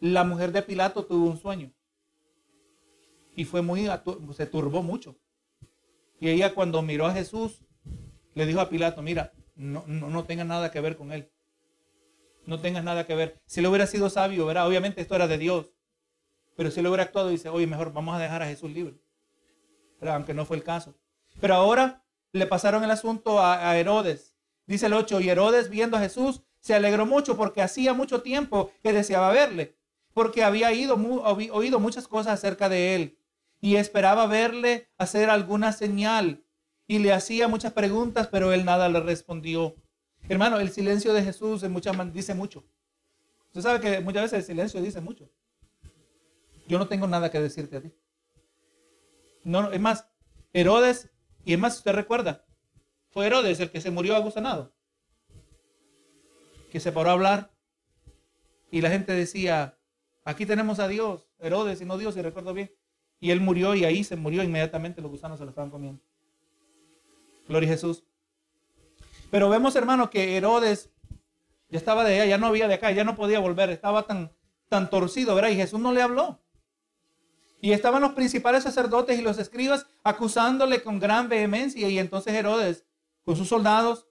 la 0.00 0.24
mujer 0.24 0.52
de 0.52 0.62
Pilato 0.62 1.04
tuvo 1.04 1.28
un 1.28 1.38
sueño. 1.38 1.72
Y 3.34 3.44
fue 3.44 3.62
muy, 3.62 3.88
se 4.34 4.46
turbó 4.46 4.82
mucho. 4.82 5.16
Y 6.20 6.28
ella 6.28 6.54
cuando 6.54 6.82
miró 6.82 7.06
a 7.06 7.12
Jesús, 7.12 7.62
le 8.34 8.46
dijo 8.46 8.60
a 8.60 8.68
Pilato, 8.68 9.02
mira, 9.02 9.32
no, 9.54 9.84
no, 9.86 10.10
no 10.10 10.24
tengas 10.24 10.46
nada 10.46 10.70
que 10.70 10.80
ver 10.80 10.96
con 10.96 11.12
él. 11.12 11.30
No 12.46 12.60
tengas 12.60 12.82
nada 12.82 13.06
que 13.06 13.14
ver. 13.14 13.40
Si 13.46 13.60
le 13.60 13.68
hubiera 13.68 13.86
sido 13.86 14.08
sabio, 14.10 14.46
¿verdad? 14.46 14.66
Obviamente 14.66 15.00
esto 15.00 15.14
era 15.14 15.28
de 15.28 15.38
Dios. 15.38 15.74
Pero 16.56 16.70
si 16.70 16.82
le 16.82 16.88
hubiera 16.88 17.04
actuado, 17.04 17.28
dice, 17.28 17.48
oye, 17.48 17.66
mejor 17.66 17.92
vamos 17.92 18.16
a 18.16 18.18
dejar 18.18 18.42
a 18.42 18.46
Jesús 18.46 18.70
libre. 18.70 18.94
Pero 20.00 20.12
aunque 20.12 20.34
no 20.34 20.44
fue 20.44 20.56
el 20.56 20.64
caso. 20.64 20.94
Pero 21.40 21.54
ahora 21.54 22.04
le 22.32 22.46
pasaron 22.46 22.82
el 22.82 22.90
asunto 22.90 23.40
a, 23.40 23.76
Herodes. 23.76 24.34
Dice 24.66 24.86
el 24.86 24.94
8, 24.94 25.20
y 25.20 25.28
Herodes 25.28 25.70
viendo 25.70 25.96
a 25.96 26.00
Jesús 26.00 26.42
se 26.60 26.74
alegró 26.74 27.06
mucho 27.06 27.36
porque 27.36 27.62
hacía 27.62 27.94
mucho 27.94 28.22
tiempo 28.22 28.72
que 28.82 28.92
deseaba 28.92 29.30
verle, 29.30 29.76
porque 30.12 30.42
había 30.42 30.72
ido, 30.72 30.96
oído 30.96 31.78
muchas 31.78 32.08
cosas 32.08 32.34
acerca 32.34 32.68
de 32.68 32.94
él 32.94 33.17
y 33.60 33.76
esperaba 33.76 34.26
verle 34.26 34.88
hacer 34.98 35.30
alguna 35.30 35.72
señal 35.72 36.44
y 36.86 36.98
le 36.98 37.12
hacía 37.12 37.48
muchas 37.48 37.72
preguntas, 37.72 38.28
pero 38.28 38.52
él 38.52 38.64
nada 38.64 38.88
le 38.88 39.00
respondió. 39.00 39.76
Hermano, 40.28 40.58
el 40.58 40.70
silencio 40.70 41.12
de 41.12 41.22
Jesús 41.22 41.62
en 41.62 41.72
muchas 41.72 42.12
dice 42.12 42.34
mucho. 42.34 42.64
Usted 43.48 43.60
sabe 43.62 43.80
que 43.80 44.00
muchas 44.00 44.22
veces 44.22 44.38
el 44.40 44.44
silencio 44.44 44.80
dice 44.80 45.00
mucho. 45.00 45.30
Yo 46.66 46.78
no 46.78 46.86
tengo 46.86 47.06
nada 47.06 47.30
que 47.30 47.40
decirte 47.40 47.76
a 47.76 47.80
ti. 47.80 47.92
No, 49.44 49.70
es 49.70 49.80
más, 49.80 50.08
Herodes, 50.52 51.10
y 51.44 51.54
es 51.54 51.58
más, 51.58 51.78
usted 51.78 51.92
recuerda, 51.92 52.44
fue 53.10 53.26
Herodes 53.26 53.60
el 53.60 53.70
que 53.70 53.80
se 53.80 53.90
murió 53.90 54.16
agusanado. 54.16 54.74
Que 56.70 56.80
se 56.80 56.92
paró 56.92 57.10
a 57.10 57.14
hablar 57.14 57.54
y 58.70 58.82
la 58.82 58.90
gente 58.90 59.12
decía, 59.12 59.78
aquí 60.24 60.44
tenemos 60.44 60.78
a 60.78 60.88
Dios, 60.88 61.30
Herodes 61.38 61.80
y 61.80 61.86
no 61.86 61.96
Dios, 61.96 62.14
si 62.14 62.22
recuerdo 62.22 62.52
bien. 62.52 62.70
Y 63.20 63.30
él 63.30 63.40
murió 63.40 63.74
y 63.74 63.84
ahí 63.84 64.04
se 64.04 64.16
murió 64.16 64.42
inmediatamente, 64.42 65.02
los 65.02 65.10
gusanos 65.10 65.38
se 65.38 65.44
lo 65.44 65.50
estaban 65.50 65.70
comiendo. 65.70 66.00
Gloria 67.48 67.68
a 67.68 67.72
Jesús. 67.72 68.04
Pero 69.30 69.48
vemos, 69.48 69.74
hermano, 69.76 70.10
que 70.10 70.36
Herodes 70.36 70.90
ya 71.68 71.78
estaba 71.78 72.04
de 72.04 72.14
allá, 72.14 72.26
ya 72.26 72.38
no 72.38 72.46
había 72.46 72.68
de 72.68 72.74
acá, 72.74 72.90
ya 72.92 73.04
no 73.04 73.16
podía 73.16 73.40
volver, 73.40 73.70
estaba 73.70 74.06
tan, 74.06 74.32
tan 74.68 74.88
torcido, 74.88 75.34
¿verdad? 75.34 75.50
Y 75.50 75.56
Jesús 75.56 75.80
no 75.80 75.92
le 75.92 76.02
habló. 76.02 76.40
Y 77.60 77.72
estaban 77.72 78.02
los 78.02 78.12
principales 78.12 78.62
sacerdotes 78.62 79.18
y 79.18 79.22
los 79.22 79.38
escribas 79.38 79.86
acusándole 80.04 80.82
con 80.82 81.00
gran 81.00 81.28
vehemencia. 81.28 81.88
Y 81.88 81.98
entonces 81.98 82.34
Herodes, 82.34 82.84
con 83.24 83.36
sus 83.36 83.48
soldados, 83.48 84.06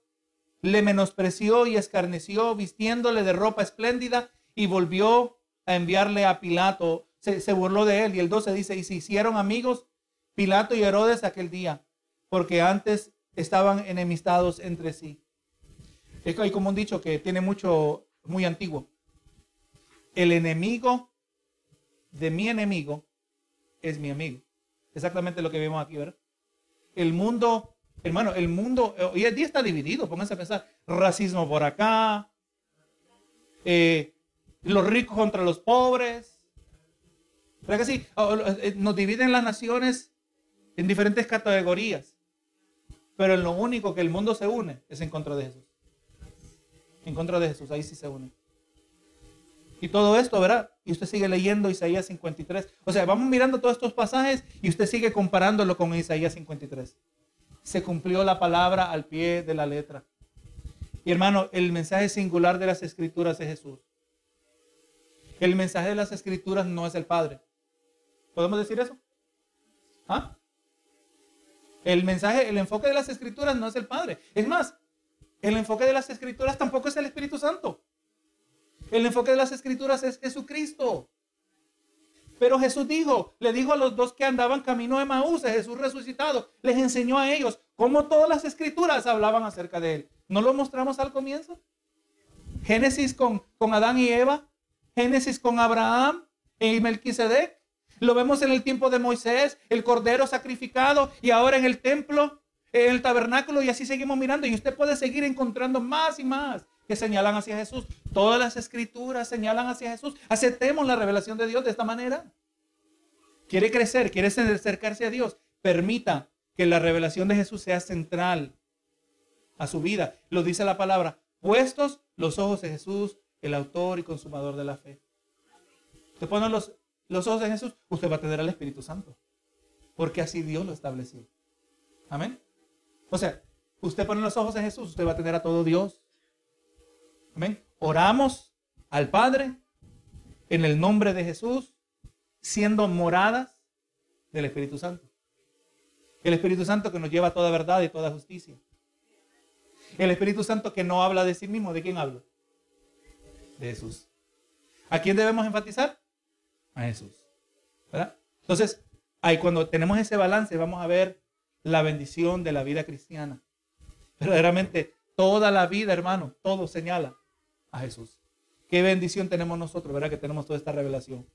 le 0.60 0.82
menospreció 0.82 1.66
y 1.66 1.76
escarneció, 1.76 2.54
vistiéndole 2.54 3.22
de 3.22 3.32
ropa 3.32 3.62
espléndida, 3.62 4.30
y 4.54 4.66
volvió 4.66 5.38
a 5.66 5.76
enviarle 5.76 6.26
a 6.26 6.40
Pilato. 6.40 7.07
Se, 7.20 7.52
burló 7.52 7.84
de 7.84 8.04
él. 8.04 8.14
Y 8.14 8.20
el 8.20 8.28
12 8.28 8.52
dice, 8.52 8.76
y 8.76 8.84
se 8.84 8.94
hicieron 8.94 9.36
amigos 9.36 9.86
Pilato 10.34 10.74
y 10.74 10.82
Herodes 10.82 11.24
aquel 11.24 11.50
día, 11.50 11.84
porque 12.28 12.62
antes 12.62 13.12
estaban 13.34 13.84
enemistados 13.86 14.60
entre 14.60 14.92
sí. 14.92 15.20
Es 16.24 16.38
hay 16.38 16.50
como 16.50 16.68
un 16.68 16.74
dicho 16.74 17.00
que 17.00 17.18
tiene 17.18 17.40
mucho, 17.40 18.06
muy 18.24 18.44
antiguo. 18.44 18.88
El 20.14 20.32
enemigo 20.32 21.10
de 22.10 22.30
mi 22.30 22.48
enemigo 22.48 23.04
es 23.80 23.98
mi 23.98 24.10
amigo. 24.10 24.40
Exactamente 24.94 25.42
lo 25.42 25.50
que 25.50 25.58
vemos 25.58 25.84
aquí, 25.84 25.96
¿verdad? 25.96 26.16
El 26.94 27.12
mundo, 27.12 27.76
hermano, 28.02 28.34
el 28.34 28.48
mundo 28.48 28.94
hoy 29.12 29.24
en 29.24 29.34
día 29.34 29.46
está 29.46 29.62
dividido, 29.62 30.08
pónganse 30.08 30.34
a 30.34 30.38
pensar, 30.38 30.68
racismo 30.86 31.48
por 31.48 31.62
acá, 31.62 32.30
eh, 33.64 34.14
los 34.62 34.86
ricos 34.86 35.16
contra 35.16 35.42
los 35.42 35.58
pobres. 35.58 36.37
¿Verdad 37.68 37.84
que 37.84 37.92
sí? 37.92 38.06
Eh, 38.62 38.74
nos 38.76 38.96
dividen 38.96 39.30
las 39.30 39.44
naciones 39.44 40.10
en 40.78 40.88
diferentes 40.88 41.26
categorías. 41.26 42.14
Pero 43.14 43.34
en 43.34 43.42
lo 43.42 43.50
único 43.50 43.94
que 43.94 44.00
el 44.00 44.08
mundo 44.08 44.34
se 44.34 44.46
une 44.46 44.80
es 44.88 45.02
en 45.02 45.10
contra 45.10 45.36
de 45.36 45.44
Jesús. 45.44 45.64
En 47.04 47.14
contra 47.14 47.38
de 47.38 47.48
Jesús, 47.48 47.70
ahí 47.70 47.82
sí 47.82 47.94
se 47.94 48.08
une. 48.08 48.30
Y 49.82 49.88
todo 49.88 50.18
esto, 50.18 50.40
¿verdad? 50.40 50.70
Y 50.86 50.92
usted 50.92 51.06
sigue 51.06 51.28
leyendo 51.28 51.68
Isaías 51.68 52.06
53. 52.06 52.68
O 52.84 52.92
sea, 52.92 53.04
vamos 53.04 53.28
mirando 53.28 53.60
todos 53.60 53.76
estos 53.76 53.92
pasajes 53.92 54.44
y 54.62 54.70
usted 54.70 54.86
sigue 54.86 55.12
comparándolo 55.12 55.76
con 55.76 55.94
Isaías 55.94 56.32
53. 56.32 56.96
Se 57.62 57.82
cumplió 57.82 58.24
la 58.24 58.38
palabra 58.38 58.90
al 58.90 59.04
pie 59.04 59.42
de 59.42 59.54
la 59.54 59.66
letra. 59.66 60.04
Y 61.04 61.12
hermano, 61.12 61.50
el 61.52 61.70
mensaje 61.70 62.08
singular 62.08 62.58
de 62.58 62.66
las 62.66 62.82
escrituras 62.82 63.38
es 63.40 63.46
Jesús. 63.46 63.78
El 65.38 65.54
mensaje 65.54 65.90
de 65.90 65.94
las 65.94 66.12
escrituras 66.12 66.64
no 66.64 66.86
es 66.86 66.94
el 66.94 67.04
Padre. 67.04 67.40
¿Podemos 68.38 68.60
decir 68.60 68.78
eso? 68.78 68.96
¿Ah? 70.06 70.36
El 71.82 72.04
mensaje, 72.04 72.48
el 72.48 72.56
enfoque 72.56 72.86
de 72.86 72.94
las 72.94 73.08
escrituras 73.08 73.56
no 73.56 73.66
es 73.66 73.74
el 73.74 73.88
Padre. 73.88 74.20
Es 74.32 74.46
más, 74.46 74.76
el 75.42 75.56
enfoque 75.56 75.84
de 75.84 75.92
las 75.92 76.08
escrituras 76.08 76.56
tampoco 76.56 76.86
es 76.86 76.96
el 76.96 77.06
Espíritu 77.06 77.36
Santo. 77.36 77.82
El 78.92 79.06
enfoque 79.06 79.32
de 79.32 79.36
las 79.38 79.50
escrituras 79.50 80.04
es 80.04 80.20
Jesucristo. 80.20 81.10
Pero 82.38 82.60
Jesús 82.60 82.86
dijo, 82.86 83.34
le 83.40 83.52
dijo 83.52 83.72
a 83.72 83.76
los 83.76 83.96
dos 83.96 84.12
que 84.12 84.24
andaban 84.24 84.62
camino 84.62 85.00
de 85.00 85.04
Maús, 85.04 85.42
Jesús 85.42 85.76
resucitado, 85.76 86.52
les 86.62 86.76
enseñó 86.76 87.18
a 87.18 87.32
ellos 87.32 87.58
cómo 87.74 88.06
todas 88.06 88.28
las 88.28 88.44
escrituras 88.44 89.08
hablaban 89.08 89.42
acerca 89.42 89.80
de 89.80 89.94
él. 89.96 90.10
¿No 90.28 90.42
lo 90.42 90.54
mostramos 90.54 91.00
al 91.00 91.12
comienzo? 91.12 91.60
Génesis 92.62 93.14
con, 93.14 93.44
con 93.58 93.74
Adán 93.74 93.98
y 93.98 94.06
Eva, 94.10 94.48
Génesis 94.94 95.40
con 95.40 95.58
Abraham 95.58 96.24
y 96.60 96.80
Melquisedec, 96.80 97.57
lo 98.00 98.14
vemos 98.14 98.42
en 98.42 98.52
el 98.52 98.62
tiempo 98.62 98.90
de 98.90 98.98
Moisés, 98.98 99.58
el 99.68 99.84
cordero 99.84 100.26
sacrificado 100.26 101.10
y 101.22 101.30
ahora 101.30 101.56
en 101.56 101.64
el 101.64 101.78
templo, 101.78 102.40
en 102.72 102.90
el 102.90 103.02
tabernáculo 103.02 103.62
y 103.62 103.68
así 103.68 103.86
seguimos 103.86 104.16
mirando 104.16 104.46
y 104.46 104.54
usted 104.54 104.74
puede 104.74 104.96
seguir 104.96 105.24
encontrando 105.24 105.80
más 105.80 106.18
y 106.18 106.24
más 106.24 106.66
que 106.86 106.96
señalan 106.96 107.34
hacia 107.36 107.56
Jesús. 107.56 107.86
Todas 108.12 108.40
las 108.40 108.56
escrituras 108.56 109.28
señalan 109.28 109.66
hacia 109.66 109.90
Jesús. 109.90 110.14
Aceptemos 110.28 110.86
la 110.86 110.96
revelación 110.96 111.36
de 111.36 111.46
Dios 111.46 111.64
de 111.64 111.70
esta 111.70 111.84
manera. 111.84 112.32
Quiere 113.48 113.70
crecer, 113.70 114.10
quiere 114.10 114.28
acercarse 114.28 115.04
a 115.04 115.10
Dios. 115.10 115.36
Permita 115.60 116.30
que 116.56 116.66
la 116.66 116.78
revelación 116.78 117.28
de 117.28 117.34
Jesús 117.34 117.62
sea 117.62 117.80
central 117.80 118.54
a 119.58 119.66
su 119.66 119.82
vida. 119.82 120.14
Lo 120.30 120.42
dice 120.42 120.64
la 120.64 120.78
palabra. 120.78 121.18
Puestos 121.40 122.00
los 122.16 122.38
ojos 122.38 122.62
de 122.62 122.70
Jesús, 122.70 123.18
el 123.42 123.54
autor 123.54 123.98
y 123.98 124.02
consumador 124.02 124.56
de 124.56 124.64
la 124.64 124.76
fe. 124.76 125.00
Usted 126.14 126.28
pone 126.28 126.48
los, 126.48 126.72
los 127.08 127.26
ojos 127.26 127.40
de 127.40 127.48
Jesús, 127.48 127.76
usted 127.88 128.10
va 128.10 128.16
a 128.16 128.20
tener 128.20 128.38
al 128.38 128.48
Espíritu 128.48 128.82
Santo. 128.82 129.16
Porque 129.94 130.20
así 130.20 130.42
Dios 130.42 130.64
lo 130.64 130.72
estableció. 130.72 131.26
Amén. 132.08 132.40
O 133.10 133.18
sea, 133.18 133.42
usted 133.80 134.06
pone 134.06 134.20
los 134.20 134.36
ojos 134.36 134.54
en 134.56 134.62
Jesús, 134.62 134.90
usted 134.90 135.06
va 135.06 135.12
a 135.12 135.16
tener 135.16 135.34
a 135.34 135.42
todo 135.42 135.64
Dios. 135.64 136.02
Amén. 137.34 137.64
Oramos 137.78 138.54
al 138.90 139.08
Padre 139.10 139.56
en 140.48 140.64
el 140.64 140.78
nombre 140.78 141.14
de 141.14 141.24
Jesús, 141.24 141.74
siendo 142.40 142.86
moradas 142.88 143.64
del 144.32 144.44
Espíritu 144.44 144.78
Santo. 144.78 145.06
El 146.22 146.34
Espíritu 146.34 146.64
Santo 146.64 146.92
que 146.92 146.98
nos 146.98 147.10
lleva 147.10 147.28
a 147.28 147.34
toda 147.34 147.50
verdad 147.50 147.82
y 147.82 147.88
toda 147.88 148.10
justicia. 148.10 148.58
El 149.96 150.10
Espíritu 150.10 150.44
Santo 150.44 150.72
que 150.72 150.84
no 150.84 151.02
habla 151.02 151.24
de 151.24 151.34
sí 151.34 151.48
mismo, 151.48 151.72
¿de 151.72 151.82
quién 151.82 151.96
habla? 151.96 152.22
De 153.58 153.70
Jesús. 153.70 154.08
¿A 154.90 155.00
quién 155.00 155.16
debemos 155.16 155.46
enfatizar? 155.46 155.98
A 156.78 156.82
Jesús. 156.82 157.10
¿verdad? 157.92 158.16
Entonces, 158.42 158.84
ahí 159.20 159.38
cuando 159.38 159.68
tenemos 159.68 159.98
ese 159.98 160.16
balance, 160.16 160.56
vamos 160.56 160.80
a 160.80 160.86
ver 160.86 161.20
la 161.64 161.82
bendición 161.82 162.44
de 162.44 162.52
la 162.52 162.62
vida 162.62 162.84
cristiana. 162.84 163.42
Verdaderamente, 164.20 164.96
toda 165.16 165.50
la 165.50 165.66
vida, 165.66 165.92
hermano, 165.92 166.36
todo 166.40 166.68
señala 166.68 167.16
a 167.72 167.80
Jesús. 167.80 168.20
Qué 168.68 168.82
bendición 168.82 169.28
tenemos 169.28 169.58
nosotros, 169.58 169.92
¿verdad? 169.92 170.08
Que 170.08 170.16
tenemos 170.18 170.46
toda 170.46 170.56
esta 170.56 170.70
revelación. 170.70 171.28